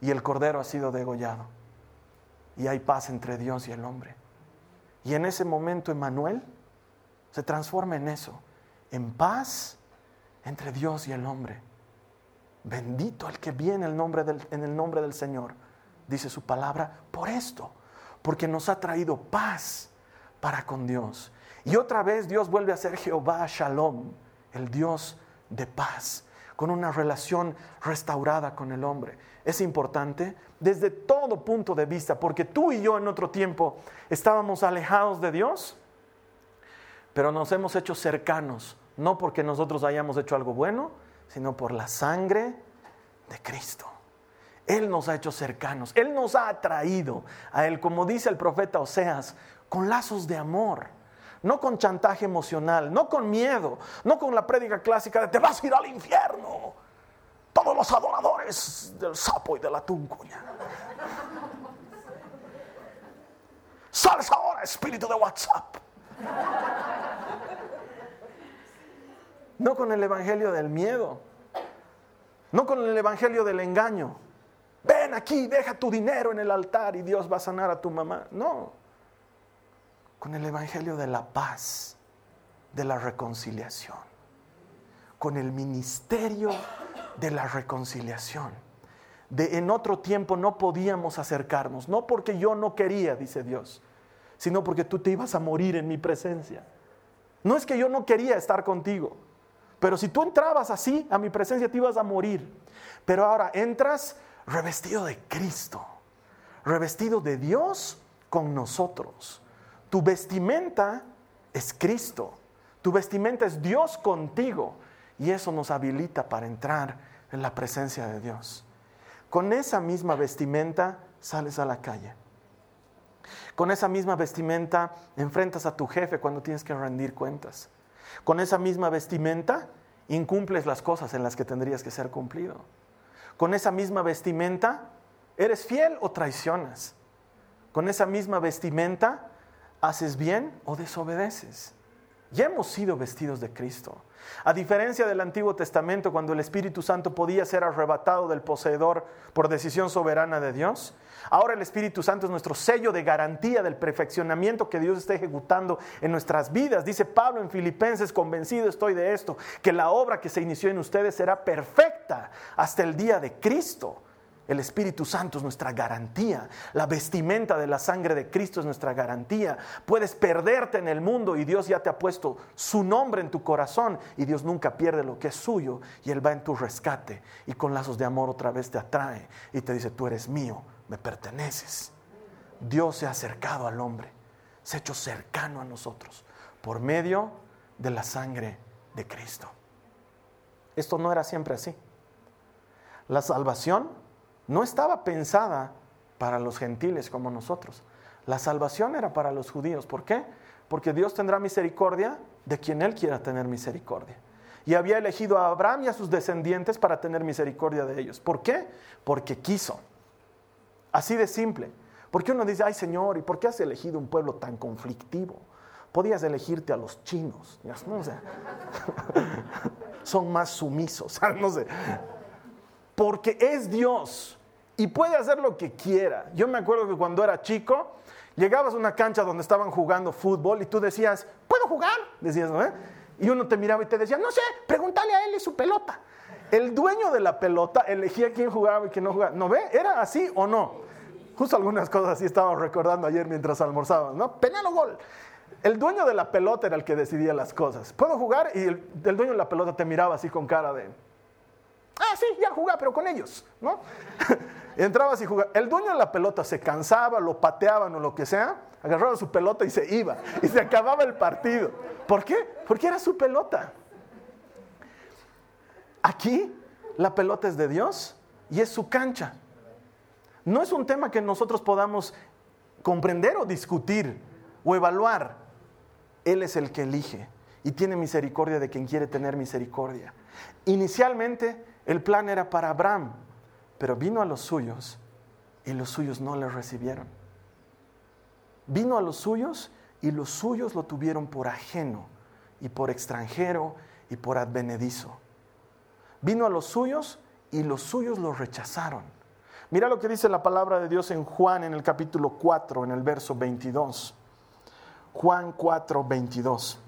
y 0.00 0.10
el 0.10 0.22
cordero 0.22 0.60
ha 0.60 0.64
sido 0.64 0.92
degollado. 0.92 1.46
Y 2.56 2.68
hay 2.68 2.78
paz 2.78 3.10
entre 3.10 3.36
Dios 3.36 3.66
y 3.68 3.72
el 3.72 3.84
hombre. 3.84 4.14
Y 5.02 5.14
en 5.14 5.26
ese 5.26 5.44
momento 5.44 5.90
Emanuel 5.90 6.42
se 7.32 7.42
transforma 7.42 7.96
en 7.96 8.08
eso 8.08 8.40
en 8.94 9.12
paz 9.12 9.76
entre 10.44 10.72
Dios 10.72 11.08
y 11.08 11.12
el 11.12 11.26
hombre. 11.26 11.60
Bendito 12.62 13.28
el 13.28 13.38
que 13.38 13.50
viene 13.50 13.86
en 13.86 14.62
el 14.62 14.76
nombre 14.76 15.02
del 15.02 15.12
Señor, 15.12 15.54
dice 16.06 16.30
su 16.30 16.42
palabra, 16.42 17.00
por 17.10 17.28
esto, 17.28 17.72
porque 18.22 18.48
nos 18.48 18.68
ha 18.68 18.80
traído 18.80 19.16
paz 19.16 19.90
para 20.40 20.64
con 20.64 20.86
Dios. 20.86 21.32
Y 21.64 21.76
otra 21.76 22.02
vez 22.02 22.28
Dios 22.28 22.48
vuelve 22.48 22.72
a 22.72 22.76
ser 22.76 22.96
Jehová 22.96 23.44
Shalom, 23.48 24.12
el 24.52 24.70
Dios 24.70 25.18
de 25.50 25.66
paz, 25.66 26.24
con 26.56 26.70
una 26.70 26.92
relación 26.92 27.56
restaurada 27.82 28.54
con 28.54 28.70
el 28.72 28.84
hombre. 28.84 29.18
Es 29.44 29.60
importante 29.60 30.36
desde 30.60 30.90
todo 30.90 31.44
punto 31.44 31.74
de 31.74 31.84
vista, 31.84 32.18
porque 32.18 32.44
tú 32.44 32.72
y 32.72 32.80
yo 32.80 32.96
en 32.96 33.08
otro 33.08 33.28
tiempo 33.28 33.76
estábamos 34.08 34.62
alejados 34.62 35.20
de 35.20 35.32
Dios, 35.32 35.76
pero 37.12 37.32
nos 37.32 37.50
hemos 37.52 37.76
hecho 37.76 37.94
cercanos 37.94 38.76
no 38.96 39.18
porque 39.18 39.42
nosotros 39.42 39.84
hayamos 39.84 40.16
hecho 40.16 40.36
algo 40.36 40.54
bueno, 40.54 40.92
sino 41.28 41.56
por 41.56 41.72
la 41.72 41.88
sangre 41.88 42.54
de 43.28 43.42
Cristo. 43.42 43.86
Él 44.66 44.88
nos 44.88 45.08
ha 45.08 45.16
hecho 45.16 45.30
cercanos, 45.30 45.92
Él 45.94 46.14
nos 46.14 46.34
ha 46.34 46.48
atraído 46.48 47.24
a 47.52 47.66
Él, 47.66 47.80
como 47.80 48.06
dice 48.06 48.30
el 48.30 48.36
profeta 48.36 48.80
Oseas, 48.80 49.36
con 49.68 49.88
lazos 49.88 50.26
de 50.26 50.36
amor, 50.38 50.86
no 51.42 51.60
con 51.60 51.76
chantaje 51.76 52.24
emocional, 52.24 52.92
no 52.92 53.08
con 53.08 53.28
miedo, 53.28 53.78
no 54.04 54.18
con 54.18 54.34
la 54.34 54.46
prédica 54.46 54.80
clásica 54.80 55.20
de 55.20 55.28
te 55.28 55.38
vas 55.38 55.62
a 55.62 55.66
ir 55.66 55.74
al 55.74 55.86
infierno. 55.86 56.72
Todos 57.52 57.76
los 57.76 57.92
adoradores 57.92 58.94
del 58.98 59.14
sapo 59.14 59.56
y 59.56 59.60
de 59.60 59.70
la 59.70 59.80
tuncuña. 59.80 60.42
Sales 63.90 64.30
ahora, 64.32 64.62
espíritu 64.62 65.06
de 65.06 65.14
WhatsApp. 65.14 65.76
No 69.58 69.76
con 69.76 69.92
el 69.92 70.02
evangelio 70.02 70.52
del 70.52 70.68
miedo. 70.68 71.20
No 72.52 72.66
con 72.66 72.84
el 72.84 72.96
evangelio 72.96 73.44
del 73.44 73.60
engaño. 73.60 74.16
Ven 74.82 75.14
aquí, 75.14 75.46
deja 75.46 75.74
tu 75.74 75.90
dinero 75.90 76.32
en 76.32 76.38
el 76.38 76.50
altar 76.50 76.94
y 76.96 77.02
Dios 77.02 77.30
va 77.30 77.38
a 77.38 77.40
sanar 77.40 77.70
a 77.70 77.80
tu 77.80 77.90
mamá. 77.90 78.26
No. 78.30 78.72
Con 80.18 80.34
el 80.34 80.44
evangelio 80.44 80.96
de 80.96 81.06
la 81.06 81.24
paz, 81.26 81.96
de 82.72 82.84
la 82.84 82.98
reconciliación. 82.98 83.96
Con 85.18 85.36
el 85.36 85.52
ministerio 85.52 86.50
de 87.16 87.30
la 87.30 87.46
reconciliación. 87.48 88.52
de 89.30 89.56
en 89.56 89.70
otro 89.70 90.00
tiempo 90.00 90.36
no 90.36 90.58
podíamos 90.58 91.18
acercarnos, 91.18 91.88
no 91.88 92.06
porque 92.06 92.38
yo 92.38 92.54
no 92.54 92.74
quería, 92.74 93.16
dice 93.16 93.42
Dios, 93.42 93.82
sino 94.36 94.62
porque 94.62 94.84
tú 94.84 94.98
te 94.98 95.10
ibas 95.10 95.34
a 95.34 95.40
morir 95.40 95.76
en 95.76 95.88
mi 95.88 95.96
presencia. 95.96 96.64
No 97.42 97.56
es 97.56 97.66
que 97.66 97.78
yo 97.78 97.88
no 97.88 98.04
quería 98.04 98.36
estar 98.36 98.64
contigo, 98.64 99.16
pero 99.84 99.98
si 99.98 100.08
tú 100.08 100.22
entrabas 100.22 100.70
así 100.70 101.06
a 101.10 101.18
mi 101.18 101.28
presencia 101.28 101.70
te 101.70 101.76
ibas 101.76 101.98
a 101.98 102.02
morir. 102.02 102.50
Pero 103.04 103.26
ahora 103.26 103.50
entras 103.52 104.16
revestido 104.46 105.04
de 105.04 105.18
Cristo, 105.28 105.84
revestido 106.64 107.20
de 107.20 107.36
Dios 107.36 107.98
con 108.30 108.54
nosotros. 108.54 109.42
Tu 109.90 110.00
vestimenta 110.00 111.02
es 111.52 111.74
Cristo, 111.74 112.32
tu 112.80 112.92
vestimenta 112.92 113.44
es 113.44 113.60
Dios 113.60 113.98
contigo 113.98 114.76
y 115.18 115.32
eso 115.32 115.52
nos 115.52 115.70
habilita 115.70 116.30
para 116.30 116.46
entrar 116.46 116.96
en 117.30 117.42
la 117.42 117.54
presencia 117.54 118.06
de 118.06 118.20
Dios. 118.20 118.64
Con 119.28 119.52
esa 119.52 119.80
misma 119.80 120.14
vestimenta 120.14 120.96
sales 121.20 121.58
a 121.58 121.66
la 121.66 121.82
calle. 121.82 122.14
Con 123.54 123.70
esa 123.70 123.88
misma 123.88 124.16
vestimenta 124.16 124.94
enfrentas 125.18 125.66
a 125.66 125.76
tu 125.76 125.86
jefe 125.86 126.20
cuando 126.20 126.40
tienes 126.40 126.64
que 126.64 126.72
rendir 126.72 127.12
cuentas. 127.12 127.68
Con 128.22 128.40
esa 128.40 128.56
misma 128.56 128.88
vestimenta 128.88 129.68
incumples 130.08 130.66
las 130.66 130.82
cosas 130.82 131.14
en 131.14 131.22
las 131.22 131.36
que 131.36 131.44
tendrías 131.44 131.82
que 131.82 131.90
ser 131.90 132.10
cumplido. 132.10 132.60
Con 133.36 133.54
esa 133.54 133.70
misma 133.70 134.02
vestimenta 134.02 134.90
eres 135.36 135.66
fiel 135.66 135.96
o 136.00 136.10
traicionas. 136.10 136.94
Con 137.72 137.88
esa 137.88 138.06
misma 138.06 138.38
vestimenta 138.38 139.28
haces 139.80 140.16
bien 140.16 140.52
o 140.64 140.76
desobedeces. 140.76 141.73
Ya 142.34 142.46
hemos 142.46 142.66
sido 142.66 142.96
vestidos 142.96 143.40
de 143.40 143.52
Cristo. 143.52 144.02
A 144.42 144.52
diferencia 144.52 145.06
del 145.06 145.20
Antiguo 145.20 145.54
Testamento, 145.54 146.10
cuando 146.10 146.32
el 146.32 146.40
Espíritu 146.40 146.82
Santo 146.82 147.14
podía 147.14 147.44
ser 147.44 147.62
arrebatado 147.62 148.26
del 148.26 148.40
poseedor 148.40 149.06
por 149.32 149.48
decisión 149.48 149.88
soberana 149.88 150.40
de 150.40 150.52
Dios, 150.52 150.96
ahora 151.30 151.54
el 151.54 151.62
Espíritu 151.62 152.02
Santo 152.02 152.26
es 152.26 152.30
nuestro 152.30 152.56
sello 152.56 152.90
de 152.90 153.04
garantía 153.04 153.62
del 153.62 153.76
perfeccionamiento 153.76 154.68
que 154.68 154.80
Dios 154.80 154.98
está 154.98 155.14
ejecutando 155.14 155.78
en 156.00 156.10
nuestras 156.10 156.52
vidas. 156.52 156.84
Dice 156.84 157.04
Pablo 157.04 157.40
en 157.40 157.50
Filipenses, 157.50 158.12
convencido 158.12 158.68
estoy 158.68 158.94
de 158.94 159.12
esto, 159.12 159.36
que 159.62 159.72
la 159.72 159.90
obra 159.90 160.20
que 160.20 160.28
se 160.28 160.40
inició 160.40 160.70
en 160.70 160.78
ustedes 160.78 161.14
será 161.14 161.44
perfecta 161.44 162.32
hasta 162.56 162.82
el 162.82 162.96
día 162.96 163.20
de 163.20 163.34
Cristo. 163.34 164.02
El 164.46 164.60
Espíritu 164.60 165.04
Santo 165.06 165.38
es 165.38 165.42
nuestra 165.42 165.72
garantía. 165.72 166.48
La 166.74 166.86
vestimenta 166.86 167.56
de 167.56 167.66
la 167.66 167.78
sangre 167.78 168.14
de 168.14 168.28
Cristo 168.28 168.60
es 168.60 168.66
nuestra 168.66 168.92
garantía. 168.92 169.56
Puedes 169.86 170.14
perderte 170.14 170.78
en 170.78 170.88
el 170.88 171.00
mundo 171.00 171.36
y 171.36 171.44
Dios 171.44 171.66
ya 171.66 171.80
te 171.80 171.88
ha 171.88 171.98
puesto 171.98 172.36
su 172.54 172.84
nombre 172.84 173.22
en 173.22 173.30
tu 173.30 173.42
corazón 173.42 173.98
y 174.16 174.26
Dios 174.26 174.44
nunca 174.44 174.76
pierde 174.76 175.02
lo 175.02 175.18
que 175.18 175.28
es 175.28 175.34
suyo 175.34 175.80
y 176.04 176.10
Él 176.10 176.24
va 176.24 176.32
en 176.32 176.44
tu 176.44 176.54
rescate 176.54 177.22
y 177.46 177.54
con 177.54 177.72
lazos 177.72 177.96
de 177.96 178.04
amor 178.04 178.28
otra 178.28 178.50
vez 178.50 178.70
te 178.70 178.78
atrae 178.78 179.28
y 179.52 179.62
te 179.62 179.72
dice, 179.72 179.90
tú 179.90 180.06
eres 180.06 180.28
mío, 180.28 180.62
me 180.88 180.98
perteneces. 180.98 181.92
Dios 182.60 182.96
se 182.96 183.06
ha 183.06 183.10
acercado 183.10 183.66
al 183.66 183.80
hombre, 183.80 184.10
se 184.62 184.76
ha 184.76 184.80
hecho 184.80 184.94
cercano 184.94 185.60
a 185.60 185.64
nosotros 185.64 186.24
por 186.60 186.80
medio 186.80 187.30
de 187.78 187.90
la 187.90 188.02
sangre 188.02 188.58
de 188.94 189.06
Cristo. 189.06 189.50
Esto 190.76 190.98
no 190.98 191.10
era 191.10 191.24
siempre 191.24 191.54
así. 191.54 191.74
La 193.08 193.22
salvación 193.22 194.03
no 194.46 194.62
estaba 194.62 195.04
pensada 195.04 195.72
para 196.18 196.38
los 196.38 196.58
gentiles 196.58 197.10
como 197.10 197.30
nosotros. 197.30 197.82
La 198.26 198.38
salvación 198.38 198.96
era 198.96 199.12
para 199.12 199.32
los 199.32 199.50
judíos. 199.50 199.86
¿Por 199.86 200.04
qué? 200.04 200.24
Porque 200.68 200.92
Dios 200.92 201.14
tendrá 201.14 201.38
misericordia 201.38 202.18
de 202.44 202.58
quien 202.58 202.82
Él 202.82 202.94
quiera 202.94 203.22
tener 203.22 203.46
misericordia. 203.46 204.16
Y 204.66 204.74
había 204.74 204.96
elegido 204.96 205.36
a 205.36 205.48
Abraham 205.48 205.84
y 205.84 205.88
a 205.88 205.92
sus 205.92 206.08
descendientes 206.08 206.78
para 206.78 207.00
tener 207.00 207.22
misericordia 207.22 207.84
de 207.84 208.00
ellos. 208.00 208.20
¿Por 208.20 208.42
qué? 208.42 208.66
Porque 209.04 209.38
quiso. 209.38 209.78
Así 210.90 211.16
de 211.16 211.26
simple. 211.26 211.70
Porque 212.10 212.32
uno 212.32 212.44
dice, 212.44 212.62
ay 212.64 212.72
Señor, 212.72 213.18
¿y 213.18 213.22
por 213.22 213.38
qué 213.38 213.48
has 213.48 213.60
elegido 213.60 213.98
un 213.98 214.06
pueblo 214.06 214.36
tan 214.36 214.56
conflictivo? 214.56 215.36
Podías 215.92 216.22
elegirte 216.22 216.72
a 216.72 216.76
los 216.76 217.02
chinos. 217.04 217.60
No 217.86 218.02
sé. 218.02 218.12
Son 220.02 220.32
más 220.32 220.50
sumisos. 220.50 221.20
No 221.40 221.50
sé 221.50 221.66
porque 222.94 223.36
es 223.40 223.70
Dios 223.70 224.38
y 224.76 224.86
puede 224.86 225.16
hacer 225.16 225.38
lo 225.38 225.56
que 225.56 225.72
quiera. 225.72 226.30
Yo 226.34 226.48
me 226.48 226.58
acuerdo 226.58 226.88
que 226.88 226.96
cuando 226.96 227.22
era 227.22 227.40
chico, 227.42 227.96
llegabas 228.36 228.74
a 228.74 228.76
una 228.76 228.94
cancha 228.94 229.22
donde 229.22 229.42
estaban 229.42 229.70
jugando 229.70 230.12
fútbol 230.12 230.62
y 230.62 230.66
tú 230.66 230.80
decías, 230.80 231.26
¿puedo 231.48 231.66
jugar? 231.66 231.96
Decías, 232.20 232.50
¿no? 232.50 232.62
Y 233.18 233.28
uno 233.28 233.46
te 233.46 233.56
miraba 233.56 233.82
y 233.82 233.86
te 233.86 233.98
decía, 233.98 234.16
no 234.16 234.30
sé, 234.30 234.40
pregúntale 234.66 235.14
a 235.14 235.26
él 235.26 235.34
y 235.36 235.40
su 235.40 235.54
pelota. 235.54 236.00
El 236.50 236.74
dueño 236.74 237.10
de 237.10 237.20
la 237.20 237.38
pelota 237.38 237.82
elegía 237.82 238.32
quién 238.32 238.50
jugaba 238.50 238.86
y 238.86 238.90
quién 238.90 239.04
no 239.04 239.12
jugaba. 239.12 239.34
¿No 239.34 239.48
ve? 239.48 239.60
¿Era 239.72 240.00
así 240.00 240.30
o 240.34 240.46
no? 240.46 240.82
Justo 241.36 241.56
algunas 241.56 241.90
cosas 241.90 242.10
así 242.10 242.24
estaba 242.24 242.54
recordando 242.54 243.06
ayer 243.06 243.26
mientras 243.26 243.60
almorzábamos, 243.60 244.14
¿no? 244.14 244.40
Penal 244.40 244.66
o 244.66 244.70
gol. 244.72 244.98
El 245.62 245.78
dueño 245.78 246.04
de 246.04 246.14
la 246.14 246.30
pelota 246.30 246.66
era 246.66 246.76
el 246.76 246.84
que 246.84 246.94
decidía 246.94 247.32
las 247.32 247.54
cosas. 247.54 247.92
¿Puedo 247.92 248.18
jugar? 248.18 248.50
Y 248.54 248.64
el 248.64 249.16
dueño 249.16 249.32
de 249.32 249.38
la 249.38 249.48
pelota 249.48 249.74
te 249.74 249.84
miraba 249.84 250.14
así 250.16 250.28
con 250.28 250.46
cara 250.46 250.72
de, 250.72 250.90
Ah, 251.98 252.16
sí, 252.18 252.26
ya 252.40 252.50
jugaba, 252.50 252.78
pero 252.78 252.92
con 252.92 253.06
ellos, 253.06 253.44
¿no? 253.60 253.80
Entrabas 254.76 255.20
y 255.22 255.26
jugabas. 255.26 255.54
El 255.54 255.68
dueño 255.68 255.92
de 255.92 255.98
la 255.98 256.10
pelota 256.10 256.42
se 256.42 256.58
cansaba, 256.58 257.20
lo 257.20 257.40
pateaban 257.40 257.94
o 257.94 258.00
lo 258.00 258.14
que 258.14 258.26
sea, 258.26 258.56
agarraba 258.82 259.16
su 259.16 259.30
pelota 259.30 259.64
y 259.64 259.70
se 259.70 259.94
iba. 259.94 260.16
Y 260.42 260.48
se 260.48 260.60
acababa 260.60 261.04
el 261.04 261.14
partido. 261.14 261.70
¿Por 262.06 262.24
qué? 262.24 262.36
Porque 262.66 262.88
era 262.88 262.98
su 262.98 263.16
pelota. 263.16 263.72
Aquí 266.02 266.52
la 266.96 267.14
pelota 267.14 267.48
es 267.48 267.56
de 267.56 267.68
Dios 267.68 268.16
y 268.50 268.60
es 268.60 268.68
su 268.68 268.88
cancha. 268.88 269.34
No 270.44 270.62
es 270.62 270.72
un 270.72 270.84
tema 270.84 271.10
que 271.10 271.22
nosotros 271.22 271.62
podamos 271.62 272.12
comprender 272.82 273.36
o 273.36 273.46
discutir 273.46 274.20
o 274.64 274.76
evaluar. 274.76 275.36
Él 276.24 276.42
es 276.42 276.56
el 276.56 276.72
que 276.72 276.82
elige 276.82 277.28
y 277.62 277.72
tiene 277.72 277.96
misericordia 277.96 278.58
de 278.58 278.68
quien 278.68 278.86
quiere 278.86 279.06
tener 279.06 279.36
misericordia. 279.36 280.12
Inicialmente 280.66 281.64
el 281.86 282.02
plan 282.02 282.28
era 282.28 282.50
para 282.50 282.70
Abraham, 282.70 283.12
pero 283.78 283.96
vino 283.96 284.22
a 284.22 284.24
los 284.24 284.40
suyos 284.40 284.98
y 285.64 285.72
los 285.72 285.90
suyos 285.90 286.20
no 286.20 286.36
le 286.36 286.48
recibieron. 286.48 287.06
Vino 288.66 288.96
a 288.96 289.02
los 289.02 289.16
suyos 289.16 289.70
y 290.00 290.10
los 290.10 290.30
suyos 290.30 290.74
lo 290.74 290.84
tuvieron 290.84 291.26
por 291.26 291.48
ajeno 291.48 292.06
y 292.60 292.68
por 292.68 292.90
extranjero 292.90 293.74
y 294.08 294.16
por 294.16 294.38
advenedizo. 294.38 295.18
Vino 296.22 296.46
a 296.46 296.50
los 296.50 296.66
suyos 296.66 297.18
y 297.50 297.62
los 297.62 297.82
suyos 297.82 298.18
lo 298.18 298.32
rechazaron. 298.32 299.02
Mira 299.70 299.88
lo 299.88 299.98
que 299.98 300.08
dice 300.08 300.28
la 300.28 300.42
palabra 300.42 300.80
de 300.80 300.88
Dios 300.88 301.10
en 301.10 301.24
Juan 301.24 301.64
en 301.64 301.74
el 301.74 301.82
capítulo 301.82 302.30
4, 302.30 302.84
en 302.84 302.90
el 302.92 303.02
verso 303.02 303.34
22. 303.34 304.14
Juan 305.12 305.52
4, 305.52 306.04
22. 306.04 306.78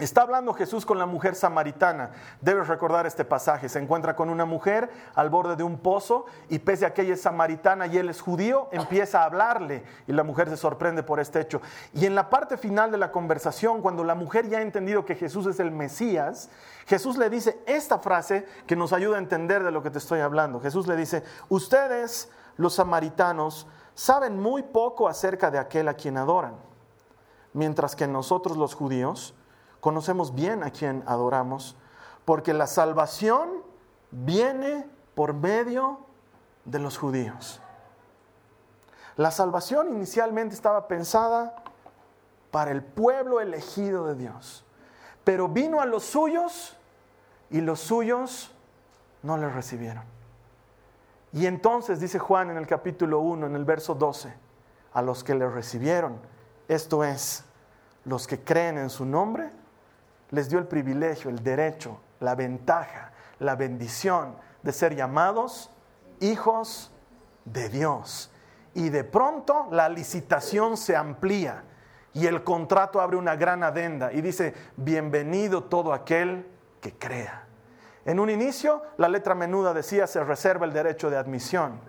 Está 0.00 0.22
hablando 0.22 0.54
Jesús 0.54 0.86
con 0.86 0.98
la 0.98 1.04
mujer 1.04 1.34
samaritana. 1.34 2.12
Debes 2.40 2.68
recordar 2.68 3.06
este 3.06 3.26
pasaje. 3.26 3.68
Se 3.68 3.78
encuentra 3.78 4.16
con 4.16 4.30
una 4.30 4.46
mujer 4.46 4.90
al 5.14 5.28
borde 5.28 5.56
de 5.56 5.62
un 5.62 5.78
pozo 5.78 6.24
y 6.48 6.58
pese 6.58 6.86
a 6.86 6.94
que 6.94 7.02
ella 7.02 7.12
es 7.12 7.20
samaritana 7.20 7.86
y 7.86 7.98
él 7.98 8.08
es 8.08 8.22
judío, 8.22 8.68
empieza 8.72 9.20
a 9.20 9.24
hablarle 9.24 9.84
y 10.06 10.12
la 10.12 10.24
mujer 10.24 10.48
se 10.48 10.56
sorprende 10.56 11.02
por 11.02 11.20
este 11.20 11.40
hecho. 11.40 11.60
Y 11.92 12.06
en 12.06 12.14
la 12.14 12.30
parte 12.30 12.56
final 12.56 12.90
de 12.90 12.96
la 12.96 13.12
conversación, 13.12 13.82
cuando 13.82 14.02
la 14.02 14.14
mujer 14.14 14.48
ya 14.48 14.58
ha 14.58 14.62
entendido 14.62 15.04
que 15.04 15.16
Jesús 15.16 15.46
es 15.46 15.60
el 15.60 15.70
Mesías, 15.70 16.48
Jesús 16.86 17.18
le 17.18 17.28
dice 17.28 17.60
esta 17.66 17.98
frase 17.98 18.46
que 18.66 18.76
nos 18.76 18.94
ayuda 18.94 19.16
a 19.16 19.20
entender 19.20 19.62
de 19.62 19.70
lo 19.70 19.82
que 19.82 19.90
te 19.90 19.98
estoy 19.98 20.20
hablando. 20.20 20.60
Jesús 20.60 20.86
le 20.86 20.96
dice, 20.96 21.24
ustedes, 21.50 22.30
los 22.56 22.74
samaritanos, 22.74 23.66
saben 23.94 24.40
muy 24.40 24.62
poco 24.62 25.08
acerca 25.08 25.50
de 25.50 25.58
aquel 25.58 25.88
a 25.88 25.94
quien 25.94 26.16
adoran, 26.16 26.54
mientras 27.52 27.94
que 27.94 28.06
nosotros 28.06 28.56
los 28.56 28.74
judíos, 28.74 29.34
conocemos 29.80 30.34
bien 30.34 30.62
a 30.62 30.70
quien 30.70 31.02
adoramos, 31.06 31.76
porque 32.24 32.52
la 32.52 32.66
salvación 32.66 33.48
viene 34.10 34.86
por 35.14 35.34
medio 35.34 36.00
de 36.64 36.78
los 36.78 36.98
judíos. 36.98 37.60
La 39.16 39.30
salvación 39.30 39.88
inicialmente 39.88 40.54
estaba 40.54 40.88
pensada 40.88 41.56
para 42.50 42.70
el 42.70 42.82
pueblo 42.82 43.40
elegido 43.40 44.06
de 44.06 44.14
Dios, 44.14 44.64
pero 45.24 45.48
vino 45.48 45.80
a 45.80 45.86
los 45.86 46.04
suyos 46.04 46.76
y 47.50 47.60
los 47.60 47.80
suyos 47.80 48.54
no 49.22 49.36
le 49.36 49.48
recibieron. 49.48 50.04
Y 51.32 51.46
entonces 51.46 52.00
dice 52.00 52.18
Juan 52.18 52.50
en 52.50 52.56
el 52.56 52.66
capítulo 52.66 53.20
1, 53.20 53.46
en 53.46 53.56
el 53.56 53.64
verso 53.64 53.94
12, 53.94 54.32
a 54.92 55.02
los 55.02 55.22
que 55.22 55.34
le 55.34 55.48
recibieron, 55.48 56.18
esto 56.66 57.04
es, 57.04 57.44
los 58.04 58.26
que 58.26 58.42
creen 58.42 58.78
en 58.78 58.90
su 58.90 59.04
nombre, 59.04 59.50
les 60.30 60.48
dio 60.48 60.58
el 60.58 60.66
privilegio, 60.66 61.30
el 61.30 61.42
derecho, 61.42 62.00
la 62.20 62.34
ventaja, 62.34 63.12
la 63.38 63.56
bendición 63.56 64.36
de 64.62 64.72
ser 64.72 64.94
llamados 64.94 65.70
hijos 66.20 66.92
de 67.44 67.68
Dios. 67.68 68.30
Y 68.74 68.90
de 68.90 69.04
pronto 69.04 69.66
la 69.70 69.88
licitación 69.88 70.76
se 70.76 70.96
amplía 70.96 71.64
y 72.12 72.26
el 72.26 72.44
contrato 72.44 73.00
abre 73.00 73.16
una 73.16 73.36
gran 73.36 73.62
adenda 73.62 74.12
y 74.12 74.20
dice, 74.20 74.54
bienvenido 74.76 75.64
todo 75.64 75.92
aquel 75.92 76.46
que 76.80 76.96
crea. 76.96 77.46
En 78.04 78.18
un 78.18 78.30
inicio, 78.30 78.82
la 78.96 79.08
letra 79.08 79.34
menuda 79.34 79.74
decía 79.74 80.06
se 80.06 80.22
reserva 80.24 80.66
el 80.66 80.72
derecho 80.72 81.10
de 81.10 81.16
admisión. 81.16 81.80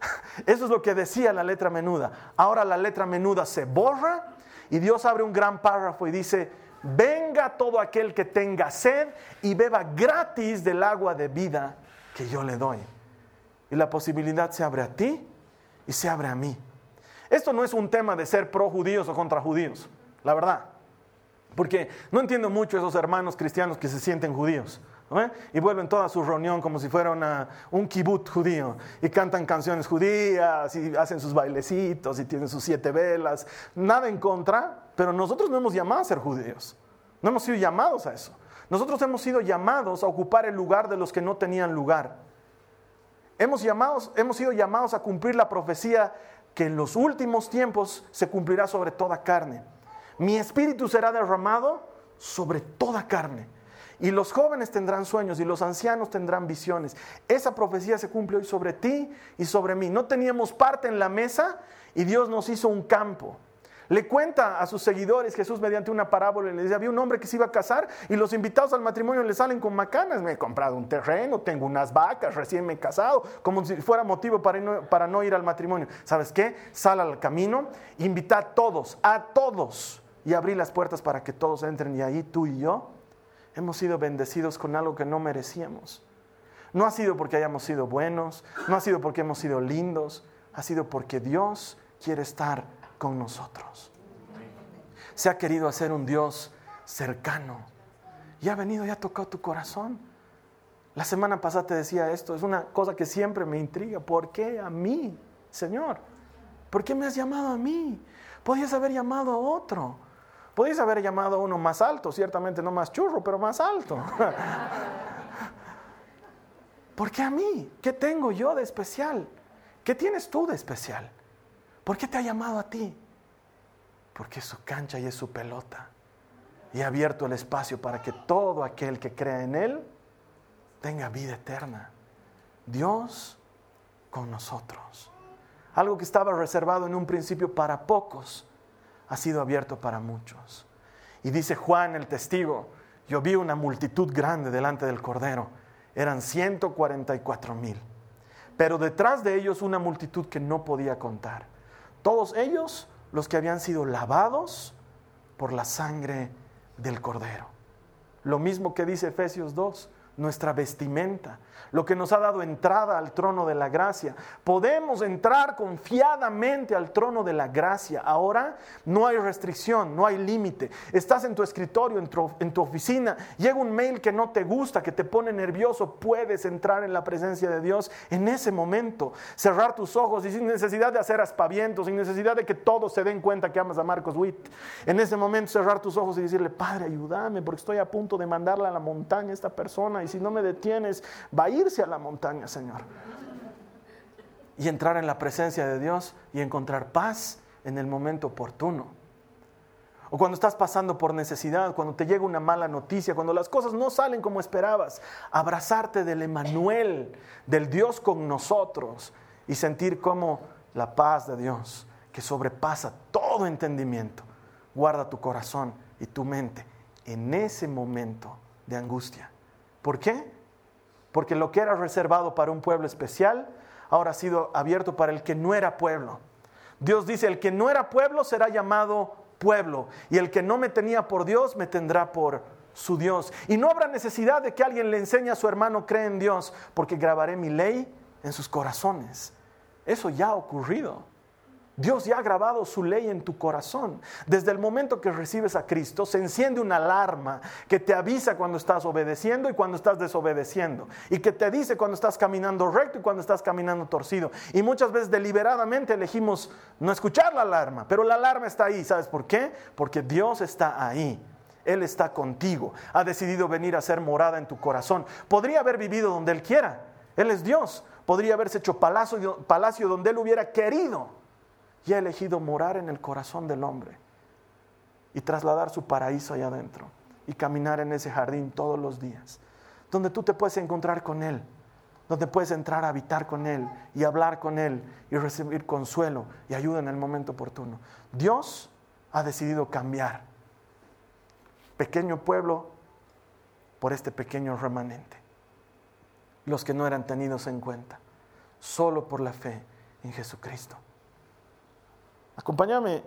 Eso 0.46 0.64
es 0.64 0.70
lo 0.70 0.82
que 0.82 0.94
decía 0.94 1.32
la 1.32 1.42
letra 1.44 1.70
menuda. 1.70 2.32
Ahora 2.36 2.64
la 2.64 2.76
letra 2.76 3.06
menuda 3.06 3.46
se 3.46 3.64
borra 3.64 4.36
y 4.70 4.78
Dios 4.78 5.04
abre 5.04 5.22
un 5.22 5.32
gran 5.32 5.60
párrafo 5.60 6.06
y 6.06 6.10
dice, 6.10 6.50
venga 6.86 7.56
todo 7.56 7.80
aquel 7.80 8.14
que 8.14 8.24
tenga 8.24 8.70
sed 8.70 9.08
y 9.42 9.54
beba 9.54 9.82
gratis 9.84 10.62
del 10.62 10.82
agua 10.82 11.14
de 11.14 11.28
vida 11.28 11.76
que 12.14 12.28
yo 12.28 12.42
le 12.42 12.56
doy. 12.56 12.78
Y 13.70 13.76
la 13.76 13.90
posibilidad 13.90 14.50
se 14.50 14.62
abre 14.64 14.82
a 14.82 14.88
ti 14.94 15.26
y 15.86 15.92
se 15.92 16.08
abre 16.08 16.28
a 16.28 16.34
mí. 16.34 16.56
Esto 17.28 17.52
no 17.52 17.64
es 17.64 17.74
un 17.74 17.90
tema 17.90 18.14
de 18.16 18.24
ser 18.26 18.50
pro 18.50 18.70
judíos 18.70 19.08
o 19.08 19.14
contra 19.14 19.40
judíos, 19.40 19.88
la 20.22 20.34
verdad. 20.34 20.64
Porque 21.54 21.88
no 22.10 22.20
entiendo 22.20 22.50
mucho 22.50 22.76
esos 22.76 22.94
hermanos 22.94 23.36
cristianos 23.36 23.78
que 23.78 23.88
se 23.88 23.98
sienten 23.98 24.34
judíos. 24.34 24.80
Y 25.52 25.60
vuelven 25.60 25.88
toda 25.88 26.08
su 26.08 26.22
reunión 26.22 26.60
como 26.60 26.78
si 26.78 26.88
fuera 26.88 27.48
un 27.70 27.88
kibut 27.88 28.28
judío. 28.28 28.76
Y 29.00 29.08
cantan 29.08 29.46
canciones 29.46 29.86
judías 29.86 30.74
y 30.74 30.96
hacen 30.96 31.20
sus 31.20 31.32
bailecitos 31.32 32.18
y 32.18 32.24
tienen 32.24 32.48
sus 32.48 32.64
siete 32.64 32.90
velas. 32.90 33.46
Nada 33.74 34.08
en 34.08 34.18
contra, 34.18 34.90
pero 34.96 35.12
nosotros 35.12 35.48
no 35.48 35.58
hemos 35.58 35.72
llamado 35.72 36.00
a 36.00 36.04
ser 36.04 36.18
judíos. 36.18 36.76
No 37.22 37.30
hemos 37.30 37.44
sido 37.44 37.56
llamados 37.56 38.06
a 38.06 38.14
eso. 38.14 38.36
Nosotros 38.68 39.00
hemos 39.02 39.22
sido 39.22 39.40
llamados 39.40 40.02
a 40.02 40.06
ocupar 40.06 40.46
el 40.46 40.54
lugar 40.54 40.88
de 40.88 40.96
los 40.96 41.12
que 41.12 41.22
no 41.22 41.36
tenían 41.36 41.72
lugar. 41.72 42.16
Hemos, 43.38 43.62
llamados, 43.62 44.10
hemos 44.16 44.36
sido 44.36 44.52
llamados 44.52 44.94
a 44.94 45.00
cumplir 45.00 45.36
la 45.36 45.48
profecía 45.48 46.14
que 46.54 46.64
en 46.64 46.76
los 46.76 46.96
últimos 46.96 47.50
tiempos 47.50 48.04
se 48.10 48.28
cumplirá 48.28 48.66
sobre 48.66 48.90
toda 48.90 49.22
carne. 49.22 49.62
Mi 50.18 50.36
espíritu 50.36 50.88
será 50.88 51.12
derramado 51.12 51.86
sobre 52.16 52.60
toda 52.60 53.06
carne. 53.06 53.46
Y 53.98 54.10
los 54.10 54.32
jóvenes 54.32 54.70
tendrán 54.70 55.04
sueños 55.06 55.40
y 55.40 55.44
los 55.44 55.62
ancianos 55.62 56.10
tendrán 56.10 56.46
visiones. 56.46 56.96
Esa 57.28 57.54
profecía 57.54 57.96
se 57.96 58.10
cumple 58.10 58.38
hoy 58.38 58.44
sobre 58.44 58.72
ti 58.72 59.10
y 59.38 59.44
sobre 59.46 59.74
mí. 59.74 59.88
No 59.88 60.04
teníamos 60.04 60.52
parte 60.52 60.88
en 60.88 60.98
la 60.98 61.08
mesa 61.08 61.60
y 61.94 62.04
Dios 62.04 62.28
nos 62.28 62.48
hizo 62.48 62.68
un 62.68 62.82
campo. 62.82 63.38
Le 63.88 64.08
cuenta 64.08 64.58
a 64.60 64.66
sus 64.66 64.82
seguidores 64.82 65.34
Jesús 65.36 65.60
mediante 65.60 65.92
una 65.92 66.10
parábola, 66.10 66.52
le 66.52 66.64
dice, 66.64 66.74
había 66.74 66.90
un 66.90 66.98
hombre 66.98 67.20
que 67.20 67.28
se 67.28 67.36
iba 67.36 67.46
a 67.46 67.52
casar 67.52 67.86
y 68.08 68.16
los 68.16 68.32
invitados 68.32 68.72
al 68.72 68.80
matrimonio 68.80 69.22
le 69.22 69.32
salen 69.32 69.60
con 69.60 69.74
macanas, 69.74 70.22
me 70.22 70.32
he 70.32 70.38
comprado 70.38 70.76
un 70.76 70.88
terreno, 70.88 71.40
tengo 71.40 71.66
unas 71.66 71.92
vacas, 71.92 72.34
recién 72.34 72.66
me 72.66 72.72
he 72.72 72.78
casado, 72.78 73.22
como 73.42 73.64
si 73.64 73.76
fuera 73.76 74.02
motivo 74.02 74.42
para 74.42 74.58
no, 74.58 74.82
para 74.82 75.06
no 75.06 75.22
ir 75.22 75.34
al 75.36 75.44
matrimonio. 75.44 75.86
¿Sabes 76.02 76.32
qué? 76.32 76.56
Sal 76.72 76.98
al 76.98 77.20
camino, 77.20 77.68
invita 77.98 78.38
a 78.38 78.42
todos, 78.54 78.98
a 79.04 79.26
todos, 79.32 80.02
y 80.24 80.34
abrí 80.34 80.56
las 80.56 80.72
puertas 80.72 81.00
para 81.00 81.22
que 81.22 81.32
todos 81.32 81.62
entren 81.62 81.94
y 81.94 82.02
ahí 82.02 82.24
tú 82.24 82.48
y 82.48 82.58
yo 82.58 82.95
hemos 83.56 83.78
sido 83.78 83.98
bendecidos 83.98 84.58
con 84.58 84.76
algo 84.76 84.94
que 84.94 85.04
no 85.04 85.18
merecíamos. 85.18 86.04
No 86.72 86.84
ha 86.84 86.90
sido 86.90 87.16
porque 87.16 87.36
hayamos 87.36 87.62
sido 87.64 87.86
buenos, 87.86 88.44
no 88.68 88.76
ha 88.76 88.80
sido 88.80 89.00
porque 89.00 89.22
hemos 89.22 89.38
sido 89.38 89.60
lindos, 89.60 90.24
ha 90.52 90.62
sido 90.62 90.88
porque 90.88 91.20
Dios 91.20 91.78
quiere 92.02 92.22
estar 92.22 92.64
con 92.98 93.18
nosotros. 93.18 93.90
Se 95.14 95.30
ha 95.30 95.38
querido 95.38 95.68
hacer 95.68 95.90
un 95.90 96.04
Dios 96.04 96.52
cercano 96.84 97.64
y 98.40 98.50
ha 98.50 98.54
venido 98.54 98.84
y 98.84 98.90
ha 98.90 99.00
tocado 99.00 99.28
tu 99.28 99.40
corazón. 99.40 99.98
La 100.94 101.04
semana 101.04 101.40
pasada 101.40 101.66
te 101.66 101.74
decía 101.74 102.10
esto, 102.10 102.34
es 102.34 102.42
una 102.42 102.64
cosa 102.64 102.94
que 102.94 103.06
siempre 103.06 103.46
me 103.46 103.58
intriga. 103.58 104.00
¿Por 104.00 104.32
qué 104.32 104.60
a 104.60 104.68
mí, 104.68 105.18
Señor? 105.50 105.98
¿Por 106.70 106.84
qué 106.84 106.94
me 106.94 107.06
has 107.06 107.14
llamado 107.14 107.48
a 107.48 107.56
mí? 107.56 108.02
Podías 108.42 108.72
haber 108.74 108.92
llamado 108.92 109.32
a 109.32 109.38
otro. 109.38 109.96
Podéis 110.56 110.78
haber 110.78 111.02
llamado 111.02 111.36
a 111.36 111.38
uno 111.38 111.58
más 111.58 111.82
alto, 111.82 112.10
ciertamente 112.10 112.62
no 112.62 112.70
más 112.70 112.90
churro, 112.90 113.22
pero 113.22 113.38
más 113.38 113.60
alto. 113.60 114.02
¿Por 116.96 117.10
qué 117.10 117.22
a 117.22 117.28
mí? 117.28 117.72
¿Qué 117.82 117.92
tengo 117.92 118.32
yo 118.32 118.54
de 118.54 118.62
especial? 118.62 119.28
¿Qué 119.84 119.94
tienes 119.94 120.30
tú 120.30 120.46
de 120.46 120.54
especial? 120.54 121.10
¿Por 121.84 121.98
qué 121.98 122.08
te 122.08 122.16
ha 122.16 122.22
llamado 122.22 122.58
a 122.58 122.62
ti? 122.62 122.96
Porque 124.14 124.38
es 124.38 124.46
su 124.46 124.64
cancha 124.64 124.98
y 124.98 125.04
es 125.04 125.14
su 125.14 125.30
pelota. 125.30 125.90
Y 126.72 126.80
ha 126.80 126.86
abierto 126.86 127.26
el 127.26 127.34
espacio 127.34 127.78
para 127.78 128.00
que 128.00 128.12
todo 128.12 128.64
aquel 128.64 128.98
que 128.98 129.14
crea 129.14 129.42
en 129.42 129.56
Él 129.56 129.86
tenga 130.80 131.10
vida 131.10 131.34
eterna. 131.34 131.90
Dios 132.64 133.36
con 134.08 134.30
nosotros. 134.30 135.10
Algo 135.74 135.98
que 135.98 136.04
estaba 136.04 136.32
reservado 136.32 136.86
en 136.86 136.94
un 136.94 137.04
principio 137.04 137.54
para 137.54 137.86
pocos 137.86 138.48
ha 139.08 139.16
sido 139.16 139.40
abierto 139.40 139.80
para 139.80 140.00
muchos. 140.00 140.66
Y 141.22 141.30
dice 141.30 141.54
Juan 141.54 141.96
el 141.96 142.06
testigo, 142.06 142.68
yo 143.08 143.20
vi 143.20 143.34
una 143.34 143.54
multitud 143.54 144.12
grande 144.12 144.50
delante 144.50 144.86
del 144.86 145.00
Cordero, 145.00 145.48
eran 145.94 146.20
144 146.22 147.54
mil, 147.54 147.80
pero 148.56 148.78
detrás 148.78 149.24
de 149.24 149.34
ellos 149.34 149.62
una 149.62 149.78
multitud 149.78 150.26
que 150.26 150.40
no 150.40 150.64
podía 150.64 150.98
contar. 150.98 151.46
Todos 152.02 152.34
ellos 152.36 152.88
los 153.12 153.28
que 153.28 153.36
habían 153.36 153.60
sido 153.60 153.84
lavados 153.84 154.74
por 155.36 155.52
la 155.52 155.64
sangre 155.64 156.30
del 156.76 157.00
Cordero. 157.00 157.46
Lo 158.24 158.38
mismo 158.38 158.74
que 158.74 158.84
dice 158.84 159.08
Efesios 159.08 159.54
2, 159.54 159.88
nuestra 160.16 160.52
vestimenta, 160.52 161.38
lo 161.72 161.84
que 161.84 161.96
nos 161.96 162.12
ha 162.12 162.18
dado 162.18 162.42
entrada 162.42 162.96
al 162.96 163.12
trono 163.12 163.44
de 163.44 163.54
la 163.54 163.68
gracia. 163.68 164.14
Podemos 164.44 165.02
entrar 165.02 165.56
confiadamente 165.56 166.74
al 166.74 166.90
trono 166.90 167.22
de 167.22 167.32
la 167.32 167.48
gracia. 167.48 168.00
Ahora 168.00 168.56
no 168.84 169.06
hay 169.06 169.18
restricción, 169.18 169.94
no 169.94 170.06
hay 170.06 170.16
límite. 170.16 170.70
Estás 170.92 171.24
en 171.24 171.34
tu 171.34 171.42
escritorio, 171.42 171.98
en 171.98 172.52
tu, 172.52 172.62
oficina, 172.62 173.16
llega 173.36 173.56
un 173.56 173.72
mail 173.72 174.00
que 174.00 174.12
no 174.12 174.30
te 174.30 174.44
gusta, 174.44 174.82
que 174.82 174.92
te 174.92 175.04
pone 175.04 175.32
nervioso, 175.32 175.96
puedes 175.96 176.44
entrar 176.44 176.82
en 176.84 176.92
la 176.92 177.04
presencia 177.04 177.50
de 177.50 177.60
Dios 177.60 177.90
en 178.10 178.28
ese 178.28 178.52
momento, 178.52 179.12
cerrar 179.34 179.74
tus 179.74 179.96
ojos 179.96 180.24
y 180.24 180.32
sin 180.32 180.46
necesidad 180.46 180.92
de 180.92 180.98
hacer 180.98 181.20
aspavientos, 181.20 181.86
sin 181.86 181.96
necesidad 181.96 182.36
de 182.36 182.46
que 182.46 182.54
todos 182.54 182.94
se 182.94 183.04
den 183.04 183.20
cuenta 183.20 183.52
que 183.52 183.60
amas 183.60 183.78
a 183.78 183.84
Marcos 183.84 184.16
Witt. 184.16 184.48
En 184.86 184.98
ese 185.00 185.16
momento 185.16 185.52
cerrar 185.52 185.80
tus 185.80 185.96
ojos 185.96 186.16
y 186.18 186.22
decirle, 186.22 186.48
Padre, 186.48 186.86
ayúdame 186.86 187.42
porque 187.42 187.60
estoy 187.60 187.78
a 187.78 187.90
punto 187.90 188.16
de 188.16 188.26
mandarle 188.26 188.66
a 188.66 188.70
la 188.70 188.80
montaña 188.80 189.30
a 189.30 189.34
esta 189.34 189.50
persona 189.50 190.05
y 190.06 190.08
si 190.08 190.18
no 190.18 190.30
me 190.30 190.42
detienes, 190.42 191.04
va 191.36 191.44
a 191.44 191.50
irse 191.50 191.82
a 191.82 191.86
la 191.86 191.98
montaña, 191.98 192.48
Señor. 192.48 192.82
Y 194.56 194.68
entrar 194.68 194.96
en 194.96 195.06
la 195.06 195.18
presencia 195.18 195.66
de 195.66 195.78
Dios 195.78 196.14
y 196.32 196.40
encontrar 196.40 196.92
paz 196.92 197.40
en 197.64 197.76
el 197.76 197.86
momento 197.86 198.28
oportuno. 198.28 198.86
O 200.10 200.18
cuando 200.18 200.34
estás 200.34 200.54
pasando 200.54 200.96
por 200.96 201.12
necesidad, 201.12 201.74
cuando 201.74 201.94
te 201.94 202.06
llega 202.06 202.24
una 202.24 202.40
mala 202.40 202.68
noticia, 202.68 203.14
cuando 203.14 203.32
las 203.32 203.48
cosas 203.48 203.72
no 203.72 203.90
salen 203.90 204.22
como 204.22 204.40
esperabas, 204.40 205.02
abrazarte 205.30 206.04
del 206.04 206.22
Emanuel, 206.22 207.12
del 207.46 207.68
Dios 207.68 208.00
con 208.00 208.28
nosotros 208.28 209.12
y 209.48 209.56
sentir 209.56 210.00
como 210.00 210.40
la 210.74 210.94
paz 210.94 211.26
de 211.26 211.36
Dios, 211.36 211.86
que 212.12 212.20
sobrepasa 212.20 212.92
todo 213.10 213.46
entendimiento, 213.46 214.22
guarda 214.74 215.10
tu 215.10 215.20
corazón 215.20 215.74
y 215.98 216.06
tu 216.06 216.24
mente 216.24 216.64
en 217.04 217.34
ese 217.34 217.66
momento 217.66 218.36
de 218.66 218.76
angustia. 218.76 219.30
¿Por 219.86 220.00
qué? 220.00 220.28
Porque 221.12 221.36
lo 221.36 221.52
que 221.52 221.60
era 221.60 221.76
reservado 221.76 222.34
para 222.34 222.50
un 222.50 222.60
pueblo 222.60 222.88
especial 222.88 223.46
ahora 223.88 224.10
ha 224.10 224.14
sido 224.14 224.50
abierto 224.52 224.96
para 224.96 225.12
el 225.12 225.22
que 225.22 225.36
no 225.36 225.54
era 225.54 225.76
pueblo. 225.76 226.18
Dios 226.80 227.06
dice, 227.06 227.28
el 227.28 227.38
que 227.38 227.52
no 227.52 227.70
era 227.70 227.88
pueblo 227.88 228.24
será 228.24 228.48
llamado 228.48 229.14
pueblo 229.38 229.86
y 230.10 230.18
el 230.18 230.32
que 230.32 230.42
no 230.42 230.58
me 230.58 230.70
tenía 230.70 231.06
por 231.06 231.24
Dios 231.24 231.54
me 231.54 231.68
tendrá 231.68 232.10
por 232.10 232.42
su 232.72 232.98
Dios. 232.98 233.32
Y 233.46 233.58
no 233.58 233.70
habrá 233.70 233.86
necesidad 233.86 234.42
de 234.42 234.54
que 234.54 234.64
alguien 234.64 234.90
le 234.90 234.98
enseñe 234.98 235.30
a 235.30 235.36
su 235.36 235.46
hermano 235.46 235.86
cree 235.86 236.06
en 236.06 236.18
Dios, 236.18 236.52
porque 236.74 236.96
grabaré 236.96 237.36
mi 237.36 237.50
ley 237.50 237.86
en 238.24 238.32
sus 238.32 238.48
corazones. 238.48 239.34
Eso 239.84 240.10
ya 240.10 240.30
ha 240.30 240.34
ocurrido. 240.34 241.04
Dios 241.76 242.06
ya 242.06 242.18
ha 242.18 242.22
grabado 242.22 242.64
su 242.64 242.82
ley 242.82 243.08
en 243.08 243.20
tu 243.20 243.36
corazón. 243.36 244.00
Desde 244.26 244.50
el 244.50 244.58
momento 244.58 244.98
que 245.00 245.12
recibes 245.12 245.56
a 245.56 245.66
Cristo, 245.66 246.06
se 246.06 246.16
enciende 246.16 246.60
una 246.60 246.76
alarma 246.76 247.42
que 247.68 247.78
te 247.78 247.92
avisa 247.92 248.36
cuando 248.36 248.56
estás 248.56 248.86
obedeciendo 248.86 249.50
y 249.50 249.52
cuando 249.52 249.76
estás 249.76 249.98
desobedeciendo. 249.98 250.88
Y 251.10 251.18
que 251.18 251.32
te 251.32 251.50
dice 251.50 251.76
cuando 251.76 251.94
estás 251.94 252.16
caminando 252.16 252.70
recto 252.70 252.98
y 252.98 253.02
cuando 253.02 253.20
estás 253.20 253.42
caminando 253.42 253.86
torcido. 253.86 254.30
Y 254.54 254.62
muchas 254.62 254.90
veces 254.90 255.10
deliberadamente 255.10 255.92
elegimos 255.92 256.50
no 256.80 256.90
escuchar 256.90 257.34
la 257.34 257.42
alarma, 257.42 257.86
pero 257.86 258.04
la 258.04 258.14
alarma 258.14 258.46
está 258.46 258.64
ahí. 258.64 258.82
¿Sabes 258.82 259.06
por 259.06 259.26
qué? 259.26 259.52
Porque 259.74 260.00
Dios 260.00 260.40
está 260.40 260.86
ahí. 260.86 261.22
Él 261.66 261.82
está 261.82 262.10
contigo. 262.14 262.72
Ha 262.94 263.04
decidido 263.04 263.48
venir 263.48 263.76
a 263.76 263.82
ser 263.82 264.00
morada 264.00 264.38
en 264.38 264.46
tu 264.46 264.58
corazón. 264.58 265.04
Podría 265.28 265.60
haber 265.60 265.76
vivido 265.76 266.10
donde 266.10 266.32
Él 266.32 266.42
quiera. 266.42 266.86
Él 267.16 267.30
es 267.30 267.44
Dios. 267.44 267.84
Podría 268.06 268.32
haberse 268.32 268.58
hecho 268.58 268.78
palacio, 268.78 269.38
palacio 269.46 269.88
donde 269.88 270.10
Él 270.10 270.18
hubiera 270.18 270.52
querido 270.52 271.15
y 271.86 271.92
ha 271.92 271.98
elegido 271.98 272.40
morar 272.40 272.76
en 272.76 272.88
el 272.88 273.00
corazón 273.00 273.46
del 273.46 273.64
hombre 273.64 273.96
y 275.14 275.20
trasladar 275.20 275.70
su 275.70 275.86
paraíso 275.86 276.34
allá 276.34 276.48
adentro 276.48 276.88
y 277.26 277.32
caminar 277.32 277.80
en 277.80 277.92
ese 277.92 278.10
jardín 278.10 278.50
todos 278.50 278.78
los 278.78 279.00
días, 279.00 279.38
donde 279.90 280.10
tú 280.10 280.22
te 280.22 280.34
puedes 280.34 280.56
encontrar 280.58 281.02
con 281.02 281.22
Él, 281.22 281.40
donde 282.08 282.26
puedes 282.26 282.50
entrar 282.50 282.84
a 282.84 282.88
habitar 282.88 283.26
con 283.26 283.46
Él 283.46 283.68
y 283.94 284.04
hablar 284.04 284.40
con 284.40 284.58
Él 284.58 284.82
y 285.10 285.16
recibir 285.16 285.64
consuelo 285.64 286.26
y 286.48 286.54
ayuda 286.54 286.80
en 286.80 286.88
el 286.88 286.96
momento 286.96 287.32
oportuno. 287.32 287.78
Dios 288.12 288.68
ha 289.12 289.22
decidido 289.22 289.70
cambiar 289.70 290.22
pequeño 291.76 292.18
pueblo 292.24 292.70
por 293.78 293.92
este 293.92 294.10
pequeño 294.10 294.56
remanente. 294.56 295.16
los 296.46 296.64
que 296.64 296.74
no 296.74 296.86
eran 296.86 297.04
tenidos 297.04 297.48
en 297.48 297.60
cuenta, 297.60 297.98
solo 298.60 299.08
por 299.08 299.20
la 299.20 299.32
fe 299.32 299.60
en 300.04 300.12
Jesucristo. 300.12 300.76
Acompáñame 302.36 303.02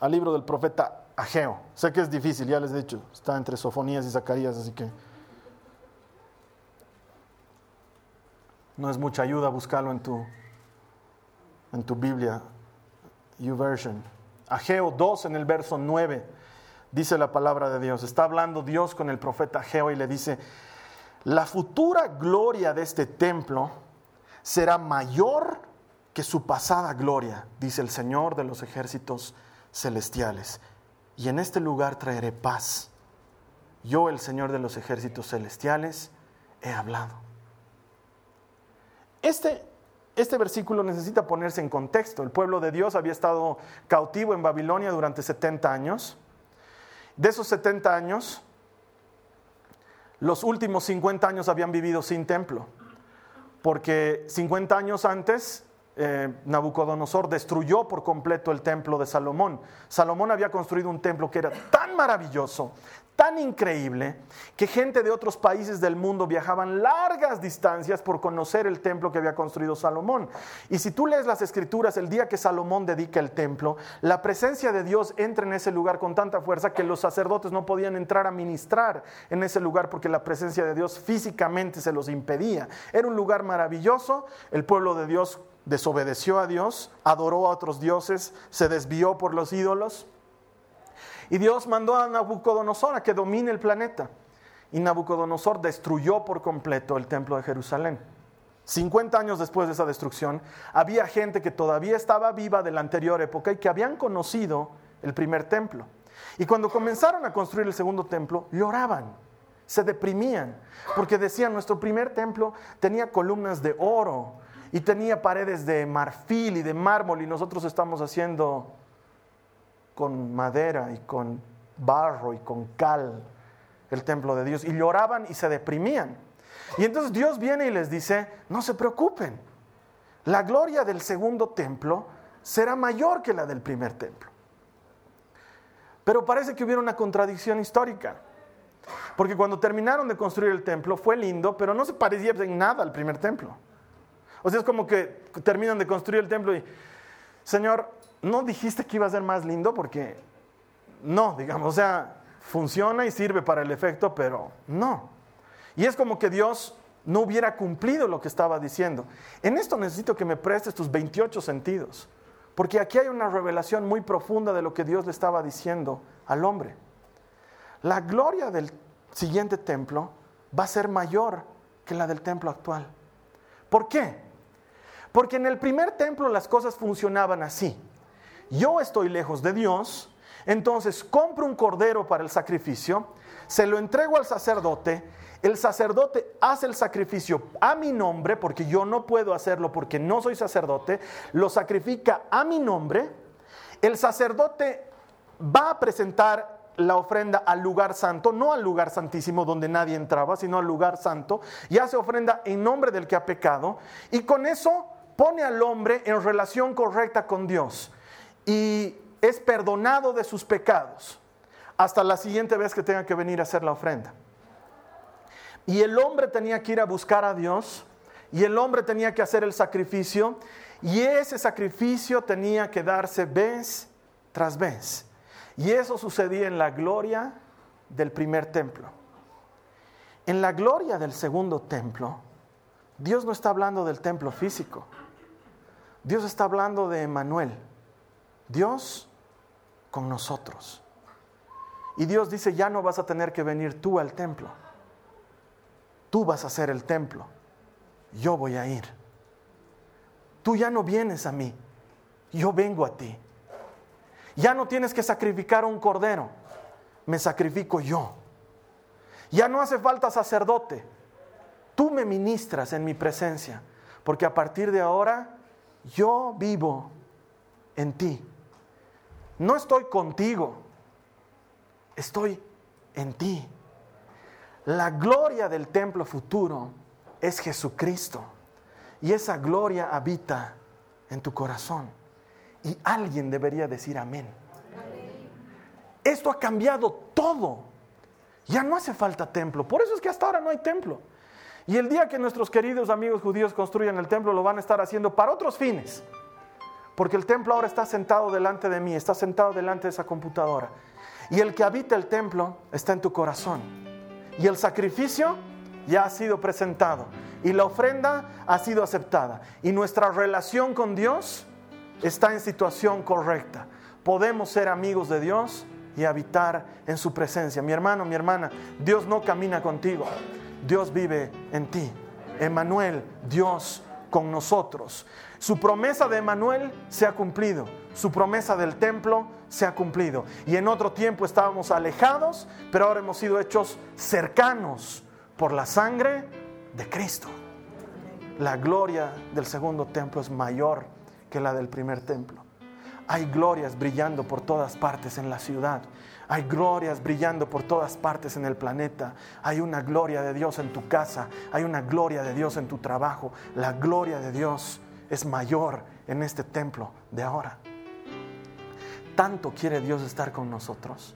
al 0.00 0.10
libro 0.10 0.32
del 0.32 0.42
profeta 0.42 1.04
Ageo. 1.16 1.60
Sé 1.74 1.92
que 1.92 2.00
es 2.00 2.10
difícil, 2.10 2.48
ya 2.48 2.58
les 2.60 2.72
he 2.72 2.76
dicho, 2.76 3.00
está 3.12 3.36
entre 3.36 3.56
Sofonías 3.56 4.04
y 4.04 4.10
Zacarías, 4.10 4.56
así 4.56 4.72
que 4.72 4.90
no 8.76 8.90
es 8.90 8.98
mucha 8.98 9.22
ayuda 9.22 9.48
buscarlo 9.48 9.92
en 9.92 10.00
tu, 10.00 10.26
en 11.72 11.82
tu 11.84 11.94
Biblia, 11.94 12.42
YouVersion. 13.38 14.02
Ageo 14.48 14.90
2 14.90 15.26
en 15.26 15.36
el 15.36 15.44
verso 15.44 15.78
9 15.78 16.26
dice 16.90 17.18
la 17.18 17.32
palabra 17.32 17.70
de 17.70 17.80
Dios. 17.80 18.02
Está 18.02 18.24
hablando 18.24 18.62
Dios 18.62 18.94
con 18.94 19.10
el 19.10 19.18
profeta 19.18 19.60
Ageo 19.60 19.90
y 19.90 19.96
le 19.96 20.06
dice, 20.06 20.38
la 21.24 21.46
futura 21.46 22.08
gloria 22.08 22.74
de 22.74 22.82
este 22.82 23.06
templo 23.06 23.70
será 24.42 24.78
mayor 24.78 25.53
que 26.14 26.22
su 26.22 26.46
pasada 26.46 26.94
gloria, 26.94 27.46
dice 27.58 27.82
el 27.82 27.90
Señor 27.90 28.36
de 28.36 28.44
los 28.44 28.62
ejércitos 28.62 29.34
celestiales. 29.72 30.60
Y 31.16 31.28
en 31.28 31.40
este 31.40 31.58
lugar 31.58 31.98
traeré 31.98 32.30
paz. 32.30 32.90
Yo, 33.82 34.08
el 34.08 34.20
Señor 34.20 34.52
de 34.52 34.60
los 34.60 34.76
ejércitos 34.76 35.28
celestiales, 35.28 36.12
he 36.62 36.72
hablado. 36.72 37.16
Este, 39.22 39.64
este 40.14 40.38
versículo 40.38 40.84
necesita 40.84 41.26
ponerse 41.26 41.60
en 41.60 41.68
contexto. 41.68 42.22
El 42.22 42.30
pueblo 42.30 42.60
de 42.60 42.70
Dios 42.70 42.94
había 42.94 43.12
estado 43.12 43.58
cautivo 43.88 44.34
en 44.34 44.42
Babilonia 44.42 44.92
durante 44.92 45.20
70 45.20 45.72
años. 45.72 46.16
De 47.16 47.28
esos 47.28 47.48
70 47.48 47.94
años, 47.94 48.42
los 50.20 50.44
últimos 50.44 50.84
50 50.84 51.26
años 51.26 51.48
habían 51.48 51.72
vivido 51.72 52.02
sin 52.02 52.24
templo, 52.24 52.66
porque 53.62 54.24
50 54.28 54.76
años 54.76 55.04
antes 55.04 55.64
eh, 55.96 56.32
Nabucodonosor 56.44 57.28
destruyó 57.28 57.86
por 57.86 58.02
completo 58.02 58.50
el 58.50 58.62
templo 58.62 58.98
de 58.98 59.06
Salomón. 59.06 59.60
Salomón 59.88 60.30
había 60.30 60.50
construido 60.50 60.90
un 60.90 61.00
templo 61.00 61.30
que 61.30 61.38
era 61.38 61.50
tan 61.70 61.94
maravilloso, 61.94 62.72
tan 63.14 63.38
increíble, 63.38 64.16
que 64.56 64.66
gente 64.66 65.04
de 65.04 65.12
otros 65.12 65.36
países 65.36 65.80
del 65.80 65.94
mundo 65.94 66.26
viajaban 66.26 66.82
largas 66.82 67.40
distancias 67.40 68.02
por 68.02 68.20
conocer 68.20 68.66
el 68.66 68.80
templo 68.80 69.12
que 69.12 69.18
había 69.18 69.36
construido 69.36 69.76
Salomón. 69.76 70.28
Y 70.68 70.80
si 70.80 70.90
tú 70.90 71.06
lees 71.06 71.26
las 71.26 71.40
escrituras, 71.40 71.96
el 71.96 72.08
día 72.08 72.28
que 72.28 72.36
Salomón 72.36 72.86
dedica 72.86 73.20
el 73.20 73.30
templo, 73.30 73.76
la 74.00 74.20
presencia 74.20 74.72
de 74.72 74.82
Dios 74.82 75.14
entra 75.16 75.46
en 75.46 75.52
ese 75.52 75.70
lugar 75.70 76.00
con 76.00 76.16
tanta 76.16 76.40
fuerza 76.40 76.72
que 76.72 76.82
los 76.82 76.98
sacerdotes 76.98 77.52
no 77.52 77.64
podían 77.64 77.94
entrar 77.94 78.26
a 78.26 78.32
ministrar 78.32 79.04
en 79.30 79.44
ese 79.44 79.60
lugar 79.60 79.90
porque 79.90 80.08
la 80.08 80.24
presencia 80.24 80.64
de 80.64 80.74
Dios 80.74 80.98
físicamente 80.98 81.80
se 81.80 81.92
los 81.92 82.08
impedía. 82.08 82.68
Era 82.92 83.06
un 83.06 83.14
lugar 83.14 83.44
maravilloso, 83.44 84.26
el 84.50 84.64
pueblo 84.64 84.96
de 84.96 85.06
Dios 85.06 85.40
desobedeció 85.64 86.38
a 86.38 86.46
Dios, 86.46 86.90
adoró 87.04 87.46
a 87.46 87.50
otros 87.50 87.80
dioses, 87.80 88.34
se 88.50 88.68
desvió 88.68 89.18
por 89.18 89.34
los 89.34 89.52
ídolos. 89.52 90.06
Y 91.30 91.38
Dios 91.38 91.66
mandó 91.66 91.96
a 91.96 92.08
Nabucodonosor 92.08 92.94
a 92.94 93.02
que 93.02 93.14
domine 93.14 93.50
el 93.50 93.60
planeta. 93.60 94.10
Y 94.72 94.80
Nabucodonosor 94.80 95.60
destruyó 95.60 96.24
por 96.24 96.42
completo 96.42 96.96
el 96.96 97.06
templo 97.06 97.36
de 97.36 97.42
Jerusalén. 97.42 97.98
50 98.64 99.18
años 99.18 99.38
después 99.38 99.68
de 99.68 99.74
esa 99.74 99.84
destrucción, 99.84 100.40
había 100.72 101.06
gente 101.06 101.42
que 101.42 101.50
todavía 101.50 101.96
estaba 101.96 102.32
viva 102.32 102.62
de 102.62 102.70
la 102.70 102.80
anterior 102.80 103.20
época 103.20 103.52
y 103.52 103.56
que 103.56 103.68
habían 103.68 103.96
conocido 103.96 104.70
el 105.02 105.12
primer 105.12 105.44
templo. 105.44 105.86
Y 106.38 106.46
cuando 106.46 106.70
comenzaron 106.70 107.24
a 107.24 107.32
construir 107.32 107.66
el 107.66 107.74
segundo 107.74 108.04
templo, 108.04 108.48
lloraban, 108.52 109.14
se 109.66 109.82
deprimían, 109.82 110.56
porque 110.96 111.18
decían, 111.18 111.52
nuestro 111.52 111.78
primer 111.78 112.14
templo 112.14 112.54
tenía 112.80 113.10
columnas 113.10 113.62
de 113.62 113.74
oro, 113.78 114.40
y 114.74 114.80
tenía 114.80 115.22
paredes 115.22 115.64
de 115.66 115.86
marfil 115.86 116.56
y 116.56 116.62
de 116.62 116.74
mármol 116.74 117.22
y 117.22 117.28
nosotros 117.28 117.62
estamos 117.62 118.00
haciendo 118.00 118.74
con 119.94 120.34
madera 120.34 120.90
y 120.90 120.98
con 121.06 121.40
barro 121.76 122.34
y 122.34 122.38
con 122.38 122.64
cal 122.76 123.22
el 123.92 124.02
templo 124.02 124.34
de 124.34 124.42
Dios. 124.42 124.64
Y 124.64 124.76
lloraban 124.76 125.26
y 125.28 125.34
se 125.34 125.48
deprimían. 125.48 126.16
Y 126.76 126.84
entonces 126.84 127.12
Dios 127.12 127.38
viene 127.38 127.68
y 127.68 127.70
les 127.70 127.88
dice, 127.88 128.26
no 128.48 128.62
se 128.62 128.74
preocupen, 128.74 129.40
la 130.24 130.42
gloria 130.42 130.82
del 130.82 131.00
segundo 131.00 131.50
templo 131.50 132.08
será 132.42 132.74
mayor 132.74 133.22
que 133.22 133.32
la 133.32 133.46
del 133.46 133.60
primer 133.60 133.92
templo. 133.92 134.28
Pero 136.02 136.24
parece 136.24 136.56
que 136.56 136.64
hubiera 136.64 136.80
una 136.80 136.96
contradicción 136.96 137.60
histórica. 137.60 138.16
Porque 139.16 139.36
cuando 139.36 139.60
terminaron 139.60 140.08
de 140.08 140.16
construir 140.16 140.50
el 140.50 140.64
templo 140.64 140.96
fue 140.96 141.16
lindo, 141.16 141.56
pero 141.56 141.74
no 141.74 141.84
se 141.84 141.92
parecía 141.92 142.32
en 142.32 142.58
nada 142.58 142.82
al 142.82 142.90
primer 142.90 143.18
templo. 143.18 143.56
O 144.44 144.50
sea, 144.50 144.60
es 144.60 144.64
como 144.64 144.86
que 144.86 145.06
terminan 145.42 145.78
de 145.78 145.86
construir 145.86 146.22
el 146.22 146.28
templo 146.28 146.54
y, 146.54 146.62
Señor, 147.42 147.90
¿no 148.20 148.42
dijiste 148.42 148.84
que 148.84 148.96
iba 148.96 149.06
a 149.06 149.10
ser 149.10 149.22
más 149.22 149.44
lindo? 149.44 149.72
Porque 149.72 150.16
no, 151.02 151.34
digamos, 151.36 151.66
o 151.66 151.72
sea, 151.72 152.18
funciona 152.40 153.06
y 153.06 153.10
sirve 153.10 153.40
para 153.40 153.62
el 153.62 153.70
efecto, 153.70 154.14
pero 154.14 154.52
no. 154.66 155.08
Y 155.76 155.86
es 155.86 155.96
como 155.96 156.18
que 156.18 156.28
Dios 156.28 156.76
no 157.06 157.20
hubiera 157.20 157.56
cumplido 157.56 158.06
lo 158.06 158.20
que 158.20 158.28
estaba 158.28 158.60
diciendo. 158.60 159.06
En 159.42 159.56
esto 159.56 159.78
necesito 159.78 160.14
que 160.14 160.26
me 160.26 160.36
prestes 160.36 160.74
tus 160.74 160.90
28 160.90 161.40
sentidos, 161.40 162.06
porque 162.54 162.80
aquí 162.80 162.98
hay 162.98 163.08
una 163.08 163.30
revelación 163.30 163.88
muy 163.88 164.02
profunda 164.02 164.52
de 164.52 164.60
lo 164.60 164.74
que 164.74 164.84
Dios 164.84 165.06
le 165.06 165.10
estaba 165.10 165.42
diciendo 165.42 166.02
al 166.26 166.44
hombre. 166.44 166.76
La 167.80 168.02
gloria 168.02 168.50
del 168.50 168.70
siguiente 169.12 169.56
templo 169.56 170.10
va 170.56 170.64
a 170.64 170.68
ser 170.68 170.88
mayor 170.88 171.44
que 171.86 171.94
la 171.94 172.06
del 172.06 172.20
templo 172.20 172.50
actual. 172.50 172.86
¿Por 173.70 173.88
qué? 173.88 174.23
Porque 175.14 175.36
en 175.36 175.46
el 175.46 175.60
primer 175.60 175.92
templo 175.92 176.28
las 176.28 176.48
cosas 176.48 176.74
funcionaban 176.74 177.44
así. 177.44 177.80
Yo 178.50 178.80
estoy 178.80 179.08
lejos 179.08 179.42
de 179.42 179.52
Dios, 179.52 180.12
entonces 180.44 181.04
compro 181.04 181.46
un 181.46 181.54
cordero 181.54 182.08
para 182.08 182.24
el 182.24 182.30
sacrificio, 182.30 183.06
se 183.46 183.64
lo 183.64 183.78
entrego 183.78 184.16
al 184.16 184.24
sacerdote, 184.26 185.08
el 185.40 185.56
sacerdote 185.56 186.36
hace 186.40 186.66
el 186.66 186.74
sacrificio 186.74 187.44
a 187.60 187.76
mi 187.76 187.92
nombre, 187.92 188.36
porque 188.36 188.66
yo 188.66 188.84
no 188.84 189.06
puedo 189.06 189.34
hacerlo 189.34 189.70
porque 189.70 190.00
no 190.00 190.20
soy 190.20 190.34
sacerdote, 190.34 190.98
lo 191.32 191.48
sacrifica 191.48 192.22
a 192.28 192.42
mi 192.42 192.58
nombre, 192.58 193.08
el 193.82 193.96
sacerdote 193.96 194.90
va 195.40 195.70
a 195.70 195.78
presentar 195.78 196.58
la 196.76 196.96
ofrenda 196.96 197.44
al 197.46 197.60
lugar 197.60 197.94
santo, 197.94 198.32
no 198.32 198.52
al 198.52 198.62
lugar 198.62 198.90
santísimo 198.90 199.44
donde 199.44 199.68
nadie 199.68 199.94
entraba, 199.94 200.34
sino 200.34 200.58
al 200.58 200.64
lugar 200.64 200.96
santo, 200.96 201.40
y 201.68 201.78
hace 201.78 201.96
ofrenda 201.96 202.42
en 202.44 202.64
nombre 202.64 202.90
del 202.90 203.06
que 203.06 203.14
ha 203.14 203.24
pecado, 203.24 203.78
y 204.10 204.22
con 204.22 204.44
eso 204.44 204.88
pone 205.16 205.42
al 205.42 205.62
hombre 205.62 206.02
en 206.04 206.22
relación 206.22 206.74
correcta 206.74 207.26
con 207.26 207.46
Dios 207.46 207.90
y 208.46 208.96
es 209.20 209.40
perdonado 209.40 210.12
de 210.12 210.24
sus 210.24 210.44
pecados 210.44 211.18
hasta 211.76 212.04
la 212.04 212.16
siguiente 212.16 212.56
vez 212.56 212.74
que 212.74 212.82
tenga 212.82 213.04
que 213.04 213.14
venir 213.14 213.40
a 213.40 213.42
hacer 213.42 213.64
la 213.64 213.72
ofrenda. 213.72 214.12
Y 215.66 215.80
el 215.80 215.98
hombre 215.98 216.28
tenía 216.28 216.62
que 216.62 216.72
ir 216.72 216.80
a 216.80 216.84
buscar 216.84 217.24
a 217.24 217.34
Dios 217.34 217.84
y 218.30 218.44
el 218.44 218.58
hombre 218.58 218.82
tenía 218.82 219.14
que 219.14 219.22
hacer 219.22 219.44
el 219.44 219.52
sacrificio 219.52 220.38
y 220.82 221.00
ese 221.00 221.38
sacrificio 221.38 222.22
tenía 222.22 222.70
que 222.70 222.82
darse 222.82 223.24
vez 223.24 223.88
tras 224.32 224.58
vez. 224.58 225.06
Y 225.56 225.70
eso 225.70 225.96
sucedía 225.96 226.46
en 226.46 226.58
la 226.58 226.70
gloria 226.70 227.32
del 227.88 228.12
primer 228.12 228.46
templo. 228.46 228.88
En 230.26 230.42
la 230.42 230.52
gloria 230.52 230.98
del 230.98 231.12
segundo 231.12 231.60
templo, 231.60 232.18
Dios 232.98 233.24
no 233.24 233.32
está 233.32 233.50
hablando 233.50 233.84
del 233.84 234.00
templo 234.00 234.30
físico. 234.30 234.86
Dios 236.04 236.22
está 236.24 236.44
hablando 236.44 236.88
de 236.88 237.02
Emanuel, 237.02 237.58
Dios 238.48 239.08
con 239.90 240.08
nosotros. 240.08 240.82
Y 241.96 242.04
Dios 242.06 242.28
dice, 242.28 242.54
ya 242.54 242.68
no 242.68 242.82
vas 242.82 242.98
a 242.98 243.06
tener 243.06 243.32
que 243.32 243.42
venir 243.42 243.80
tú 243.80 243.98
al 243.98 244.12
templo. 244.12 244.48
Tú 246.10 246.24
vas 246.24 246.44
a 246.44 246.50
ser 246.50 246.68
el 246.70 246.84
templo. 246.84 247.26
Yo 248.12 248.36
voy 248.36 248.56
a 248.56 248.66
ir. 248.66 248.84
Tú 250.42 250.56
ya 250.56 250.70
no 250.70 250.82
vienes 250.82 251.26
a 251.26 251.32
mí. 251.32 251.54
Yo 252.32 252.52
vengo 252.52 252.84
a 252.84 252.96
ti. 252.96 253.16
Ya 254.36 254.52
no 254.52 254.66
tienes 254.66 254.92
que 254.92 255.02
sacrificar 255.02 255.64
un 255.64 255.78
cordero. 255.78 256.28
Me 257.06 257.18
sacrifico 257.18 257.80
yo. 257.80 258.14
Ya 259.30 259.48
no 259.48 259.60
hace 259.60 259.78
falta 259.78 260.10
sacerdote. 260.10 260.84
Tú 261.74 261.90
me 261.90 262.04
ministras 262.04 262.72
en 262.72 262.84
mi 262.84 262.94
presencia. 262.94 263.62
Porque 264.02 264.26
a 264.26 264.34
partir 264.34 264.70
de 264.70 264.80
ahora 264.80 265.33
yo 265.84 266.34
vivo 266.38 266.90
en 267.76 267.92
ti. 267.92 268.24
No 269.38 269.56
estoy 269.56 269.84
contigo, 269.84 270.56
estoy 271.96 272.40
en 272.94 273.12
ti. 273.14 273.46
La 274.66 274.90
gloria 274.90 275.48
del 275.48 275.68
templo 275.68 276.04
futuro 276.04 276.70
es 277.20 277.40
Jesucristo. 277.40 278.24
Y 279.02 279.12
esa 279.12 279.36
gloria 279.36 279.90
habita 279.90 280.54
en 281.10 281.20
tu 281.20 281.34
corazón. 281.34 281.90
Y 282.62 282.76
alguien 282.84 283.30
debería 283.30 283.68
decir 283.68 283.98
amén. 283.98 284.26
Esto 286.02 286.30
ha 286.30 286.38
cambiado 286.38 286.92
todo. 287.12 287.64
Ya 288.46 288.62
no 288.62 288.76
hace 288.76 288.94
falta 288.94 289.30
templo. 289.30 289.66
Por 289.66 289.82
eso 289.82 289.94
es 289.94 290.00
que 290.00 290.08
hasta 290.08 290.26
ahora 290.26 290.40
no 290.40 290.50
hay 290.50 290.58
templo. 290.58 291.00
Y 291.66 291.76
el 291.78 291.88
día 291.88 292.08
que 292.08 292.18
nuestros 292.18 292.50
queridos 292.50 292.90
amigos 292.90 293.22
judíos 293.22 293.54
construyan 293.54 293.96
el 293.98 294.06
templo, 294.06 294.32
lo 294.32 294.42
van 294.42 294.58
a 294.58 294.60
estar 294.60 294.80
haciendo 294.80 295.14
para 295.14 295.32
otros 295.32 295.56
fines. 295.56 296.02
Porque 296.94 297.16
el 297.16 297.26
templo 297.26 297.54
ahora 297.54 297.66
está 297.66 297.86
sentado 297.86 298.30
delante 298.30 298.68
de 298.68 298.80
mí, 298.80 298.94
está 298.94 299.14
sentado 299.14 299.52
delante 299.52 299.84
de 299.84 299.90
esa 299.90 300.04
computadora. 300.04 300.70
Y 301.30 301.40
el 301.40 301.54
que 301.54 301.64
habita 301.64 301.96
el 301.96 302.06
templo 302.06 302.58
está 302.70 302.92
en 302.92 303.00
tu 303.00 303.12
corazón. 303.12 303.62
Y 304.38 304.46
el 304.46 304.56
sacrificio 304.56 305.36
ya 305.86 306.04
ha 306.04 306.10
sido 306.10 306.38
presentado. 306.40 307.06
Y 307.42 307.52
la 307.52 307.64
ofrenda 307.64 308.30
ha 308.46 308.58
sido 308.58 308.82
aceptada. 308.82 309.40
Y 309.62 309.72
nuestra 309.72 310.10
relación 310.10 310.74
con 310.74 310.94
Dios 310.94 311.46
está 312.02 312.32
en 312.32 312.40
situación 312.40 313.02
correcta. 313.02 313.66
Podemos 314.02 314.50
ser 314.50 314.68
amigos 314.68 315.08
de 315.08 315.20
Dios 315.20 315.66
y 315.96 316.04
habitar 316.04 316.66
en 316.86 316.98
su 316.98 317.14
presencia. 317.14 317.62
Mi 317.62 317.72
hermano, 317.72 318.04
mi 318.04 318.14
hermana, 318.14 318.50
Dios 318.78 319.06
no 319.06 319.22
camina 319.22 319.62
contigo. 319.62 320.06
Dios 320.66 320.92
vive 320.92 321.30
en 321.52 321.66
ti. 321.66 321.90
Emanuel, 322.40 323.04
Dios 323.28 323.82
con 324.10 324.30
nosotros. 324.30 325.06
Su 325.38 325.58
promesa 325.58 326.08
de 326.08 326.18
Emanuel 326.18 326.72
se 326.88 327.06
ha 327.06 327.12
cumplido. 327.12 327.66
Su 327.94 328.10
promesa 328.10 328.56
del 328.56 328.76
templo 328.76 329.26
se 329.48 329.66
ha 329.66 329.74
cumplido. 329.74 330.24
Y 330.46 330.56
en 330.56 330.68
otro 330.68 330.92
tiempo 330.92 331.24
estábamos 331.24 331.70
alejados, 331.70 332.48
pero 332.72 332.86
ahora 332.86 333.00
hemos 333.00 333.18
sido 333.18 333.38
hechos 333.40 333.78
cercanos 333.96 335.04
por 335.36 335.52
la 335.52 335.66
sangre 335.66 336.28
de 336.76 336.88
Cristo. 336.88 337.28
La 338.38 338.56
gloria 338.56 339.12
del 339.32 339.46
segundo 339.46 339.86
templo 339.86 340.20
es 340.20 340.30
mayor 340.30 340.86
que 341.30 341.40
la 341.40 341.52
del 341.52 341.68
primer 341.68 342.00
templo. 342.00 342.42
Hay 343.06 343.26
glorias 343.26 343.78
brillando 343.78 344.24
por 344.24 344.40
todas 344.40 344.76
partes 344.76 345.18
en 345.18 345.28
la 345.28 345.38
ciudad. 345.38 345.82
Hay 346.28 346.42
glorias 346.42 347.02
brillando 347.02 347.48
por 347.48 347.62
todas 347.62 347.96
partes 347.96 348.36
en 348.36 348.44
el 348.44 348.56
planeta. 348.56 349.14
Hay 349.42 349.60
una 349.60 349.82
gloria 349.82 350.22
de 350.22 350.34
Dios 350.34 350.58
en 350.58 350.72
tu 350.72 350.88
casa. 350.88 351.28
Hay 351.52 351.64
una 351.64 351.82
gloria 351.82 352.22
de 352.22 352.34
Dios 352.34 352.56
en 352.56 352.68
tu 352.68 352.78
trabajo. 352.78 353.32
La 353.54 353.72
gloria 353.72 354.20
de 354.20 354.32
Dios 354.32 354.80
es 355.10 355.26
mayor 355.26 355.82
en 356.06 356.22
este 356.22 356.44
templo 356.44 356.90
de 357.10 357.22
ahora. 357.22 357.58
Tanto 359.14 359.52
quiere 359.54 359.80
Dios 359.80 360.02
estar 360.02 360.32
con 360.32 360.50
nosotros. 360.50 361.14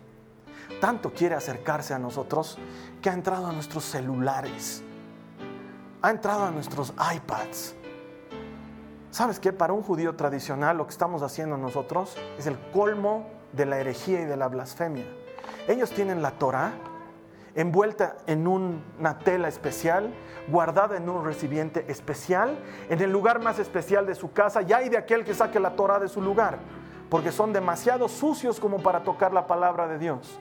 Tanto 0.80 1.12
quiere 1.12 1.34
acercarse 1.34 1.94
a 1.94 1.98
nosotros 1.98 2.58
que 3.02 3.10
ha 3.10 3.14
entrado 3.14 3.46
a 3.46 3.52
nuestros 3.52 3.84
celulares. 3.84 4.82
Ha 6.02 6.10
entrado 6.10 6.44
a 6.44 6.50
nuestros 6.50 6.92
iPads. 7.14 7.74
¿Sabes 9.10 9.40
qué? 9.40 9.52
Para 9.52 9.72
un 9.72 9.82
judío 9.82 10.14
tradicional 10.14 10.76
lo 10.76 10.86
que 10.86 10.92
estamos 10.92 11.22
haciendo 11.22 11.56
nosotros 11.56 12.16
es 12.38 12.46
el 12.46 12.58
colmo 12.70 13.37
de 13.52 13.66
la 13.66 13.78
herejía 13.78 14.20
y 14.20 14.24
de 14.24 14.36
la 14.36 14.48
blasfemia. 14.48 15.06
Ellos 15.66 15.90
tienen 15.90 16.22
la 16.22 16.32
Torah 16.32 16.72
envuelta 17.58 18.18
en 18.26 18.46
una 18.46 19.18
tela 19.18 19.48
especial, 19.48 20.14
guardada 20.46 20.96
en 20.96 21.08
un 21.08 21.24
recipiente 21.24 21.84
especial, 21.88 22.56
en 22.88 23.00
el 23.00 23.10
lugar 23.10 23.42
más 23.42 23.58
especial 23.58 24.06
de 24.06 24.14
su 24.14 24.32
casa, 24.32 24.62
y 24.62 24.72
hay 24.72 24.88
de 24.88 24.96
aquel 24.96 25.24
que 25.24 25.34
saque 25.34 25.58
la 25.58 25.74
Torah 25.74 25.98
de 25.98 26.08
su 26.08 26.22
lugar, 26.22 26.58
porque 27.10 27.32
son 27.32 27.52
demasiado 27.52 28.08
sucios 28.08 28.60
como 28.60 28.78
para 28.78 29.02
tocar 29.02 29.32
la 29.32 29.48
palabra 29.48 29.88
de 29.88 29.98
Dios. 29.98 30.38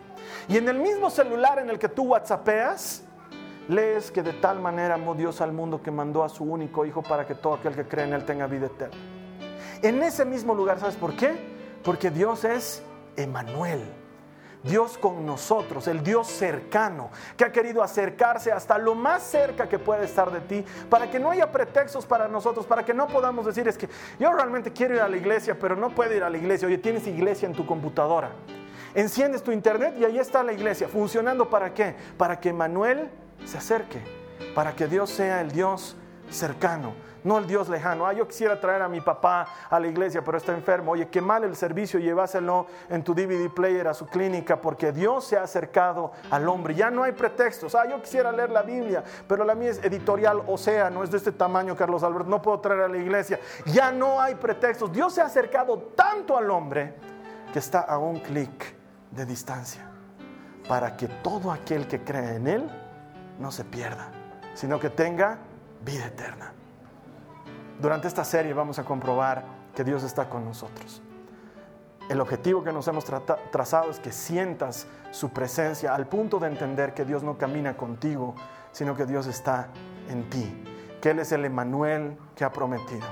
Y 0.48 0.58
en 0.58 0.70
el 0.70 0.80
mismo 0.80 1.10
celular 1.10 1.58
en 1.58 1.72
el 1.72 1.80
que 1.80 1.90
tú 1.90 2.04
whatsappeas, 2.04 3.04
lees 3.68 4.12
que 4.12 4.22
de 4.22 4.34
tal 4.34 4.60
manera 4.60 4.94
amó 4.94 5.16
Dios 5.16 5.42
al 5.42 5.54
mundo 5.54 5.82
que 5.82 5.90
mandó 5.90 6.24
a 6.24 6.30
su 6.30 6.44
único 6.44 6.86
Hijo 6.86 7.02
para 7.02 7.26
que 7.26 7.34
todo 7.34 7.56
aquel 7.56 7.74
que 7.74 7.88
cree 7.88 8.06
en 8.06 8.14
Él 8.14 8.26
tenga 8.26 8.46
vida 8.46 8.68
eterna. 8.68 8.96
En 9.82 10.04
ese 10.04 10.24
mismo 10.24 10.54
lugar, 10.54 10.80
¿sabes 10.80 10.96
por 10.96 11.16
qué? 11.16 11.36
Porque 11.84 12.12
Dios 12.12 12.44
es 12.44 12.84
Emanuel. 13.18 13.84
Dios 14.64 14.98
con 14.98 15.26
nosotros, 15.26 15.88
el 15.88 16.04
Dios 16.04 16.28
cercano, 16.28 17.10
que 17.38 17.46
ha 17.46 17.52
querido 17.52 17.84
acercarse 17.84 18.52
hasta 18.52 18.78
lo 18.78 18.96
más 18.96 19.24
cerca 19.24 19.70
que 19.70 19.80
puede 19.80 20.06
estar 20.06 20.32
de 20.32 20.42
ti, 20.42 20.66
para 20.90 21.10
que 21.10 21.20
no 21.20 21.30
haya 21.30 21.52
pretextos 21.52 22.06
para 22.06 22.28
nosotros, 22.28 22.66
para 22.66 22.84
que 22.84 22.94
no 22.94 23.08
podamos 23.08 23.46
decir, 23.46 23.68
es 23.68 23.78
que 23.78 23.88
yo 24.20 24.32
realmente 24.34 24.74
quiero 24.74 24.96
ir 24.96 25.02
a 25.02 25.08
la 25.08 25.18
iglesia, 25.18 25.58
pero 25.58 25.76
no 25.76 25.92
puedo 25.92 26.14
ir 26.14 26.24
a 26.24 26.30
la 26.30 26.38
iglesia. 26.38 26.68
Oye, 26.68 26.78
tienes 26.78 27.08
iglesia 27.08 27.48
en 27.48 27.54
tu 27.54 27.66
computadora. 27.66 28.32
Enciendes 28.94 29.44
tu 29.44 29.52
internet 29.52 29.96
y 30.00 30.06
ahí 30.06 30.18
está 30.18 30.44
la 30.44 30.54
iglesia, 30.54 30.88
funcionando 30.88 31.50
para 31.50 31.74
qué? 31.74 31.96
Para 32.18 32.40
que 32.40 32.52
Manuel 32.52 33.10
se 33.46 33.58
acerque, 33.58 34.02
para 34.56 34.76
que 34.76 34.88
Dios 34.88 35.10
sea 35.10 35.42
el 35.42 35.52
Dios 35.52 35.96
cercano, 36.30 36.94
no 37.28 37.38
el 37.38 37.46
Dios 37.46 37.68
lejano. 37.68 38.08
Ah, 38.08 38.14
yo 38.14 38.26
quisiera 38.26 38.60
traer 38.60 38.82
a 38.82 38.88
mi 38.88 39.02
papá 39.02 39.48
a 39.70 39.80
la 39.80 39.88
iglesia, 39.88 40.24
pero 40.24 40.38
está 40.38 40.54
enfermo. 40.54 40.94
Oye, 40.94 41.10
qué 41.10 41.20
mal 41.20 41.44
el 41.44 41.58
servicio, 41.58 42.00
llévaselo 42.00 42.68
en 42.90 43.04
tu 43.04 43.14
DVD 43.14 43.50
player 43.54 43.88
a 43.90 43.94
su 43.94 44.08
clínica, 44.08 44.62
porque 44.62 44.94
Dios 44.94 45.26
se 45.26 45.38
ha 45.38 45.44
acercado 45.44 46.14
al 46.32 46.48
hombre. 46.48 46.74
Ya 46.74 46.90
no 46.90 47.04
hay 47.04 47.12
pretextos. 47.12 47.76
Ah, 47.76 47.86
yo 47.86 48.02
quisiera 48.02 48.32
leer 48.32 48.50
la 48.50 48.62
Biblia, 48.62 49.04
pero 49.28 49.44
la 49.44 49.56
mía 49.56 49.72
es 49.72 49.84
editorial 49.84 50.42
o 50.48 50.58
sea, 50.58 50.90
no 50.90 51.04
es 51.04 51.12
de 51.12 51.18
este 51.18 51.34
tamaño, 51.34 51.76
Carlos 51.76 52.02
Alberto, 52.02 52.30
no 52.30 52.42
puedo 52.42 52.62
traer 52.62 52.82
a 52.82 52.88
la 52.88 52.98
iglesia. 52.98 53.40
Ya 53.66 53.92
no 53.92 54.22
hay 54.22 54.36
pretextos. 54.36 54.92
Dios 54.94 55.14
se 55.14 55.22
ha 55.22 55.26
acercado 55.26 55.78
tanto 55.96 56.38
al 56.38 56.50
hombre 56.50 56.96
que 57.52 57.60
está 57.60 57.82
a 57.82 57.98
un 57.98 58.20
clic 58.20 58.74
de 59.12 59.26
distancia, 59.26 59.86
para 60.70 60.96
que 60.96 61.08
todo 61.08 61.52
aquel 61.52 61.88
que 61.88 62.04
cree 62.04 62.36
en 62.36 62.48
Él 62.48 62.70
no 63.38 63.52
se 63.52 63.66
pierda, 63.66 64.12
sino 64.54 64.80
que 64.80 64.90
tenga 64.90 65.40
vida 65.84 66.06
eterna. 66.06 66.54
Durante 67.80 68.08
esta 68.08 68.24
serie 68.24 68.54
vamos 68.54 68.80
a 68.80 68.84
comprobar 68.84 69.44
que 69.76 69.84
Dios 69.84 70.04
está 70.04 70.30
con 70.30 70.44
nosotros. 70.44 71.02
El 72.10 72.22
objetivo 72.22 72.64
que 72.64 72.72
nos 72.72 72.88
hemos 72.88 73.06
trazado 73.06 73.92
es 73.92 74.00
que 74.00 74.12
sientas 74.12 74.88
su 75.12 75.30
presencia 75.30 75.94
al 75.94 76.08
punto 76.08 76.40
de 76.40 76.48
entender 76.48 76.94
que 76.94 77.06
Dios 77.06 77.22
no 77.22 77.38
camina 77.38 77.76
contigo, 77.78 78.34
sino 78.72 78.96
que 78.96 79.06
Dios 79.06 79.28
está 79.28 79.68
en 80.10 80.30
ti, 80.30 80.64
que 81.02 81.12
Él 81.12 81.20
es 81.20 81.32
el 81.32 81.46
Emanuel 81.46 82.18
que 82.36 82.46
ha 82.46 82.52
prometido 82.52 83.06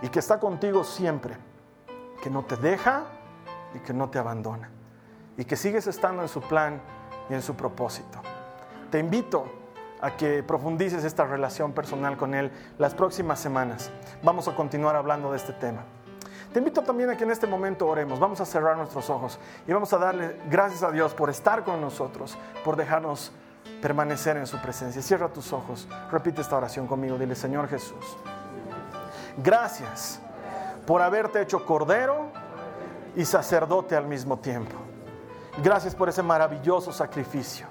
y 0.00 0.08
que 0.08 0.20
está 0.20 0.38
contigo 0.38 0.84
siempre, 0.84 1.36
que 2.22 2.30
no 2.30 2.44
te 2.44 2.56
deja 2.56 3.04
y 3.74 3.80
que 3.80 3.92
no 3.92 4.08
te 4.08 4.18
abandona 4.18 4.70
y 5.36 5.44
que 5.44 5.56
sigues 5.56 5.86
estando 5.86 6.22
en 6.22 6.28
su 6.28 6.40
plan 6.40 6.80
y 7.28 7.34
en 7.34 7.42
su 7.42 7.54
propósito. 7.54 8.20
Te 8.90 8.98
invito 8.98 9.61
a 10.02 10.16
que 10.16 10.42
profundices 10.42 11.04
esta 11.04 11.24
relación 11.24 11.72
personal 11.72 12.16
con 12.18 12.34
Él 12.34 12.50
las 12.76 12.92
próximas 12.92 13.38
semanas. 13.38 13.90
Vamos 14.22 14.48
a 14.48 14.54
continuar 14.54 14.96
hablando 14.96 15.30
de 15.30 15.38
este 15.38 15.52
tema. 15.54 15.84
Te 16.52 16.58
invito 16.58 16.82
también 16.82 17.08
a 17.08 17.16
que 17.16 17.24
en 17.24 17.30
este 17.30 17.46
momento 17.46 17.86
oremos. 17.86 18.20
Vamos 18.20 18.40
a 18.40 18.44
cerrar 18.44 18.76
nuestros 18.76 19.08
ojos 19.08 19.38
y 19.66 19.72
vamos 19.72 19.92
a 19.92 19.98
darle 19.98 20.38
gracias 20.50 20.82
a 20.82 20.90
Dios 20.90 21.14
por 21.14 21.30
estar 21.30 21.64
con 21.64 21.80
nosotros, 21.80 22.36
por 22.64 22.76
dejarnos 22.76 23.32
permanecer 23.80 24.36
en 24.36 24.46
su 24.46 24.58
presencia. 24.58 25.00
Cierra 25.00 25.28
tus 25.28 25.52
ojos, 25.52 25.88
repite 26.10 26.42
esta 26.42 26.56
oración 26.56 26.86
conmigo. 26.86 27.16
Dile, 27.16 27.36
Señor 27.36 27.68
Jesús, 27.68 28.18
gracias 29.38 30.20
por 30.84 31.00
haberte 31.00 31.40
hecho 31.40 31.64
cordero 31.64 32.26
y 33.14 33.24
sacerdote 33.24 33.94
al 33.94 34.06
mismo 34.06 34.38
tiempo. 34.38 34.76
Gracias 35.62 35.94
por 35.94 36.08
ese 36.08 36.22
maravilloso 36.22 36.92
sacrificio. 36.92 37.66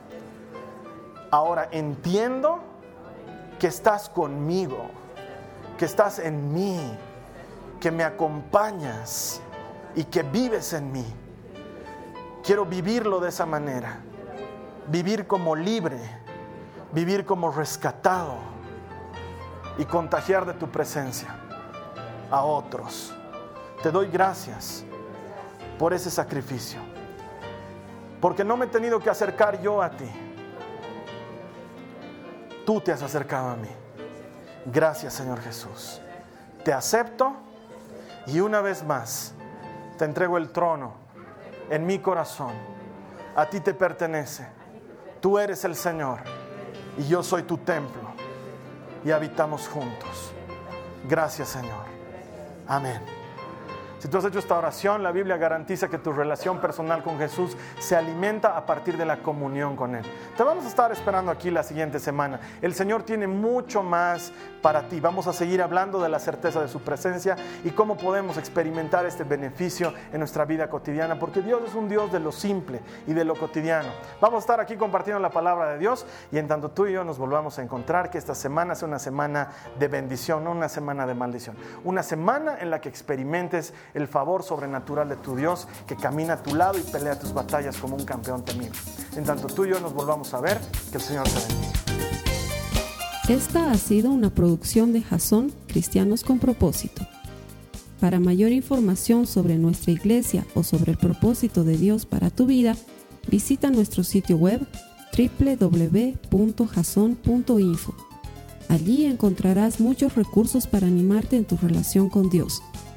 Ahora 1.32 1.70
entiendo 1.72 2.60
que 3.58 3.68
estás 3.68 4.10
conmigo, 4.10 4.90
que 5.78 5.86
estás 5.86 6.20
en 6.20 6.54
mí, 6.54 6.78
que 7.80 7.90
me 7.90 8.04
acompañas 8.04 9.42
y 9.96 10.04
que 10.04 10.24
vives 10.24 10.74
en 10.74 10.92
mí. 10.92 11.06
Quiero 12.44 12.66
vivirlo 12.66 13.22
de 13.22 13.30
esa 13.30 13.46
manera, 13.46 14.02
vivir 14.88 15.26
como 15.26 15.56
libre, 15.56 15.98
vivir 16.92 17.26
como 17.26 17.50
rescatado 17.50 18.36
y 19.78 19.86
contagiar 19.86 20.46
de 20.46 20.54
tu 20.54 20.68
presencia 20.68 21.34
a 22.30 22.44
otros. 22.44 23.14
Te 23.82 23.90
doy 23.90 24.08
gracias 24.08 24.84
por 25.80 25.94
ese 25.94 26.12
sacrificio, 26.12 26.82
porque 28.20 28.44
no 28.44 28.58
me 28.58 28.66
he 28.66 28.70
tenido 28.70 29.00
que 29.00 29.10
acercar 29.10 29.62
yo 29.62 29.82
a 29.82 29.92
ti 29.92 30.12
tú 32.72 32.80
te 32.80 32.94
has 32.94 33.02
acercado 33.02 33.50
a 33.50 33.58
mí. 33.58 33.68
Gracias 34.66 35.14
Señor 35.16 35.42
Jesús. 35.42 36.00
Te 36.64 36.72
acepto 36.72 37.34
y 38.28 38.40
una 38.40 38.62
vez 38.62 38.82
más 38.82 39.34
te 39.98 40.06
entrego 40.06 40.38
el 40.38 40.52
trono 40.52 40.94
en 41.70 41.86
mi 41.86 42.00
corazón. 42.00 42.54
A 43.36 43.46
ti 43.48 43.60
te 43.60 43.74
pertenece. 43.74 44.48
Tú 45.20 45.38
eres 45.38 45.66
el 45.66 45.76
Señor 45.76 46.20
y 46.98 47.10
yo 47.10 47.22
soy 47.24 47.44
tu 47.44 47.58
templo 47.58 48.14
y 49.04 49.12
habitamos 49.12 49.68
juntos. 49.68 50.32
Gracias 51.10 51.50
Señor. 51.50 51.84
Amén. 52.68 53.21
Si 54.02 54.08
tú 54.08 54.18
has 54.18 54.26
hecho 54.26 54.40
esta 54.40 54.58
oración, 54.58 55.04
la 55.04 55.12
Biblia 55.12 55.38
garantiza 55.38 55.88
que 55.88 56.00
tu 56.00 56.12
relación 56.12 56.60
personal 56.60 57.04
con 57.04 57.20
Jesús 57.20 57.56
se 57.78 57.96
alimenta 57.96 58.58
a 58.58 58.66
partir 58.66 58.98
de 58.98 59.06
la 59.06 59.18
comunión 59.18 59.76
con 59.76 59.94
Él. 59.94 60.04
Te 60.36 60.42
vamos 60.42 60.66
a 60.66 60.70
estar 60.70 60.92
esperando 60.92 61.30
aquí 61.30 61.52
la 61.52 61.62
siguiente 61.62 62.00
semana. 62.00 62.40
El 62.64 62.74
Señor 62.74 63.04
tiene 63.04 63.28
mucho 63.28 63.84
más 63.84 64.34
para 64.64 64.88
ti. 64.88 65.00
Vamos 65.00 65.28
a 65.28 65.34
seguir 65.34 65.62
hablando 65.62 66.02
de 66.02 66.10
la 66.10 66.18
certeza 66.18 66.60
de 66.60 66.68
su 66.68 66.82
presencia 66.82 67.36
y 67.64 67.70
cómo 67.70 67.96
podemos 67.96 68.40
experimentar 68.40 69.06
este 69.06 69.24
beneficio 69.24 69.94
en 70.12 70.18
nuestra 70.18 70.46
vida 70.46 70.68
cotidiana, 70.68 71.20
porque 71.20 71.44
Dios 71.44 71.62
es 71.68 71.76
un 71.76 71.88
Dios 71.88 72.12
de 72.12 72.20
lo 72.20 72.32
simple 72.32 72.82
y 73.06 73.14
de 73.14 73.24
lo 73.24 73.36
cotidiano. 73.36 73.90
Vamos 74.20 74.38
a 74.38 74.40
estar 74.40 74.60
aquí 74.60 74.78
compartiendo 74.78 75.20
la 75.20 75.30
palabra 75.30 75.74
de 75.74 75.78
Dios 75.78 76.08
y 76.32 76.40
en 76.40 76.48
tanto 76.48 76.72
tú 76.72 76.88
y 76.88 76.94
yo 76.94 77.04
nos 77.04 77.20
volvamos 77.20 77.60
a 77.60 77.62
encontrar, 77.62 78.10
que 78.10 78.18
esta 78.18 78.34
semana 78.34 78.74
sea 78.74 78.88
una 78.88 78.98
semana 78.98 79.52
de 79.78 79.88
bendición, 79.88 80.44
no 80.44 80.54
una 80.54 80.70
semana 80.70 81.06
de 81.06 81.14
maldición. 81.14 81.56
Una 81.84 82.02
semana 82.02 82.58
en 82.60 82.72
la 82.72 82.82
que 82.82 82.90
experimentes 82.90 83.76
el 83.94 84.08
favor 84.08 84.44
sobrenatural 84.44 85.10
de 85.10 85.16
tu 85.16 85.36
Dios 85.36 85.68
que 85.88 85.96
camina 85.96 86.34
a 86.34 86.44
tu 86.44 86.56
lado 86.56 86.78
y 86.78 86.82
pelea 86.82 87.20
tus 87.20 87.34
batallas 87.34 87.78
como 87.78 87.96
un 87.96 88.06
campeón 88.06 88.44
temible. 88.44 88.78
En 89.16 89.24
tanto 89.24 89.48
tú 89.48 89.66
y 89.66 89.70
yo 89.70 89.80
nos 89.80 89.94
volvamos 89.94 90.34
a 90.34 90.42
ver, 90.42 90.60
que 90.92 90.98
el 90.98 91.04
Señor 91.04 91.28
te 91.28 91.40
bendiga. 91.40 91.72
Esta 93.30 93.72
ha 93.72 93.78
sido 93.78 94.12
una 94.12 94.30
producción 94.30 94.94
de 94.94 95.02
Jason 95.02 95.54
Cristianos 95.68 96.24
con 96.24 96.40
Propósito. 96.40 97.08
Para 98.00 98.20
mayor 98.20 98.52
información 98.52 99.28
sobre 99.28 99.58
nuestra 99.58 99.92
iglesia 99.92 100.46
o 100.56 100.64
sobre 100.64 100.94
el 100.94 100.98
propósito 100.98 101.64
de 101.64 101.78
Dios 101.78 102.06
para 102.08 102.32
tu 102.32 102.48
vida, 102.48 102.76
visita 103.28 103.70
nuestro 103.70 104.04
sitio 104.04 104.38
web 104.38 104.68
www.jason.info. 105.16 106.32
Allí 108.70 109.06
encontrarás 109.06 109.80
muchos 109.80 110.16
recursos 110.16 110.66
para 110.66 110.88
animarte 110.88 111.38
en 111.38 111.46
tu 111.46 111.58
relación 111.58 112.10
con 112.10 112.30
Dios, 112.30 112.64